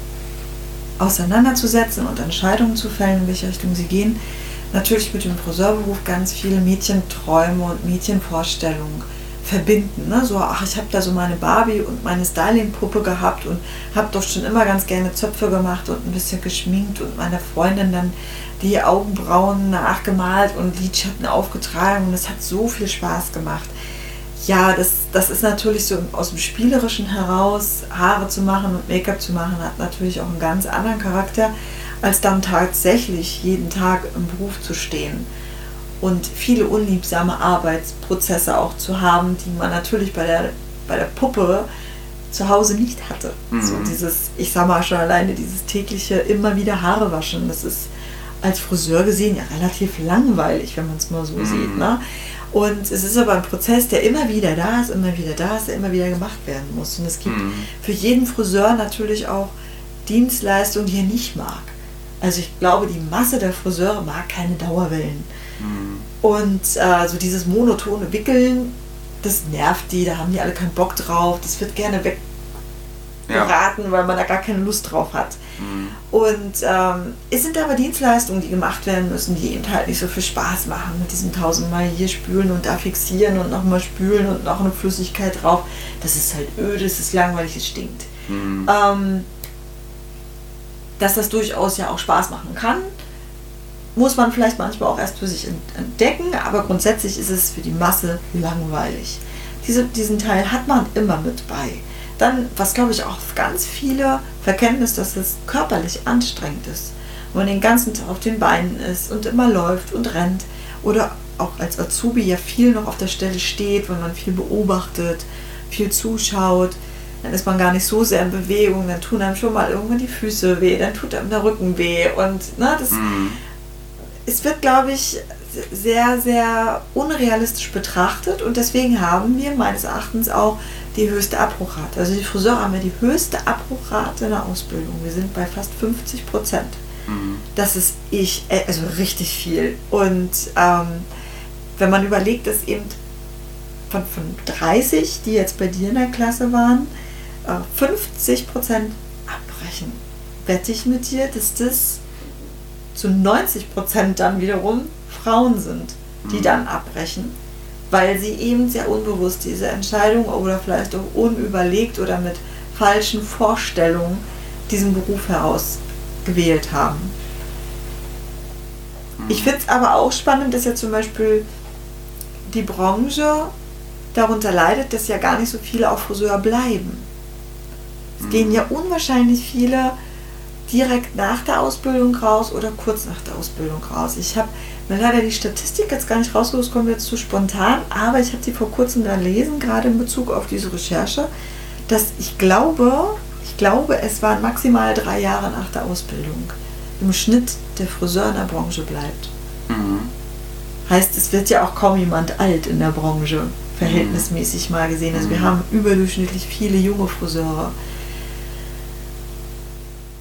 auseinanderzusetzen 0.99 2.07
und 2.07 2.21
Entscheidungen 2.21 2.77
zu 2.77 2.89
fällen, 2.89 3.23
in 3.23 3.27
welche 3.27 3.49
Richtung 3.49 3.75
sie 3.75 3.85
gehen. 3.85 4.21
Natürlich 4.73 5.13
mit 5.13 5.25
dem 5.25 5.37
Friseurberuf 5.37 6.05
ganz 6.05 6.33
viele 6.33 6.61
Mädchenträume 6.61 7.65
und 7.65 7.85
Mädchenvorstellungen 7.85 9.03
verbinden. 9.51 10.09
Ne? 10.09 10.25
So, 10.25 10.39
ach, 10.39 10.63
ich 10.63 10.77
habe 10.77 10.87
da 10.91 11.03
so 11.03 11.13
meine 11.13 11.37
Barbie 11.37 11.81
und 11.81 12.03
meine 12.03 12.25
Styling-Puppe 12.25 13.03
gehabt 13.03 13.47
und 13.47 13.59
habe 13.95 14.09
doch 14.13 14.23
schon 14.23 14.45
immer 14.45 14.65
ganz 14.65 14.87
gerne 14.87 15.13
Zöpfe 15.13 15.51
gemacht 15.51 15.89
und 15.89 16.07
ein 16.07 16.13
bisschen 16.13 16.41
geschminkt 16.41 17.01
und 17.01 17.17
meiner 17.17 17.39
Freundin 17.39 17.93
dann 17.93 18.13
die 18.63 18.81
Augenbrauen 18.81 19.71
nachgemalt 19.71 20.57
und 20.57 20.81
Lidschatten 20.81 21.27
aufgetragen 21.27 22.09
und 22.09 22.15
es 22.15 22.29
hat 22.29 22.43
so 22.43 22.69
viel 22.69 22.89
Spaß 22.89 23.33
gemacht 23.33 23.69
ja, 24.47 24.73
das, 24.73 24.93
das 25.13 25.31
ist 25.31 25.43
natürlich 25.43 25.87
so 25.87 25.99
aus 26.13 26.31
dem 26.31 26.39
Spielerischen 26.39 27.07
heraus, 27.07 27.83
Haare 27.91 28.29
zu 28.29 28.41
machen 28.43 28.75
und 28.75 28.89
Make-up 28.89 29.21
zu 29.21 29.33
machen, 29.33 29.59
hat 29.59 29.79
natürlich 29.79 30.21
auch 30.21 30.29
einen 30.29 30.39
ganz 30.39 30.67
anderen 30.67 30.99
Charakter, 30.99 31.51
als 32.01 32.21
dann 32.21 32.41
tatsächlich 32.41 33.45
jeden 33.45 33.69
Tag 33.69 34.05
im 34.17 34.27
Beruf 34.27 34.61
zu 34.63 34.73
stehen 34.75 35.27
und 36.01 36.27
viele 36.27 36.67
unliebsame 36.67 37.39
Arbeitsprozesse 37.39 38.57
auch 38.57 38.77
zu 38.77 39.01
haben, 39.01 39.37
die 39.45 39.51
man 39.59 39.71
natürlich 39.71 40.13
bei 40.13 40.27
der, 40.27 40.51
bei 40.89 40.97
der 40.97 41.05
Puppe 41.05 41.65
zu 42.31 42.49
Hause 42.49 42.75
nicht 42.75 42.99
hatte. 43.09 43.33
Mhm. 43.51 43.63
So 43.63 43.75
dieses, 43.87 44.31
ich 44.39 44.53
sag 44.53 44.69
mal 44.69 44.83
schon 44.83 44.99
alleine 44.99 45.35
dieses 45.35 45.65
tägliche 45.67 46.17
immer 46.17 46.57
wieder 46.57 46.81
Haare 46.81 47.11
waschen, 47.13 47.49
das 47.49 47.65
ist 47.65 47.89
als 48.43 48.59
Friseur 48.59 49.03
gesehen 49.03 49.37
ja 49.37 49.43
relativ 49.59 49.99
langweilig, 49.99 50.77
wenn 50.77 50.87
man 50.87 50.97
es 50.97 51.11
mal 51.11 51.25
so 51.27 51.35
mhm. 51.35 51.45
sieht. 51.45 51.77
Ne? 51.77 52.01
Und 52.53 52.83
es 52.91 53.05
ist 53.05 53.17
aber 53.17 53.35
ein 53.35 53.43
Prozess, 53.43 53.89
der 53.89 54.03
immer 54.03 54.29
wieder 54.29 54.57
da 54.57 54.81
ist, 54.81 54.91
immer 54.91 55.17
wieder 55.17 55.35
da 55.35 55.57
ist, 55.57 55.69
der 55.69 55.77
immer 55.77 55.93
wieder 55.93 56.09
gemacht 56.09 56.39
werden 56.47 56.75
muss. 56.75 56.99
Und 56.99 57.07
es 57.07 57.19
gibt 57.19 57.37
mhm. 57.37 57.53
für 57.83 57.93
jeden 57.93 58.27
Friseur 58.27 58.75
natürlich 58.75 59.29
auch 59.29 59.51
Dienstleistungen, 60.09 60.87
die 60.87 60.99
er 60.99 61.05
nicht 61.05 61.37
mag. 61.37 61.63
Also 62.21 62.41
ich 62.41 62.59
glaube, 62.59 62.87
die 62.87 63.01
Masse 63.11 63.39
der 63.39 63.53
Friseure 63.53 64.03
mag 64.03 64.29
keine 64.29 64.55
Dauerwellen. 64.57 65.25
Mhm. 65.61 66.01
Und 66.23 66.61
äh, 66.77 67.09
so 67.09 67.17
dieses 67.17 67.47
monotone 67.47 68.13
Wickeln, 68.13 68.75
das 69.23 69.43
nervt 69.51 69.91
die, 69.93 70.05
da 70.05 70.19
haben 70.19 70.33
die 70.33 70.41
alle 70.41 70.53
keinen 70.53 70.73
Bock 70.73 70.97
drauf, 70.97 71.39
das 71.43 71.61
wird 71.61 71.75
gerne 71.75 72.03
weggeraten, 72.05 73.85
ja. 73.85 73.91
weil 73.91 74.05
man 74.05 74.17
da 74.17 74.25
gar 74.25 74.41
keine 74.41 74.59
Lust 74.59 74.91
drauf 74.91 75.13
hat. 75.13 75.37
Mhm. 75.59 75.89
Und 76.11 76.55
ähm, 76.63 77.15
es 77.31 77.43
sind 77.43 77.57
aber 77.57 77.75
Dienstleistungen, 77.75 78.41
die 78.41 78.49
gemacht 78.49 78.87
werden 78.87 79.11
müssen, 79.11 79.37
die 79.37 79.55
eben 79.55 79.71
halt 79.71 79.89
nicht 79.89 80.01
so 80.01 80.09
viel 80.09 80.23
Spaß 80.23 80.67
machen. 80.67 80.99
Mit 80.99 81.13
diesem 81.13 81.33
tausendmal 81.33 81.85
hier 81.85 82.09
spülen 82.09 82.51
und 82.51 82.67
da 82.67 82.77
fixieren 82.77 83.39
und 83.39 83.51
nochmal 83.51 83.81
spülen 83.81 84.27
und 84.27 84.45
noch 84.45 84.61
eine 84.61 84.73
Flüssigkeit 84.73 85.43
drauf. 85.43 85.63
Das 86.03 86.17
ist 86.17 86.35
halt 86.35 86.49
öde, 86.59 86.85
es 86.85 86.99
ist 86.99 87.13
langweilig, 87.13 87.57
es 87.57 87.67
stinkt. 87.67 88.05
Mhm. 88.29 88.69
Ähm, 88.69 89.25
dass 90.99 91.15
das 91.15 91.29
durchaus 91.29 91.79
ja 91.79 91.91
auch 91.91 91.99
Spaß 91.99 92.31
machen 92.31 92.55
kann, 92.55 92.79
muss 93.97 94.17
man 94.17 94.33
vielleicht 94.33 94.59
manchmal 94.59 94.89
auch 94.89 94.99
erst 94.99 95.19
für 95.19 95.27
sich 95.27 95.49
entdecken, 95.77 96.35
aber 96.45 96.63
grundsätzlich 96.65 97.19
ist 97.19 97.31
es 97.31 97.51
für 97.51 97.61
die 97.61 97.73
Masse 97.73 98.21
langweilig. 98.33 99.19
Diese, 99.67 99.85
diesen 99.85 100.19
Teil 100.19 100.51
hat 100.51 100.69
man 100.69 100.87
immer 100.95 101.19
mit 101.19 101.47
bei. 101.49 101.71
Dann, 102.19 102.49
was 102.57 102.75
glaube 102.75 102.93
ich 102.93 103.05
auch 103.05 103.19
ganz 103.35 103.67
viele 103.67 104.21
verkennen, 104.43 104.83
ist, 104.83 104.99
dass 104.99 105.17
es 105.17 105.37
körperlich 105.47 106.01
anstrengend 106.05 106.67
ist. 106.67 106.93
Wenn 107.33 107.41
man 107.41 107.53
den 107.53 107.61
ganzen 107.61 107.95
Tag 107.95 108.09
auf 108.09 108.21
den 108.21 108.39
Beinen 108.39 108.79
ist 108.79 109.11
und 109.11 109.27
immer 109.27 109.49
läuft 109.49 109.93
und 109.93 110.15
rennt. 110.15 110.45
Oder 110.83 111.13
auch 111.39 111.53
als 111.59 111.79
Azubi 111.79 112.23
ja 112.23 112.37
viel 112.37 112.73
noch 112.73 112.87
auf 112.87 112.97
der 112.97 113.07
Stelle 113.07 113.39
steht, 113.39 113.89
wenn 113.89 114.01
man 114.01 114.15
viel 114.15 114.33
beobachtet, 114.33 115.25
viel 115.71 115.91
zuschaut. 115.91 116.77
Dann 117.23 117.33
ist 117.33 117.45
man 117.45 117.59
gar 117.59 117.73
nicht 117.73 117.85
so 117.85 118.03
sehr 118.03 118.23
in 118.23 118.31
Bewegung, 118.31 118.89
dann 118.89 119.01
tun 119.01 119.21
einem 119.21 119.37
schon 119.37 119.53
mal 119.53 119.71
irgendwann 119.71 119.99
die 119.99 120.07
Füße 120.07 120.61
weh, 120.61 120.79
dann 120.79 120.95
tut 120.95 121.15
einem 121.15 121.29
der 121.29 121.43
Rücken 121.43 121.77
weh. 121.77 122.07
Und 122.17 122.41
na, 122.57 122.73
ne, 122.73 122.77
das, 122.81 122.93
mhm. 122.93 123.31
Es 124.27 124.45
wird, 124.45 124.61
glaube 124.61 124.93
ich, 124.93 125.19
sehr, 125.73 126.21
sehr 126.21 126.83
unrealistisch 126.95 127.73
betrachtet 127.73 128.43
und 128.43 128.57
deswegen 128.57 129.01
haben 129.01 129.37
wir 129.39 129.53
meines 129.53 129.85
Erachtens 129.85 130.29
auch 130.29 130.59
die 130.97 131.11
höchste 131.11 131.39
Abbruchrate. 131.39 132.01
Also 132.01 132.15
die 132.15 132.23
Friseure 132.23 132.61
haben 132.63 132.75
ja 132.75 132.81
die 132.81 132.93
höchste 133.01 133.47
Abbruchrate 133.47 134.25
in 134.25 134.31
der 134.31 134.45
Ausbildung. 134.47 134.95
Wir 135.03 135.13
sind 135.13 135.33
bei 135.35 135.47
fast 135.47 135.73
50 135.75 136.27
Prozent. 136.27 136.69
Mhm. 137.07 137.39
Das 137.55 137.77
ist 137.77 137.95
ich, 138.11 138.45
äh, 138.49 138.65
also 138.67 138.83
richtig 138.99 139.31
viel. 139.31 139.77
Und 139.91 140.31
ähm, 140.57 140.87
wenn 141.79 141.91
man 141.91 142.05
überlegt, 142.05 142.47
dass 142.47 142.65
eben 142.67 142.85
von, 143.89 144.05
von 144.07 144.35
30, 144.47 145.21
die 145.25 145.33
jetzt 145.33 145.59
bei 145.59 145.67
dir 145.67 145.89
in 145.89 145.97
der 145.97 146.09
Klasse 146.09 146.53
waren, 146.53 146.87
50 147.77 148.41
äh, 148.41 148.45
Prozent 148.45 148.93
abbrechen. 149.27 149.93
Wette 150.47 150.73
ich 150.73 150.87
mit 150.87 151.11
dir, 151.11 151.29
dass 151.29 151.55
das 151.55 152.00
zu 152.95 153.09
90 153.09 153.73
Prozent 153.75 154.21
dann 154.21 154.41
wiederum 154.41 154.83
Frauen 155.09 155.59
sind, 155.59 155.95
die 156.31 156.39
mhm. 156.39 156.43
dann 156.43 156.67
abbrechen, 156.67 157.31
weil 157.91 158.19
sie 158.19 158.33
eben 158.33 158.69
sehr 158.69 158.89
unbewusst 158.89 159.45
diese 159.45 159.69
Entscheidung 159.69 160.27
oder 160.27 160.59
vielleicht 160.59 160.95
auch 160.95 161.15
unüberlegt 161.15 161.99
oder 161.99 162.19
mit 162.19 162.37
falschen 162.77 163.23
Vorstellungen 163.23 164.19
diesen 164.71 164.95
Beruf 164.95 165.29
herausgewählt 165.29 166.73
haben. 166.73 166.99
Ich 169.29 169.41
mhm. 169.41 169.45
finde 169.45 169.59
es 169.59 169.69
aber 169.69 169.95
auch 169.95 170.13
spannend, 170.13 170.55
dass 170.55 170.65
ja 170.65 170.75
zum 170.75 170.91
Beispiel 170.91 171.45
die 172.55 172.63
Branche 172.63 173.47
darunter 174.15 174.53
leidet, 174.53 174.93
dass 174.93 175.09
ja 175.09 175.19
gar 175.19 175.39
nicht 175.39 175.51
so 175.51 175.59
viele 175.59 175.91
auch 175.91 175.99
Friseur 175.99 176.39
bleiben. 176.39 176.99
Es 178.19 178.27
mhm. 178.27 178.31
gehen 178.31 178.53
ja 178.53 178.67
unwahrscheinlich 178.69 179.45
viele 179.45 179.93
direkt 180.73 181.17
nach 181.17 181.43
der 181.45 181.61
Ausbildung 181.61 182.15
raus 182.15 182.53
oder 182.53 182.71
kurz 182.77 183.07
nach 183.07 183.21
der 183.23 183.37
Ausbildung 183.37 183.81
raus. 183.95 184.17
Ich 184.19 184.37
habe 184.37 184.49
mir 184.89 185.01
leider 185.01 185.21
die 185.21 185.33
Statistik 185.33 185.91
jetzt 185.91 186.09
gar 186.09 186.19
nicht 186.19 186.35
rausgesucht, 186.35 186.73
kommt 186.73 186.89
jetzt 186.89 187.07
zu 187.07 187.17
spontan, 187.17 187.81
aber 187.91 188.21
ich 188.21 188.33
habe 188.33 188.43
sie 188.43 188.53
vor 188.53 188.71
kurzem 188.71 189.05
gelesen, 189.05 189.59
gerade 189.59 189.89
in 189.89 189.99
Bezug 189.99 190.31
auf 190.31 190.47
diese 190.47 190.73
Recherche, 190.73 191.29
dass 191.89 192.07
ich 192.19 192.39
glaube, 192.39 193.17
ich 193.45 193.57
glaube, 193.57 194.01
es 194.01 194.23
waren 194.23 194.43
maximal 194.43 194.95
drei 194.95 195.21
Jahre 195.21 195.51
nach 195.51 195.71
der 195.71 195.85
Ausbildung 195.85 196.51
im 197.01 197.13
Schnitt 197.13 197.53
der 197.79 197.87
Friseur 197.87 198.29
in 198.29 198.35
der 198.35 198.45
Branche 198.45 198.83
bleibt. 198.83 199.29
Mhm. 199.69 200.01
Heißt, 200.89 201.17
es 201.17 201.33
wird 201.33 201.51
ja 201.51 201.65
auch 201.65 201.75
kaum 201.75 201.99
jemand 201.99 202.39
alt 202.41 202.67
in 202.67 202.79
der 202.79 202.91
Branche, 202.91 203.43
verhältnismäßig 203.79 204.71
mal 204.71 204.89
gesehen. 204.89 205.15
Also 205.17 205.31
wir 205.31 205.39
mhm. 205.39 205.45
haben 205.45 205.63
überdurchschnittlich 205.71 206.47
viele 206.47 206.77
junge 206.77 207.09
Friseure 207.09 207.73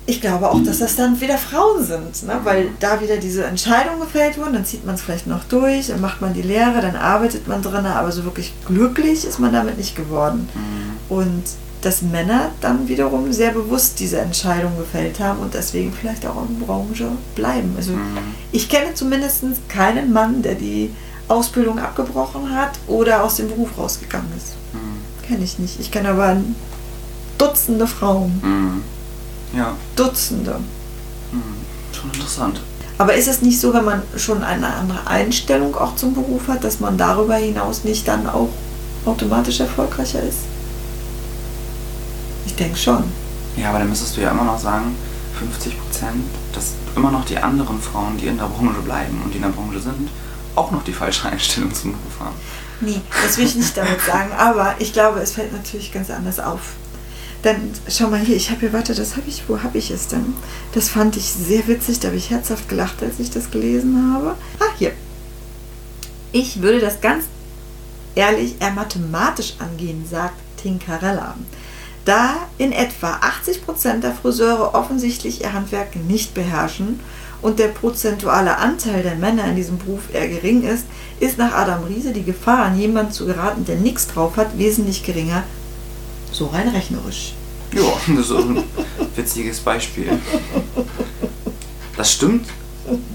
ich 0.09 0.21
glaube 0.21 0.49
auch, 0.49 0.61
dass 0.63 0.79
das 0.79 0.95
dann 0.95 1.21
wieder 1.21 1.37
Frauen 1.37 1.83
sind, 1.83 2.23
ne? 2.23 2.39
weil 2.43 2.69
da 2.79 2.99
wieder 2.99 3.17
diese 3.17 3.45
Entscheidungen 3.45 3.99
gefällt 3.99 4.37
wurden, 4.37 4.53
dann 4.53 4.65
zieht 4.65 4.85
man 4.85 4.95
es 4.95 5.01
vielleicht 5.01 5.27
noch 5.27 5.43
durch, 5.43 5.87
dann 5.87 6.01
macht 6.01 6.19
man 6.19 6.33
die 6.33 6.41
Lehre, 6.41 6.81
dann 6.81 6.95
arbeitet 6.95 7.47
man 7.47 7.61
drin, 7.61 7.85
aber 7.85 8.11
so 8.11 8.23
wirklich 8.23 8.53
glücklich 8.65 9.25
ist 9.25 9.39
man 9.39 9.53
damit 9.53 9.77
nicht 9.77 9.95
geworden. 9.95 10.49
Mhm. 10.53 11.15
Und 11.15 11.43
dass 11.81 12.01
Männer 12.01 12.49
dann 12.59 12.87
wiederum 12.87 13.31
sehr 13.31 13.51
bewusst 13.51 13.99
diese 13.99 14.19
Entscheidung 14.19 14.77
gefällt 14.77 15.19
haben 15.19 15.39
und 15.39 15.53
deswegen 15.53 15.93
vielleicht 15.93 16.25
auch 16.25 16.49
in 16.49 16.59
der 16.59 16.65
Branche 16.65 17.07
bleiben. 17.35 17.73
Also 17.77 17.93
mhm. 17.93 18.17
ich 18.51 18.67
kenne 18.67 18.95
zumindest 18.95 19.43
keinen 19.69 20.11
Mann, 20.11 20.41
der 20.41 20.55
die 20.55 20.91
Ausbildung 21.27 21.77
abgebrochen 21.79 22.53
hat 22.53 22.71
oder 22.87 23.23
aus 23.23 23.35
dem 23.35 23.47
Beruf 23.47 23.77
rausgegangen 23.77 24.31
ist. 24.35 24.55
Mhm. 24.73 25.27
Kenne 25.27 25.43
ich 25.43 25.59
nicht. 25.59 25.79
Ich 25.79 25.91
kenne 25.91 26.09
aber 26.09 26.37
Dutzende 27.37 27.87
Frauen. 27.87 28.41
Mhm. 29.51 29.59
Ja. 29.59 29.75
Dutzende. 29.95 30.55
Hm, 31.31 31.41
schon 31.91 32.11
interessant. 32.11 32.61
Aber 32.97 33.13
ist 33.13 33.27
es 33.29 33.41
nicht 33.41 33.59
so, 33.59 33.73
wenn 33.73 33.85
man 33.85 34.03
schon 34.17 34.43
eine 34.43 34.67
andere 34.67 35.07
Einstellung 35.07 35.75
auch 35.75 35.95
zum 35.95 36.13
Beruf 36.13 36.49
hat, 36.49 36.63
dass 36.65 36.81
man 36.81 36.97
darüber 36.97 37.35
hinaus 37.35 37.85
nicht 37.85 38.07
dann 38.07 38.27
auch 38.27 38.49
automatisch 39.05 39.61
erfolgreicher 39.61 40.21
ist? 40.21 40.39
Ich 42.45 42.55
denke 42.55 42.77
schon. 42.77 43.05
Ja, 43.55 43.69
aber 43.69 43.79
dann 43.79 43.89
müsstest 43.89 44.17
du 44.17 44.21
ja 44.21 44.31
immer 44.31 44.43
noch 44.43 44.59
sagen, 44.59 44.95
50 45.39 45.79
Prozent, 45.79 46.25
dass 46.53 46.73
immer 46.95 47.11
noch 47.11 47.23
die 47.23 47.37
anderen 47.37 47.79
Frauen, 47.79 48.17
die 48.17 48.27
in 48.27 48.37
der 48.37 48.45
Branche 48.45 48.81
bleiben 48.81 49.21
und 49.23 49.31
die 49.31 49.37
in 49.37 49.43
der 49.43 49.49
Branche 49.49 49.79
sind, 49.79 50.09
auch 50.55 50.71
noch 50.71 50.83
die 50.83 50.93
falsche 50.93 51.29
Einstellung 51.29 51.73
zum 51.73 51.93
Beruf 51.93 52.19
haben. 52.19 52.35
Nee, 52.81 53.01
das 53.23 53.37
will 53.37 53.45
ich 53.45 53.55
nicht 53.55 53.77
damit 53.77 54.01
sagen, 54.01 54.31
aber 54.37 54.75
ich 54.79 54.91
glaube, 54.91 55.19
es 55.19 55.31
fällt 55.31 55.53
natürlich 55.53 55.91
ganz 55.93 56.09
anders 56.09 56.39
auf. 56.39 56.73
Dann 57.41 57.71
schau 57.87 58.07
mal 58.07 58.19
hier, 58.19 58.35
ich 58.35 58.49
habe 58.49 58.59
hier, 58.61 58.73
warte, 58.73 58.93
das 58.93 59.15
habe 59.15 59.29
ich, 59.29 59.47
wo 59.47 59.63
habe 59.63 59.77
ich 59.77 59.91
es 59.91 60.07
denn? 60.07 60.33
Das 60.73 60.89
fand 60.89 61.15
ich 61.15 61.23
sehr 61.23 61.67
witzig, 61.67 61.99
da 61.99 62.09
habe 62.09 62.17
ich 62.17 62.29
herzhaft 62.29 62.67
gelacht, 62.67 63.01
als 63.01 63.19
ich 63.19 63.31
das 63.31 63.49
gelesen 63.49 64.13
habe. 64.13 64.35
Ah, 64.59 64.73
hier. 64.77 64.91
Ich 66.33 66.61
würde 66.61 66.79
das 66.79 66.99
ganz 66.99 67.25
ehrlich 68.15 68.55
eher 68.59 68.71
mathematisch 68.71 69.53
angehen, 69.59 70.05
sagt 70.09 70.35
Tinkarella. 70.57 71.35
Da 72.03 72.35
in 72.57 72.73
etwa 72.73 73.19
80% 73.19 74.01
der 74.01 74.13
Friseure 74.13 74.75
offensichtlich 74.75 75.41
ihr 75.41 75.53
Handwerk 75.53 75.95
nicht 75.95 76.33
beherrschen 76.33 76.99
und 77.41 77.59
der 77.59 77.69
prozentuale 77.69 78.57
Anteil 78.57 79.01
der 79.01 79.15
Männer 79.15 79.45
in 79.45 79.55
diesem 79.55 79.77
Beruf 79.77 80.13
eher 80.13 80.27
gering 80.27 80.63
ist, 80.63 80.85
ist 81.21 81.37
nach 81.37 81.53
Adam 81.53 81.85
Riese 81.85 82.11
die 82.11 82.23
Gefahr, 82.23 82.65
an 82.65 82.77
jemanden 82.77 83.13
zu 83.13 83.25
geraten, 83.25 83.63
der 83.63 83.77
nichts 83.77 84.07
drauf 84.07 84.35
hat, 84.35 84.57
wesentlich 84.57 85.03
geringer 85.03 85.43
so 86.39 86.47
rein 86.47 86.69
rechnerisch. 86.69 87.33
Ja, 87.73 87.81
das 88.15 88.29
ist 88.29 88.31
ein 88.31 88.63
witziges 89.15 89.59
Beispiel. 89.59 90.19
Das 91.95 92.13
stimmt. 92.13 92.47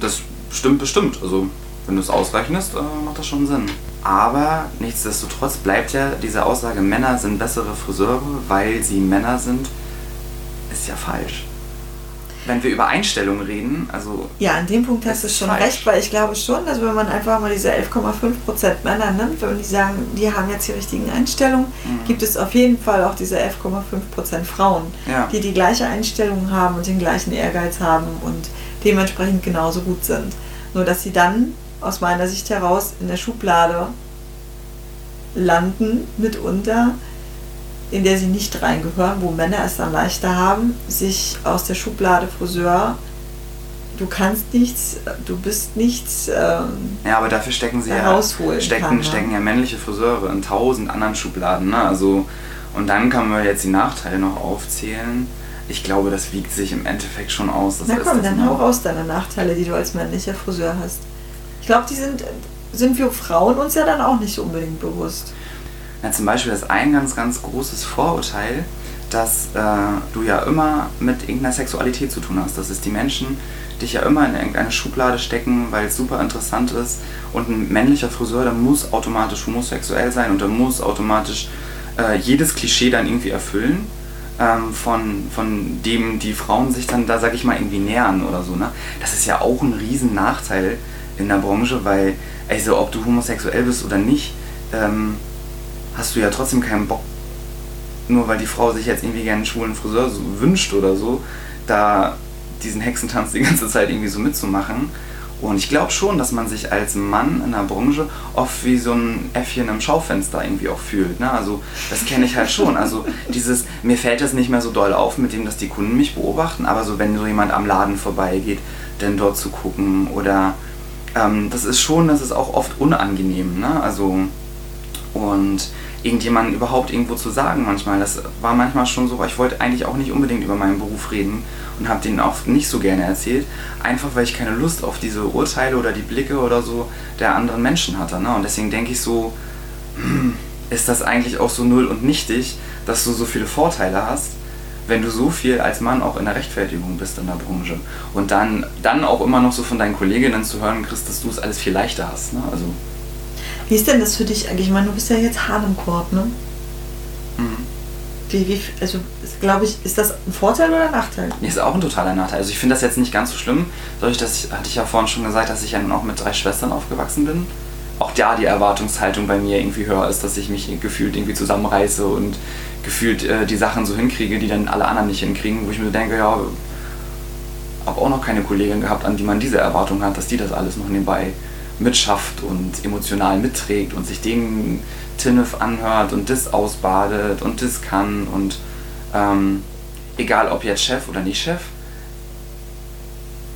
Das 0.00 0.20
stimmt 0.50 0.78
bestimmt. 0.78 1.18
Also, 1.22 1.48
wenn 1.86 1.96
du 1.96 2.02
es 2.02 2.10
ausrechnest, 2.10 2.74
äh, 2.74 3.04
macht 3.04 3.18
das 3.18 3.26
schon 3.26 3.46
Sinn. 3.46 3.66
Aber 4.02 4.66
nichtsdestotrotz 4.78 5.56
bleibt 5.56 5.94
ja 5.94 6.10
diese 6.22 6.44
Aussage, 6.44 6.82
Männer 6.82 7.18
sind 7.18 7.38
bessere 7.38 7.74
Friseure, 7.74 8.20
weil 8.46 8.82
sie 8.82 9.00
Männer 9.00 9.38
sind, 9.38 9.66
ist 10.70 10.86
ja 10.86 10.94
falsch 10.94 11.44
wenn 12.46 12.62
wir 12.62 12.70
über 12.70 12.86
Einstellungen 12.86 13.46
reden, 13.46 13.88
also. 13.92 14.28
Ja, 14.38 14.52
an 14.54 14.66
dem 14.66 14.84
Punkt 14.84 15.06
hast 15.06 15.24
du 15.24 15.28
schon 15.28 15.48
falsch. 15.48 15.64
recht, 15.64 15.86
weil 15.86 16.00
ich 16.00 16.10
glaube 16.10 16.34
schon, 16.34 16.66
dass 16.66 16.80
wenn 16.80 16.94
man 16.94 17.08
einfach 17.08 17.40
mal 17.40 17.52
diese 17.52 17.72
11,5% 17.72 18.76
Männer 18.84 19.10
nimmt, 19.12 19.40
wenn 19.40 19.56
die 19.56 19.64
sagen, 19.64 19.96
die 20.16 20.30
haben 20.30 20.50
jetzt 20.50 20.68
die 20.68 20.72
richtigen 20.72 21.10
Einstellungen, 21.10 21.66
mhm. 21.84 22.06
gibt 22.06 22.22
es 22.22 22.36
auf 22.36 22.54
jeden 22.54 22.78
Fall 22.78 23.04
auch 23.04 23.14
diese 23.14 23.38
11,5% 23.38 24.44
Frauen, 24.44 24.82
ja. 25.10 25.28
die 25.32 25.40
die 25.40 25.54
gleiche 25.54 25.86
Einstellung 25.86 26.50
haben 26.50 26.76
und 26.76 26.86
den 26.86 26.98
gleichen 26.98 27.32
Ehrgeiz 27.32 27.80
haben 27.80 28.08
und 28.22 28.48
dementsprechend 28.84 29.42
genauso 29.42 29.80
gut 29.80 30.04
sind. 30.04 30.34
Nur 30.74 30.84
dass 30.84 31.02
sie 31.02 31.12
dann 31.12 31.54
aus 31.80 32.00
meiner 32.00 32.28
Sicht 32.28 32.50
heraus 32.50 32.94
in 33.00 33.08
der 33.08 33.16
Schublade 33.16 33.88
landen 35.34 36.06
mitunter, 36.16 36.94
in 37.94 38.02
der 38.02 38.18
sie 38.18 38.26
nicht 38.26 38.60
reingehören, 38.60 39.22
wo 39.22 39.30
Männer 39.30 39.58
es 39.64 39.76
dann 39.76 39.92
leichter 39.92 40.34
haben, 40.34 40.74
sich 40.88 41.38
aus 41.44 41.62
der 41.62 41.74
Schublade 41.74 42.26
Friseur, 42.26 42.98
du 43.98 44.06
kannst 44.06 44.52
nichts, 44.52 44.96
du 45.24 45.36
bist 45.36 45.76
nichts. 45.76 46.26
Ähm, 46.26 46.98
ja, 47.04 47.18
aber 47.18 47.28
dafür 47.28 47.52
stecken 47.52 47.80
sie 47.80 47.90
ja, 47.90 48.20
stecken, 48.58 48.82
kann, 48.82 48.96
ne? 48.96 49.04
stecken 49.04 49.30
ja 49.30 49.38
männliche 49.38 49.76
Friseure 49.76 50.28
in 50.32 50.42
tausend 50.42 50.90
anderen 50.90 51.14
Schubladen. 51.14 51.70
Ne? 51.70 51.78
Also, 51.78 52.26
und 52.74 52.88
dann 52.88 53.10
kann 53.10 53.28
man 53.28 53.44
jetzt 53.44 53.62
die 53.62 53.68
Nachteile 53.68 54.18
noch 54.18 54.42
aufzählen. 54.42 55.28
Ich 55.68 55.84
glaube, 55.84 56.10
das 56.10 56.32
wiegt 56.32 56.50
sich 56.50 56.72
im 56.72 56.86
Endeffekt 56.86 57.30
schon 57.30 57.48
aus. 57.48 57.78
Das 57.78 57.86
Na 57.86 57.98
komm, 58.02 58.24
dann 58.24 58.44
hau 58.44 58.56
raus 58.56 58.82
deine 58.82 59.04
Nachteile, 59.04 59.54
die 59.54 59.64
du 59.64 59.72
als 59.72 59.94
männlicher 59.94 60.34
Friseur 60.34 60.74
hast. 60.82 60.98
Ich 61.60 61.68
glaube, 61.68 61.86
die 61.88 61.94
sind, 61.94 62.24
sind 62.72 62.98
wir 62.98 63.08
Frauen 63.12 63.56
uns 63.56 63.76
ja 63.76 63.86
dann 63.86 64.00
auch 64.00 64.18
nicht 64.18 64.36
unbedingt 64.36 64.80
bewusst. 64.80 65.32
Ja, 66.04 66.12
zum 66.12 66.26
Beispiel 66.26 66.52
ist 66.52 66.70
ein 66.70 66.92
ganz, 66.92 67.16
ganz 67.16 67.40
großes 67.40 67.82
Vorurteil, 67.82 68.66
dass 69.08 69.46
äh, 69.54 69.60
du 70.12 70.22
ja 70.22 70.40
immer 70.40 70.90
mit 71.00 71.22
irgendeiner 71.22 71.54
Sexualität 71.54 72.12
zu 72.12 72.20
tun 72.20 72.38
hast. 72.44 72.58
Das 72.58 72.68
ist 72.68 72.84
die 72.84 72.90
Menschen 72.90 73.38
dich 73.80 73.94
ja 73.94 74.02
immer 74.02 74.28
in 74.28 74.34
irgendeine 74.34 74.70
Schublade 74.70 75.18
stecken, 75.18 75.68
weil 75.70 75.86
es 75.86 75.96
super 75.96 76.20
interessant 76.20 76.72
ist. 76.72 77.00
Und 77.32 77.48
ein 77.48 77.72
männlicher 77.72 78.10
Friseur, 78.10 78.44
der 78.44 78.52
muss 78.52 78.92
automatisch 78.92 79.46
homosexuell 79.46 80.12
sein 80.12 80.30
und 80.30 80.42
der 80.42 80.48
muss 80.48 80.82
automatisch 80.82 81.48
äh, 81.98 82.18
jedes 82.18 82.54
Klischee 82.54 82.90
dann 82.90 83.06
irgendwie 83.06 83.30
erfüllen. 83.30 83.86
Ähm, 84.38 84.74
von, 84.74 85.30
von 85.34 85.82
dem 85.84 86.18
die 86.18 86.34
Frauen 86.34 86.70
sich 86.70 86.86
dann 86.86 87.06
da, 87.06 87.18
sag 87.18 87.32
ich 87.32 87.44
mal, 87.44 87.56
irgendwie 87.56 87.78
nähern 87.78 88.22
oder 88.26 88.42
so. 88.42 88.56
Ne? 88.56 88.70
Das 89.00 89.14
ist 89.14 89.24
ja 89.24 89.40
auch 89.40 89.62
ein 89.62 89.72
riesen 89.72 90.12
Nachteil 90.14 90.76
in 91.16 91.28
der 91.28 91.38
Branche, 91.38 91.82
weil, 91.82 92.14
also 92.46 92.76
ob 92.78 92.92
du 92.92 93.02
homosexuell 93.06 93.62
bist 93.62 93.86
oder 93.86 93.96
nicht, 93.96 94.34
ähm, 94.74 95.14
hast 95.96 96.16
du 96.16 96.20
ja 96.20 96.30
trotzdem 96.30 96.60
keinen 96.60 96.86
Bock, 96.86 97.02
nur 98.08 98.28
weil 98.28 98.38
die 98.38 98.46
Frau 98.46 98.72
sich 98.72 98.86
jetzt 98.86 99.02
irgendwie 99.02 99.22
gerne 99.22 99.38
einen 99.38 99.46
schwulen 99.46 99.74
Friseur 99.74 100.10
so 100.10 100.20
wünscht 100.40 100.72
oder 100.72 100.96
so, 100.96 101.20
da 101.66 102.16
diesen 102.62 102.80
Hexentanz 102.80 103.32
die 103.32 103.40
ganze 103.40 103.68
Zeit 103.68 103.90
irgendwie 103.90 104.08
so 104.08 104.18
mitzumachen. 104.18 104.90
Und 105.40 105.56
ich 105.56 105.68
glaube 105.68 105.90
schon, 105.90 106.16
dass 106.16 106.32
man 106.32 106.48
sich 106.48 106.72
als 106.72 106.94
Mann 106.94 107.42
in 107.44 107.52
der 107.52 107.64
Branche 107.64 108.08
oft 108.34 108.64
wie 108.64 108.78
so 108.78 108.92
ein 108.92 109.30
Äffchen 109.34 109.68
im 109.68 109.80
Schaufenster 109.80 110.42
irgendwie 110.42 110.68
auch 110.68 110.78
fühlt. 110.78 111.20
Ne? 111.20 111.30
Also 111.30 111.62
das 111.90 112.06
kenne 112.06 112.24
ich 112.24 112.36
halt 112.36 112.50
schon. 112.50 112.76
Also 112.76 113.04
dieses, 113.28 113.64
mir 113.82 113.98
fällt 113.98 114.22
das 114.22 114.32
nicht 114.32 114.48
mehr 114.48 114.62
so 114.62 114.70
doll 114.70 114.94
auf, 114.94 115.18
mit 115.18 115.32
dem, 115.32 115.44
dass 115.44 115.58
die 115.58 115.68
Kunden 115.68 115.96
mich 115.96 116.14
beobachten, 116.14 116.64
aber 116.64 116.84
so 116.84 116.98
wenn 116.98 117.18
so 117.18 117.26
jemand 117.26 117.52
am 117.52 117.66
Laden 117.66 117.96
vorbeigeht, 117.96 118.60
dann 119.00 119.18
dort 119.18 119.36
zu 119.36 119.50
gucken 119.50 120.08
oder 120.14 120.54
ähm, 121.14 121.50
das 121.50 121.64
ist 121.64 121.80
schon, 121.80 122.08
das 122.08 122.22
ist 122.22 122.32
auch 122.32 122.54
oft 122.54 122.80
unangenehm. 122.80 123.60
Ne? 123.60 123.82
Also 123.82 124.16
und 125.14 125.68
irgendjemanden 126.02 126.54
überhaupt 126.54 126.92
irgendwo 126.92 127.14
zu 127.14 127.30
sagen 127.30 127.64
manchmal. 127.64 127.98
Das 127.98 128.22
war 128.40 128.54
manchmal 128.54 128.86
schon 128.86 129.08
so, 129.08 129.22
ich 129.24 129.38
wollte 129.38 129.60
eigentlich 129.60 129.86
auch 129.86 129.96
nicht 129.96 130.12
unbedingt 130.12 130.44
über 130.44 130.54
meinen 130.54 130.78
Beruf 130.78 131.10
reden 131.10 131.42
und 131.78 131.88
habe 131.88 132.02
denen 132.02 132.20
auch 132.20 132.44
nicht 132.46 132.68
so 132.68 132.78
gerne 132.78 133.04
erzählt, 133.04 133.46
einfach 133.82 134.10
weil 134.14 134.24
ich 134.24 134.36
keine 134.36 134.50
Lust 134.50 134.84
auf 134.84 134.98
diese 134.98 135.24
Urteile 135.24 135.76
oder 135.76 135.92
die 135.92 136.02
Blicke 136.02 136.38
oder 136.38 136.62
so 136.62 136.88
der 137.18 137.34
anderen 137.34 137.62
Menschen 137.62 137.98
hatte. 137.98 138.20
Ne? 138.20 138.34
Und 138.34 138.42
deswegen 138.42 138.70
denke 138.70 138.92
ich 138.92 139.00
so, 139.00 139.32
hm, 139.96 140.34
ist 140.70 140.88
das 140.88 141.02
eigentlich 141.02 141.38
auch 141.38 141.50
so 141.50 141.64
null 141.64 141.86
und 141.86 142.04
nichtig, 142.04 142.58
dass 142.86 143.04
du 143.04 143.12
so 143.12 143.24
viele 143.24 143.46
Vorteile 143.46 144.06
hast, 144.06 144.32
wenn 144.86 145.02
du 145.02 145.10
so 145.10 145.30
viel 145.30 145.60
als 145.60 145.80
Mann 145.80 146.02
auch 146.02 146.18
in 146.18 146.26
der 146.26 146.36
Rechtfertigung 146.36 146.98
bist 146.98 147.18
in 147.18 147.26
der 147.26 147.34
Branche. 147.34 147.78
Und 148.12 148.30
dann, 148.30 148.66
dann 148.82 149.04
auch 149.04 149.22
immer 149.22 149.40
noch 149.40 149.52
so 149.52 149.62
von 149.62 149.78
deinen 149.78 149.96
Kolleginnen 149.96 150.44
zu 150.44 150.60
hören 150.60 150.84
kriegst, 150.84 151.08
dass 151.08 151.22
du 151.22 151.30
es 151.30 151.38
alles 151.38 151.58
viel 151.58 151.72
leichter 151.72 152.10
hast. 152.12 152.34
Ne? 152.34 152.42
Also, 152.50 152.66
Wie 153.68 153.74
ist 153.74 153.86
denn 153.86 154.00
das 154.00 154.16
für 154.16 154.24
dich 154.24 154.48
eigentlich? 154.48 154.66
Ich 154.66 154.72
meine, 154.72 154.86
du 154.86 154.92
bist 154.92 155.08
ja 155.10 155.16
jetzt 155.16 155.48
hart 155.48 155.64
im 155.64 155.76
Korb, 155.76 156.12
ne? 156.12 156.26
mhm. 157.38 157.74
Wie, 158.30 158.48
wie, 158.48 158.60
also, 158.80 158.98
glaube 159.40 159.64
ich, 159.64 159.76
ist 159.84 159.96
das 159.96 160.12
ein 160.12 160.32
Vorteil 160.32 160.70
oder 160.70 160.86
ein 160.86 160.90
Nachteil? 160.90 161.28
Nee, 161.40 161.48
ist 161.48 161.58
auch 161.58 161.74
ein 161.74 161.80
totaler 161.80 162.14
Nachteil. 162.14 162.38
Also 162.38 162.50
ich 162.50 162.58
finde 162.58 162.74
das 162.74 162.82
jetzt 162.82 162.98
nicht 162.98 163.12
ganz 163.12 163.30
so 163.30 163.36
schlimm. 163.36 163.66
Dadurch, 164.00 164.18
dass 164.18 164.44
ich, 164.44 164.50
hatte 164.50 164.66
ich 164.66 164.74
ja 164.74 164.84
vorhin 164.84 165.06
schon 165.06 165.24
gesagt, 165.24 165.50
dass 165.50 165.62
ich 165.62 165.72
ja 165.72 165.78
nun 165.78 165.92
auch 165.92 166.02
mit 166.02 166.22
drei 166.22 166.32
Schwestern 166.32 166.72
aufgewachsen 166.72 167.26
bin. 167.26 167.46
Auch 168.00 168.12
da 168.12 168.34
die 168.34 168.46
Erwartungshaltung 168.46 169.28
bei 169.28 169.38
mir 169.38 169.58
irgendwie 169.58 169.86
höher 169.86 170.08
ist, 170.08 170.24
dass 170.24 170.36
ich 170.36 170.48
mich 170.48 170.68
gefühlt 170.80 171.14
irgendwie 171.14 171.34
zusammenreiße 171.34 172.04
und 172.04 172.36
gefühlt 172.82 173.22
äh, 173.22 173.46
die 173.46 173.56
Sachen 173.56 173.86
so 173.86 173.94
hinkriege, 173.94 174.38
die 174.40 174.48
dann 174.48 174.66
alle 174.66 174.86
anderen 174.86 175.06
nicht 175.06 175.20
hinkriegen, 175.20 175.66
wo 175.66 175.70
ich 175.70 175.78
mir 175.78 175.90
denke, 175.90 176.16
ja, 176.16 176.40
habe 177.86 178.00
auch 178.00 178.08
noch 178.08 178.24
keine 178.24 178.42
Kollegin 178.42 178.80
gehabt, 178.80 179.04
an 179.04 179.16
die 179.16 179.22
man 179.22 179.38
diese 179.38 179.58
Erwartung 179.58 180.02
hat, 180.02 180.16
dass 180.16 180.26
die 180.26 180.38
das 180.38 180.52
alles 180.52 180.76
noch 180.76 180.88
nebenbei 180.88 181.32
mitschafft 181.78 182.42
und 182.42 182.84
emotional 182.84 183.38
mitträgt 183.38 183.94
und 183.94 184.06
sich 184.06 184.20
den 184.20 184.80
Tinnef 185.18 185.60
anhört 185.60 186.12
und 186.12 186.30
das 186.30 186.52
ausbadet 186.52 187.42
und 187.42 187.62
das 187.62 187.82
kann 187.82 188.26
und 188.28 188.58
ähm, 189.14 189.62
egal 190.16 190.50
ob 190.50 190.64
jetzt 190.64 190.82
Chef 190.82 191.08
oder 191.08 191.20
nicht 191.20 191.42
Chef, 191.42 191.60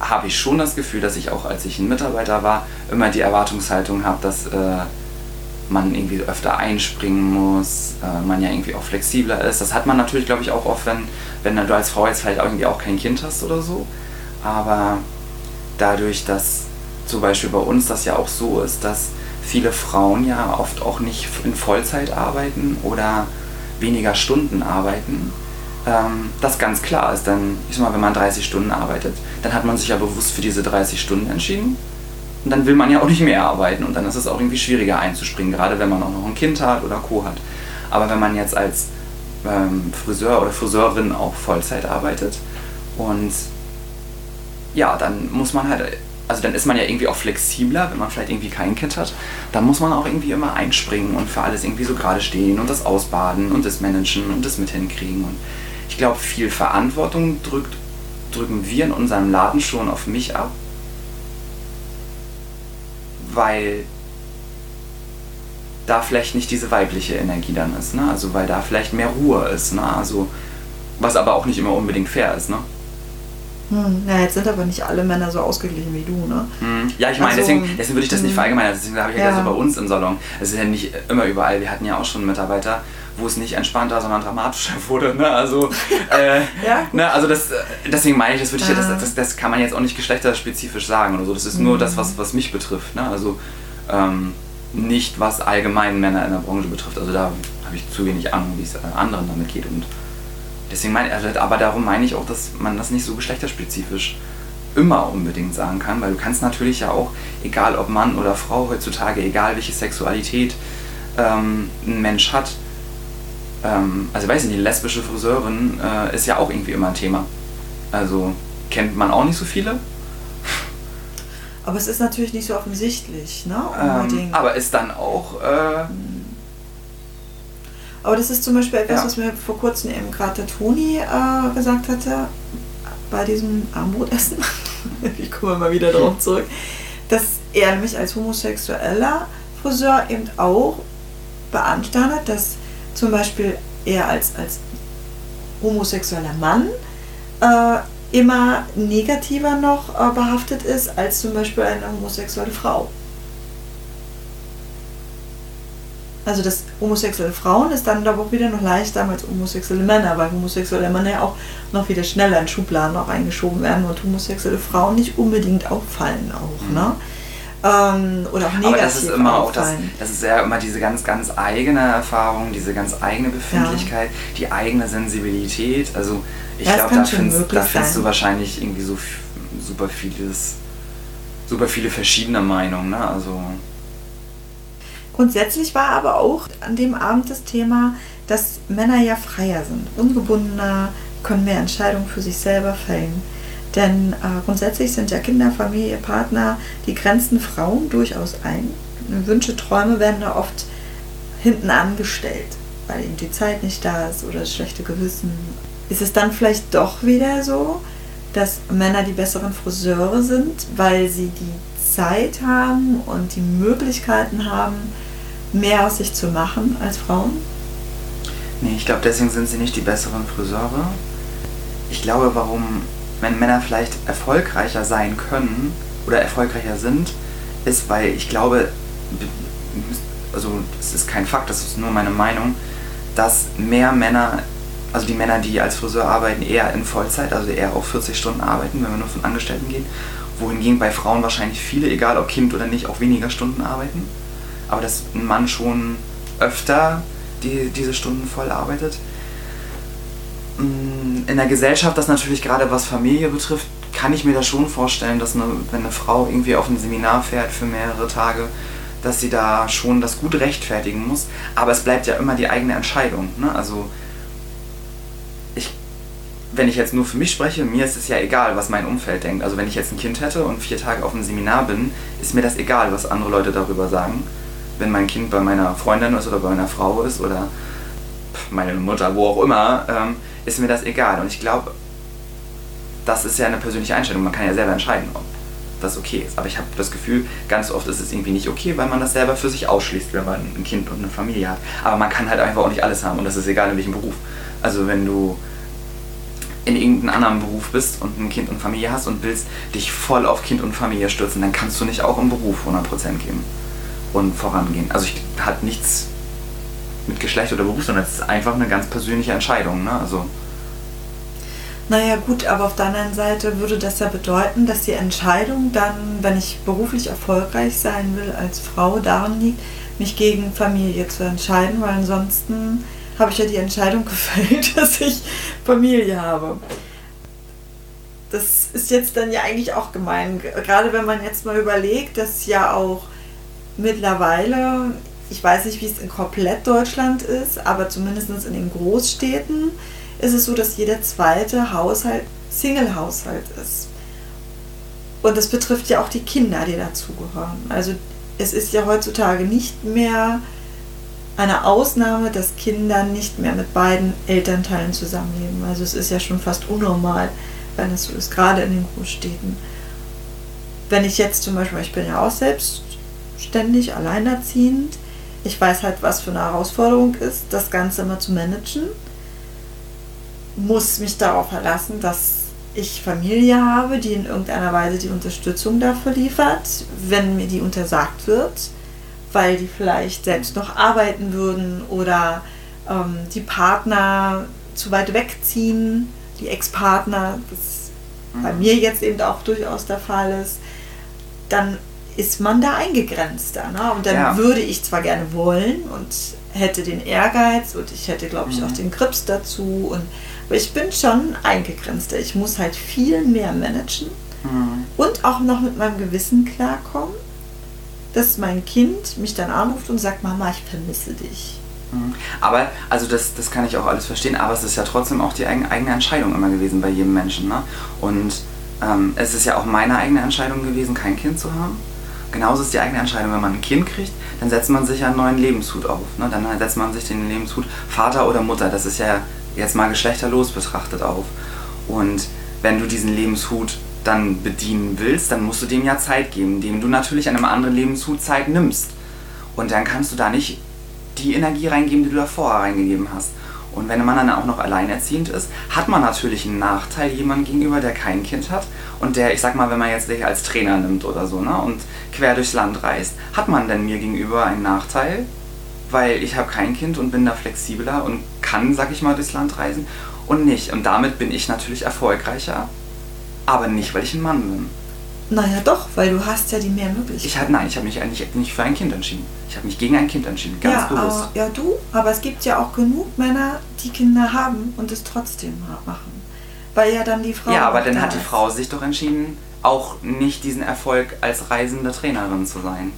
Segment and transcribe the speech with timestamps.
[0.01, 3.21] habe ich schon das Gefühl, dass ich auch als ich ein Mitarbeiter war, immer die
[3.21, 4.85] Erwartungshaltung habe, dass äh,
[5.71, 9.61] man irgendwie öfter einspringen muss, äh, man ja irgendwie auch flexibler ist.
[9.61, 11.09] Das hat man natürlich, glaube ich, auch oft, wenn,
[11.43, 13.87] wenn du als Frau jetzt vielleicht irgendwie auch kein Kind hast oder so.
[14.43, 14.99] Aber
[15.79, 16.68] dadurch, dass
[17.09, 19.09] zum Beispiel bei uns das ja auch so ist, dass
[19.43, 23.27] viele Frauen ja oft auch nicht in Vollzeit arbeiten oder
[23.81, 25.33] weniger Stunden arbeiten,
[25.87, 27.27] ähm, das ganz klar ist.
[27.27, 30.33] Dann, ich sag mal, wenn man 30 Stunden arbeitet, dann hat man sich ja bewusst
[30.33, 31.77] für diese 30 Stunden entschieden.
[32.45, 34.59] Und dann will man ja auch nicht mehr arbeiten und dann ist es auch irgendwie
[34.59, 37.25] schwieriger einzuspringen, gerade wenn man auch noch ein Kind hat oder Co.
[37.25, 37.37] hat.
[37.91, 38.89] Aber wenn man jetzt als
[39.47, 42.39] ähm, Friseur oder Friseurin auch Vollzeit arbeitet
[42.97, 43.33] und
[44.75, 45.97] ja, dann muss man halt,
[46.29, 49.15] also dann ist man ja irgendwie auch flexibler, wenn man vielleicht irgendwie kein Kind hat.
[49.51, 52.69] Dann muss man auch irgendwie immer einspringen und für alles irgendwie so gerade stehen und
[52.69, 55.25] das ausbaden und das managen und das mit hinkriegen.
[55.25, 55.37] Und
[55.89, 57.75] ich glaube, viel Verantwortung drückt,
[58.31, 60.51] drücken wir in unserem Laden schon auf mich ab,
[63.33, 63.85] weil
[65.87, 68.07] da vielleicht nicht diese weibliche Energie dann ist, ne?
[68.11, 69.83] Also weil da vielleicht mehr Ruhe ist, ne?
[69.83, 70.29] Also
[71.01, 72.59] was aber auch nicht immer unbedingt fair ist, ne?
[73.71, 76.47] Hm, na, jetzt sind aber nicht alle Männer so ausgeglichen wie du, ne?
[76.61, 76.91] Mhm.
[76.97, 78.35] Ja, ich meine, Also, deswegen, deswegen würde ich das nicht mhm.
[78.37, 78.73] verallgemeinern.
[78.75, 79.37] Deswegen habe ich ja, Ja.
[79.37, 80.17] so bei uns im Salon.
[80.41, 81.61] Es ist ja nicht immer überall.
[81.61, 82.81] Wir hatten ja auch schon Mitarbeiter,
[83.19, 85.15] wo es nicht entspannter, sondern dramatischer wurde.
[85.15, 85.29] Ne?
[85.29, 85.69] Also,
[86.11, 87.11] äh, Ja, ne?
[87.13, 87.57] also das, äh,
[87.93, 88.77] deswegen meine ich, das würde ich Ja.
[88.77, 91.35] das, das, das kann man jetzt auch nicht geschlechterspezifisch sagen oder so.
[91.35, 91.81] Das ist nur Mhm.
[91.81, 92.95] das, was, was mich betrifft.
[92.95, 93.03] Ne?
[93.07, 93.39] Also
[93.91, 94.33] ähm,
[94.73, 96.99] nicht, was allgemein Männer in der Branche betrifft.
[96.99, 97.25] Also da
[97.67, 99.67] habe ich zu wenig Ahnung, wie es äh, anderen damit geht.
[99.67, 99.85] Und
[100.71, 104.17] deswegen meine also, aber darum meine ich auch, dass man das nicht so geschlechterspezifisch
[104.77, 107.11] immer unbedingt sagen kann, weil du kannst natürlich ja auch,
[107.43, 110.55] egal ob Mann oder Frau heutzutage, egal welche Sexualität
[111.17, 112.53] ähm, ein Mensch hat,
[113.65, 116.95] ähm, also ich weiß nicht, die lesbische Friseurin äh, ist ja auch irgendwie immer ein
[116.95, 117.25] Thema.
[117.91, 118.35] Also
[118.71, 119.81] kennt man auch nicht so viele,
[121.65, 123.63] Aber es ist natürlich nicht so offensichtlich, ne?
[123.79, 124.35] ähm, Unbedingt.
[124.35, 125.85] aber ist dann auch, äh,
[128.03, 129.07] Aber das ist zum Beispiel etwas, Ja.
[129.07, 132.29] was mir vor kurzem eben gerade der Toni äh, gesagt hatte,
[133.11, 134.39] bei diesem Armutessen.
[135.19, 136.45] ich komme mal wieder darauf zurück,
[137.09, 137.23] dass
[137.53, 139.27] er nämlich als homosexueller
[139.63, 140.79] Friseur eben auch
[141.51, 142.57] beanstandet, dass
[142.95, 144.59] zum Beispiel er als, als
[145.63, 146.69] homosexueller Mann
[147.41, 147.79] äh,
[148.13, 152.89] immer negativer noch äh, behaftet ist als zum Beispiel eine homosexuelle Frau.
[156.29, 160.31] Also dass homosexuelle Frauen ist dann aber auch wieder noch leichter als homosexuelle Männer, weil
[160.31, 161.35] homosexuelle Männer ja auch
[161.73, 166.69] noch wieder schneller in Schubladen auch eingeschoben werden und homosexuelle Frauen nicht unbedingt auffallen auch,
[166.69, 166.75] Mhm.
[166.75, 166.93] ne?
[167.65, 170.79] Ähm, oder auch negativ aber das ist immer auch das, das ist ja immer diese
[170.79, 175.89] ganz, ganz eigene Erfahrung, diese ganz eigene Befindlichkeit, die eigene Sensibilität.
[175.97, 176.23] Also
[176.57, 178.97] ich Ja, glaube, da, findest, da findest du wahrscheinlich irgendwie so
[179.61, 180.55] super vieles,
[181.49, 183.09] super viele verschiedene Meinungen, ne?
[183.09, 183.41] Also
[185.19, 187.97] Grundsätzlich war aber auch an dem Abend das Thema,
[188.29, 190.91] dass Männer ja freier sind, ungebundener,
[191.25, 193.21] können mehr Entscheidungen für sich selber fällen.
[193.75, 196.57] Denn äh, grundsätzlich sind ja Kinder, Familie, Partner,
[196.87, 198.71] die grenzen Frauen durchaus ein.
[199.09, 200.67] Wünsche, Träume werden da oft
[201.43, 202.57] hinten angestellt,
[202.87, 205.33] weil eben die Zeit nicht da ist oder das schlechte Gewissen.
[205.89, 207.81] Ist es dann vielleicht doch wieder so,
[208.35, 214.77] dass Männer die besseren Friseure sind, weil sie die Zeit haben und die Möglichkeiten haben,
[215.53, 217.33] mehr aus sich zu machen als Frauen?
[218.61, 220.91] Nee, ich glaube, deswegen sind sie nicht die besseren Friseure.
[221.91, 222.83] Ich glaube, warum
[223.21, 225.73] wenn Männer vielleicht erfolgreicher sein können
[226.07, 227.13] oder erfolgreicher sind,
[227.65, 228.69] ist, weil ich glaube,
[230.33, 232.55] also es ist kein Fakt, das ist nur meine Meinung,
[233.17, 234.43] dass mehr Männer
[234.93, 238.41] also die Männer, die als Friseur arbeiten, eher in Vollzeit, also eher auf 40 Stunden
[238.41, 239.85] arbeiten, wenn wir nur von Angestellten gehen.
[240.39, 244.09] Wohingegen bei Frauen wahrscheinlich viele, egal ob Kind oder nicht, auch weniger Stunden arbeiten.
[244.69, 245.97] Aber dass ein Mann schon
[246.39, 247.03] öfter
[247.43, 248.99] die, diese Stunden voll arbeitet.
[250.59, 254.69] Mm, in der Gesellschaft, das natürlich gerade was Familie betrifft, kann ich mir das schon
[254.69, 258.49] vorstellen, dass eine, wenn eine Frau irgendwie auf ein Seminar fährt für mehrere Tage,
[259.03, 261.27] dass sie da schon das gut rechtfertigen muss.
[261.55, 263.29] Aber es bleibt ja immer die eigene Entscheidung.
[263.39, 263.53] Ne?
[263.55, 263.89] Also
[265.55, 265.73] ich,
[266.53, 269.25] wenn ich jetzt nur für mich spreche, mir ist es ja egal, was mein Umfeld
[269.25, 269.43] denkt.
[269.43, 272.35] Also wenn ich jetzt ein Kind hätte und vier Tage auf einem Seminar bin, ist
[272.35, 274.25] mir das egal, was andere Leute darüber sagen.
[274.79, 277.49] Wenn mein Kind bei meiner Freundin ist oder bei meiner Frau ist oder
[278.51, 281.21] meine Mutter, wo auch immer, ähm, ist mir das egal.
[281.21, 281.73] Und ich glaube,
[283.05, 284.23] das ist ja eine persönliche Einstellung.
[284.23, 285.23] Man kann ja selber entscheiden, ob
[285.81, 286.39] das okay ist.
[286.39, 289.13] Aber ich habe das Gefühl, ganz oft ist es irgendwie nicht okay, weil man das
[289.13, 291.59] selber für sich ausschließt, wenn man ein Kind und eine Familie hat.
[291.85, 293.93] Aber man kann halt einfach auch nicht alles haben und das ist egal in welchem
[293.93, 294.15] Beruf.
[294.63, 295.39] Also wenn du
[296.65, 300.27] in irgendeinem anderen Beruf bist und ein Kind und Familie hast und willst dich voll
[300.27, 303.43] auf Kind und Familie stürzen, dann kannst du nicht auch im Beruf 100% geben
[304.13, 304.91] und vorangehen.
[304.91, 306.07] Also ich hat nichts
[307.07, 309.85] mit Geschlecht oder Beruf, sondern es ist einfach eine ganz persönliche Entscheidung.
[309.85, 309.93] Ne?
[309.93, 310.25] Also
[311.89, 316.19] naja gut, aber auf der anderen Seite würde das ja bedeuten, dass die Entscheidung dann,
[316.21, 319.61] wenn ich beruflich erfolgreich sein will als Frau, darin liegt,
[319.99, 322.85] mich gegen Familie zu entscheiden, weil ansonsten
[323.19, 325.23] habe ich ja die Entscheidung gefällt, dass ich
[325.65, 326.59] Familie habe.
[328.31, 332.45] Das ist jetzt dann ja eigentlich auch gemein, gerade wenn man jetzt mal überlegt, dass
[332.45, 333.05] ja auch
[333.79, 334.93] mittlerweile,
[335.31, 339.71] ich weiß nicht, wie es in komplett Deutschland ist, aber zumindest in den Großstädten,
[340.19, 343.89] ist es so, dass jeder zweite Haushalt Single-Haushalt ist.
[345.23, 347.59] Und das betrifft ja auch die Kinder, die dazugehören.
[347.69, 347.95] Also
[348.39, 350.41] es ist ja heutzutage nicht mehr
[351.37, 355.65] eine Ausnahme, dass Kinder nicht mehr mit beiden Elternteilen zusammenleben.
[355.69, 357.29] Also es ist ja schon fast unnormal,
[357.77, 359.57] wenn es so ist, gerade in den Großstädten.
[360.89, 362.31] Wenn ich jetzt zum Beispiel, ich bin ja auch
[363.39, 364.99] selbstständig, alleinerziehend,
[365.45, 368.89] ich weiß halt, was für eine Herausforderung ist, das Ganze immer zu managen
[370.57, 376.13] muss mich darauf verlassen, dass ich Familie habe, die in irgendeiner Weise die Unterstützung dafür
[376.13, 378.71] liefert, wenn mir die untersagt wird,
[379.33, 382.43] weil die vielleicht selbst noch arbeiten würden oder
[382.91, 386.09] ähm, die Partner zu weit wegziehen,
[386.41, 388.59] die Ex-Partner, was bei mhm.
[388.59, 390.59] mir jetzt eben auch durchaus der Fall ist,
[391.49, 391.79] dann
[392.19, 393.71] ist man da eingegrenzter.
[393.71, 393.93] Ne?
[393.93, 394.37] Und dann ja.
[394.37, 396.09] würde ich zwar gerne wollen und
[396.53, 398.67] hätte den Ehrgeiz und ich hätte, glaube ich, mhm.
[398.67, 400.03] auch den Grips dazu und
[400.47, 402.19] aber ich bin schon eingegrenzter.
[402.19, 404.09] Ich muss halt viel mehr managen
[404.43, 404.85] mhm.
[404.97, 407.15] und auch noch mit meinem Gewissen klarkommen,
[408.15, 411.61] dass mein Kind mich dann anruft und sagt, Mama, ich vermisse dich.
[411.93, 412.15] Mhm.
[412.41, 415.35] Aber, also das, das kann ich auch alles verstehen, aber es ist ja trotzdem auch
[415.35, 417.49] die eigene Entscheidung immer gewesen bei jedem Menschen.
[417.49, 417.63] Ne?
[418.01, 418.41] Und
[418.83, 421.77] ähm, es ist ja auch meine eigene Entscheidung gewesen, kein Kind zu haben.
[422.31, 425.09] Genauso ist die eigene Entscheidung, wenn man ein Kind kriegt, dann setzt man sich ja
[425.09, 426.03] einen neuen Lebenshut auf.
[426.19, 426.29] Ne?
[426.31, 428.69] Dann setzt man sich den Lebenshut Vater oder Mutter.
[428.69, 429.23] Das ist ja
[429.57, 431.25] jetzt mal geschlechterlos betrachtet auf.
[431.89, 432.29] Und
[432.63, 436.81] wenn du diesen Lebenshut dann bedienen willst, dann musst du dem ja Zeit geben, indem
[436.81, 438.91] du natürlich einem anderen Lebenshut Zeit nimmst.
[439.57, 440.61] Und dann kannst du da nicht
[441.19, 443.31] die Energie reingeben, die du davor reingegeben hast.
[443.79, 447.81] Und wenn man dann auch noch alleinerziehend ist, hat man natürlich einen Nachteil jemandem gegenüber,
[447.81, 448.67] der kein Kind hat
[449.01, 451.57] und der, ich sag mal, wenn man jetzt dich als Trainer nimmt oder so, ne,
[451.57, 451.81] und
[452.13, 455.25] quer durchs Land reist, hat man denn mir gegenüber einen Nachteil,
[455.91, 459.33] weil ich habe kein Kind und bin da flexibler und kann, sag ich mal, durchs
[459.33, 459.87] Land reisen
[460.27, 460.73] und nicht.
[460.73, 462.69] Und damit bin ich natürlich erfolgreicher,
[463.47, 464.67] aber nicht, weil ich ein Mann bin.
[465.31, 467.27] Naja, doch, weil du hast ja die mehr Möglichkeiten.
[467.27, 469.27] Ich hab, nein, ich habe mich eigentlich nicht für ein Kind entschieden.
[469.59, 471.23] Ich habe mich gegen ein Kind entschieden, ganz ja, bewusst.
[471.23, 475.03] Aber, ja, du, aber es gibt ja auch genug Männer, die Kinder haben und es
[475.03, 476.13] trotzdem machen.
[476.75, 477.51] Weil ja dann die Frau.
[477.51, 481.91] Ja, aber dann hat die Frau sich doch entschieden, auch nicht diesen Erfolg als reisende
[481.91, 482.93] Trainerin zu sein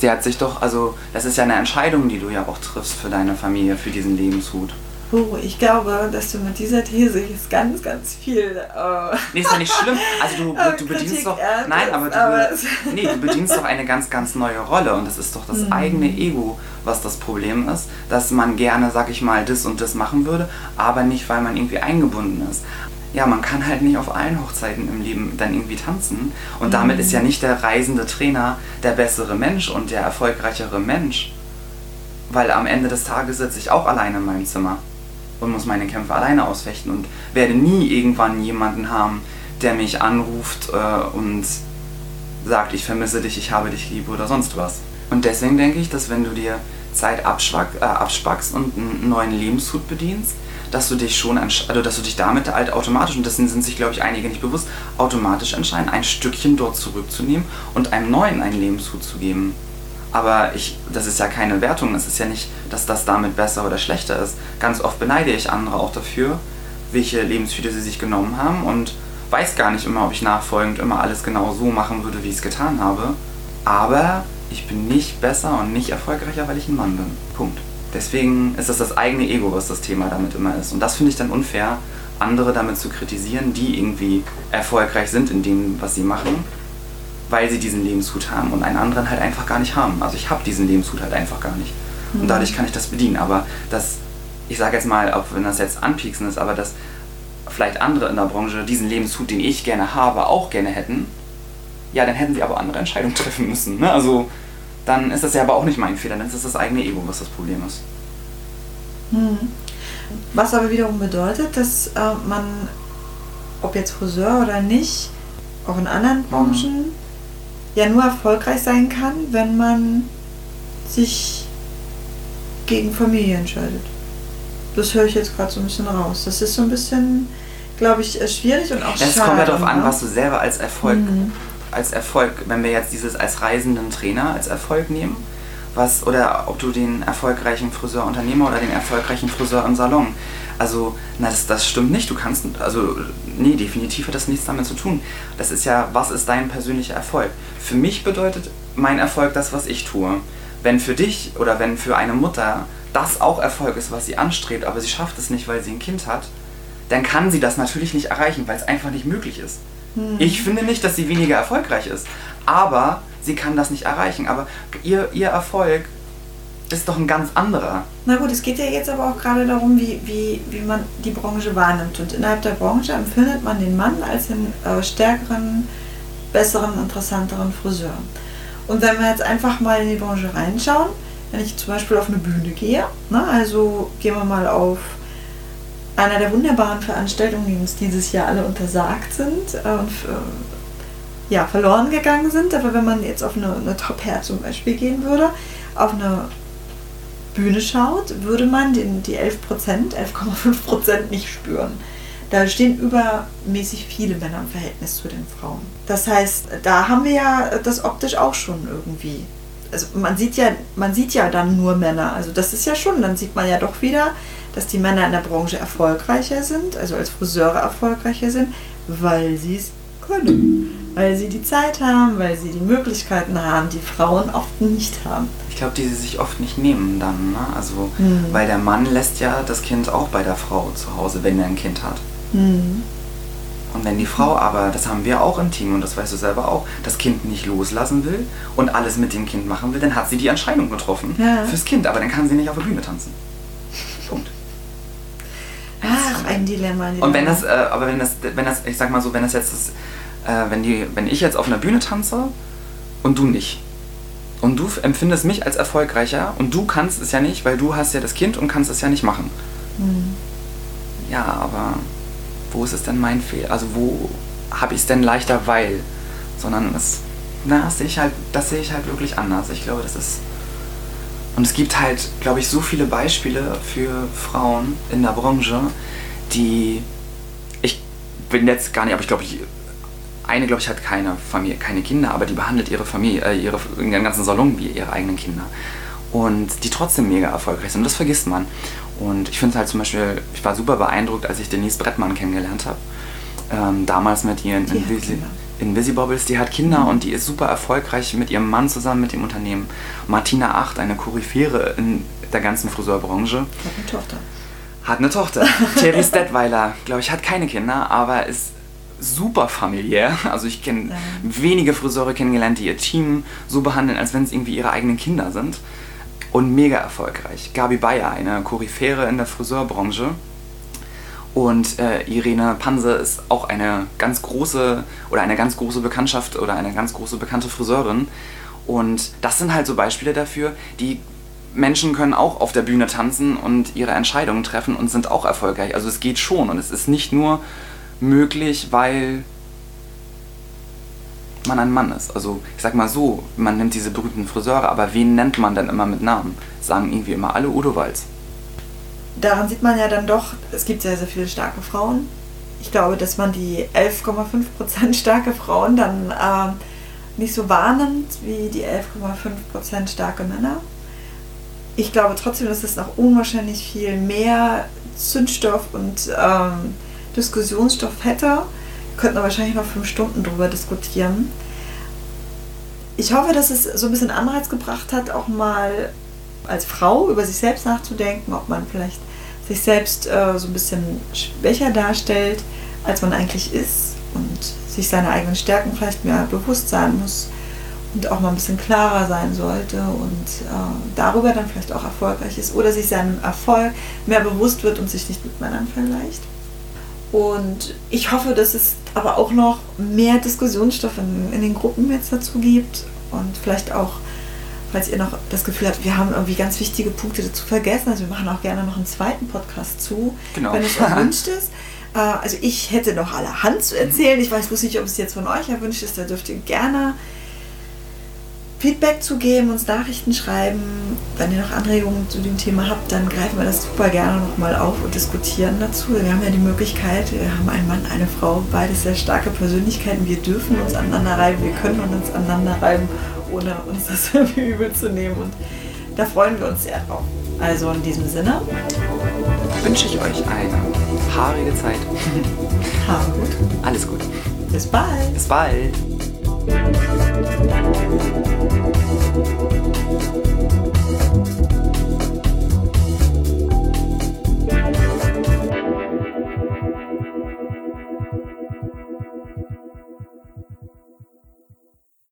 [0.00, 2.94] sie hat sich doch, also das ist ja eine Entscheidung, die du ja auch triffst
[2.94, 4.70] für deine Familie, für diesen Lebenshut.
[5.12, 8.56] Oh, ich glaube, dass du mit dieser These jetzt ganz, ganz viel.
[8.56, 9.98] Äh, nee, ist ja nicht schlimm.
[10.22, 11.36] Also du, du bedienst doch.
[11.68, 12.48] Nein, aber du, aber
[12.94, 15.72] nee, du bedienst doch eine ganz, ganz neue Rolle und das ist doch das mhm.
[15.72, 19.94] eigene Ego, was das Problem ist, dass man gerne, sag ich mal, das und das
[19.94, 22.62] machen würde, aber nicht, weil man irgendwie eingebunden ist
[23.12, 26.30] ja, man kann halt nicht auf allen Hochzeiten im Leben dann irgendwie tanzen.
[26.60, 26.72] Und mhm.
[26.72, 31.32] damit ist ja nicht der reisende Trainer der bessere Mensch und der erfolgreichere Mensch.
[32.28, 34.78] Weil am Ende des Tages sitze ich auch alleine in meinem Zimmer
[35.40, 39.22] und muss meine Kämpfe alleine ausfechten und werde nie irgendwann jemanden haben,
[39.62, 41.44] der mich anruft äh, und
[42.46, 44.80] sagt, ich vermisse dich, ich habe dich lieb oder sonst was.
[45.10, 46.58] Und deswegen denke ich, dass wenn du dir
[46.94, 50.34] Zeit abspackst und einen neuen Lebenshut bedienst,
[50.70, 53.76] dass du dich schon, also dass du dich damit halt automatisch, und das sind, sich
[53.76, 54.68] glaube ich einige nicht bewusst,
[54.98, 59.54] automatisch entscheiden, ein Stückchen dort zurückzunehmen und einem neuen ein Leben zuzugeben.
[60.12, 63.64] Aber ich, das ist ja keine Wertung, es ist ja nicht, dass das damit besser
[63.66, 64.34] oder schlechter ist.
[64.58, 66.38] Ganz oft beneide ich andere auch dafür,
[66.92, 68.94] welche Lebensführer sie sich genommen haben und
[69.30, 72.36] weiß gar nicht immer, ob ich nachfolgend immer alles genau so machen würde, wie ich
[72.36, 73.14] es getan habe.
[73.64, 77.06] Aber ich bin nicht besser und nicht erfolgreicher, weil ich ein Mann bin.
[77.36, 77.58] Punkt.
[77.94, 80.72] Deswegen ist das das eigene Ego, was das Thema damit immer ist.
[80.72, 81.78] Und das finde ich dann unfair,
[82.18, 86.44] andere damit zu kritisieren, die irgendwie erfolgreich sind in dem, was sie machen,
[87.30, 90.02] weil sie diesen Lebenshut haben und einen anderen halt einfach gar nicht haben.
[90.02, 91.72] Also ich habe diesen Lebenshut halt einfach gar nicht.
[92.12, 92.28] Und mhm.
[92.28, 93.16] dadurch kann ich das bedienen.
[93.16, 93.98] Aber das,
[94.48, 96.74] ich sage jetzt mal, auch wenn das jetzt anpieksen ist, aber dass
[97.48, 101.06] vielleicht andere in der Branche diesen Lebenshut, den ich gerne habe, auch gerne hätten,
[101.92, 103.78] ja, dann hätten sie aber andere Entscheidungen treffen müssen.
[103.78, 103.90] Ne?
[103.90, 104.28] Also
[104.84, 107.02] dann ist das ja aber auch nicht mein Fehler, dann ist das das eigene Ego,
[107.06, 107.82] was das Problem ist.
[109.12, 109.38] Hm.
[110.34, 112.44] Was aber wiederum bedeutet, dass äh, man,
[113.62, 115.10] ob jetzt Friseur oder nicht,
[115.66, 116.99] auch in anderen Branchen, mhm.
[117.74, 120.04] Ja nur erfolgreich sein kann, wenn man
[120.88, 121.46] sich
[122.66, 123.82] gegen Familie entscheidet.
[124.76, 126.22] Das höre ich jetzt gerade so ein bisschen raus.
[126.24, 127.28] Das ist so ein bisschen,
[127.78, 129.84] glaube ich, schwierig und auch Es kommt ja darauf an, ne?
[129.84, 131.32] was du selber als Erfolg mhm
[131.70, 135.16] als Erfolg, wenn wir jetzt dieses als reisenden Trainer als Erfolg nehmen,
[135.74, 140.08] was oder ob du den erfolgreichen Friseurunternehmer oder den erfolgreichen Friseur im Salon.
[140.60, 142.10] Also, na, das, das stimmt nicht.
[142.10, 142.98] Du kannst, also,
[143.38, 145.00] nee, definitiv hat das nichts damit zu tun.
[145.38, 147.30] Das ist ja, was ist dein persönlicher Erfolg?
[147.58, 150.20] Für mich bedeutet mein Erfolg das, was ich tue.
[150.62, 154.66] Wenn für dich oder wenn für eine Mutter das auch Erfolg ist, was sie anstrebt,
[154.66, 156.28] aber sie schafft es nicht, weil sie ein Kind hat,
[156.90, 159.60] dann kann sie das natürlich nicht erreichen, weil es einfach nicht möglich ist.
[159.94, 160.16] Hm.
[160.18, 162.06] Ich finde nicht, dass sie weniger erfolgreich ist.
[162.44, 164.28] Aber sie kann das nicht erreichen.
[164.28, 164.46] Aber
[164.82, 165.86] ihr, ihr Erfolg
[166.78, 167.84] ist doch ein ganz anderer.
[168.06, 171.10] Na gut, es geht ja jetzt aber auch gerade darum, wie, wie, wie man die
[171.10, 171.98] Branche wahrnimmt.
[171.98, 175.66] Und innerhalb der Branche empfindet man den Mann als den äh, stärkeren,
[176.32, 177.94] besseren, interessanteren Friseur.
[178.68, 180.90] Und wenn wir jetzt einfach mal in die Branche reinschauen,
[181.32, 184.78] wenn ich zum Beispiel auf eine Bühne gehe, ne, also gehen wir mal auf
[185.96, 191.46] einer der wunderbaren Veranstaltungen, die uns dieses Jahr alle untersagt sind äh, und äh, ja,
[191.46, 192.54] verloren gegangen sind.
[192.54, 195.30] Aber wenn man jetzt auf eine, eine Top Hair zum Beispiel gehen würde,
[195.74, 196.24] auf eine
[197.40, 201.72] Bühne schaut, würde man den, die 11%, 11,5% nicht spüren.
[202.30, 205.62] Da stehen übermäßig viele Männer im Verhältnis zu den Frauen.
[205.86, 209.24] Das heißt, da haben wir ja das optisch auch schon irgendwie.
[209.72, 212.12] Also man sieht ja, man sieht ja dann nur Männer.
[212.12, 214.12] Also das ist ja schon, dann sieht man ja doch wieder,
[214.54, 218.54] dass die Männer in der Branche erfolgreicher sind, also als Friseure erfolgreicher sind,
[218.86, 219.70] weil sie es
[220.06, 220.79] können.
[220.94, 225.28] Weil sie die Zeit haben, weil sie die Möglichkeiten haben, die Frauen oft nicht haben.
[225.48, 227.32] Ich glaube, die sie sich oft nicht nehmen dann.
[227.32, 227.38] Ne?
[227.54, 228.26] Also, mhm.
[228.32, 231.46] weil der Mann lässt ja das Kind auch bei der Frau zu Hause, wenn er
[231.46, 231.96] ein Kind hat.
[232.32, 232.82] Mhm.
[233.72, 236.16] Und wenn die Frau aber, das haben wir auch im Team und das weißt du
[236.16, 238.26] selber auch, das Kind nicht loslassen will
[238.56, 241.44] und alles mit dem Kind machen will, dann hat sie die Entscheidung getroffen ja.
[241.44, 243.12] fürs Kind, aber dann kann sie nicht auf der Bühne tanzen.
[244.08, 244.28] Punkt.
[245.82, 246.86] Ach, ein Dilemma.
[246.88, 247.06] Dilemma.
[247.06, 249.32] Und wenn das, äh, aber wenn das, wenn das, ich sag mal so, wenn das
[249.32, 249.72] jetzt, ist,
[250.26, 252.28] äh, wenn die, wenn ich jetzt auf einer Bühne tanze
[253.02, 253.60] und du nicht.
[254.40, 257.92] Und du empfindest mich als erfolgreicher und du kannst es ja nicht, weil du hast
[257.92, 259.30] ja das Kind und kannst es ja nicht machen.
[259.78, 260.14] Mhm.
[261.10, 261.74] Ja, aber
[262.52, 263.50] wo ist es denn mein Fehler?
[263.50, 264.08] Also wo
[264.50, 265.80] habe ich es denn leichter, weil?
[266.38, 267.00] Sondern es,
[267.44, 269.50] na, das sehe ich halt, das sehe ich halt wirklich anders.
[269.50, 270.20] Ich glaube, das ist
[271.36, 275.60] und es gibt halt, glaube ich, so viele Beispiele für Frauen in der Branche,
[276.32, 276.82] die
[277.62, 277.80] ich
[278.28, 279.24] bin jetzt gar nicht, aber ich glaube,
[280.30, 283.58] eine, glaube ich, hat keine Familie, keine Kinder, aber die behandelt ihre Familie, äh, ihre,
[283.76, 285.42] ihren ganzen Salon wie ihre eigenen Kinder.
[286.12, 287.80] Und die trotzdem mega erfolgreich sind.
[287.80, 288.46] Und das vergisst man.
[288.98, 292.14] Und ich finde es halt zum Beispiel, ich war super beeindruckt, als ich Denise Brettmann
[292.14, 292.78] kennengelernt habe.
[293.52, 294.66] Ähm, damals mit ihren
[295.58, 299.22] Invisibobbles, die hat Kinder und die ist super erfolgreich mit ihrem Mann zusammen mit dem
[299.22, 299.68] Unternehmen.
[300.06, 303.38] Martina Acht, eine Koryphäre in der ganzen Friseurbranche.
[303.38, 304.16] Hat eine Tochter.
[304.84, 305.46] Hat eine Tochter.
[305.78, 308.52] Thierry Stettweiler, glaube ich, hat keine Kinder, aber ist
[309.00, 310.16] super familiär.
[310.30, 310.96] Also ich kenne ja.
[311.22, 315.32] wenige Friseure kennengelernt, die ihr Team so behandeln, als wenn es irgendwie ihre eigenen Kinder
[315.32, 315.58] sind.
[316.32, 317.50] Und mega erfolgreich.
[317.54, 320.10] Gabi Bayer, eine Koryphäre in der Friseurbranche
[321.34, 326.54] und äh, Irene Panse ist auch eine ganz große oder eine ganz große Bekanntschaft oder
[326.54, 328.08] eine ganz große bekannte Friseurin.
[328.66, 331.00] Und das sind halt so Beispiele dafür, die
[331.54, 335.74] Menschen können auch auf der Bühne tanzen und ihre Entscheidungen treffen und sind auch erfolgreich.
[335.74, 337.40] Also es geht schon und es ist nicht nur
[338.00, 339.24] möglich, weil
[341.46, 342.14] man ein Mann ist.
[342.14, 345.68] Also ich sag mal so, man nimmt diese berühmten Friseure, aber wen nennt man denn
[345.68, 346.36] immer mit Namen?
[346.60, 348.04] Sagen irgendwie immer alle Udo Walz.
[349.20, 352.08] daran sieht man ja dann doch, es gibt sehr, sehr viele starke Frauen.
[352.60, 356.52] Ich glaube, dass man die 11,5% starke Frauen dann äh,
[357.20, 360.60] nicht so wahrnimmt wie die 11,5% starke Männer.
[361.76, 366.74] Ich glaube trotzdem, dass es noch unwahrscheinlich viel mehr Zündstoff und ähm,
[367.16, 368.26] Diskussionsstoff hätte.
[368.26, 371.30] Wir könnten wahrscheinlich noch fünf Stunden drüber diskutieren.
[372.96, 375.90] Ich hoffe, dass es so ein bisschen Anreiz gebracht hat, auch mal
[376.46, 379.00] als Frau über sich selbst nachzudenken, ob man vielleicht
[379.48, 382.42] sich selbst äh, so ein bisschen schwächer darstellt,
[382.84, 384.38] als man eigentlich ist und
[384.68, 387.28] sich seine eigenen Stärken vielleicht mehr bewusst sein muss
[387.94, 392.38] und auch mal ein bisschen klarer sein sollte und äh, darüber dann vielleicht auch erfolgreich
[392.38, 393.72] ist oder sich seinem Erfolg
[394.06, 396.22] mehr bewusst wird und sich nicht mit Männern vergleicht.
[397.12, 402.12] Und ich hoffe, dass es aber auch noch mehr Diskussionsstoff in, in den Gruppen jetzt
[402.12, 403.94] dazu gibt und vielleicht auch
[404.72, 407.90] falls ihr noch das Gefühl habt, wir haben irgendwie ganz wichtige Punkte dazu vergessen.
[407.90, 410.52] Also wir machen auch gerne noch einen zweiten Podcast zu, genau.
[410.52, 411.50] wenn es erwünscht ist.
[411.94, 414.20] Äh, also ich hätte noch allerhand zu erzählen.
[414.20, 415.98] Ich weiß bloß nicht, ob es jetzt von euch erwünscht ist.
[415.98, 416.94] Da dürft ihr gerne
[418.60, 420.60] Feedback zu geben, uns Nachrichten schreiben.
[421.16, 424.54] Wenn ihr noch Anregungen zu dem Thema habt, dann greifen wir das super gerne nochmal
[424.54, 425.94] auf und diskutieren dazu.
[425.94, 430.06] Wir haben ja die Möglichkeit, wir haben einen Mann, eine Frau, beides sehr starke Persönlichkeiten.
[430.06, 432.88] Wir dürfen uns aneinander reiben, wir können uns aneinander reiben
[433.32, 435.16] ohne uns das irgendwie übel zu nehmen.
[435.16, 435.32] Und
[435.96, 437.02] da freuen wir uns sehr drauf.
[437.40, 438.42] Also in diesem Sinne
[439.62, 441.78] wünsche ich euch eine haarige Zeit.
[442.86, 443.30] Haare gut.
[443.62, 444.00] Alles gut.
[444.52, 445.14] Bis bald.
[445.14, 445.74] Bis bald.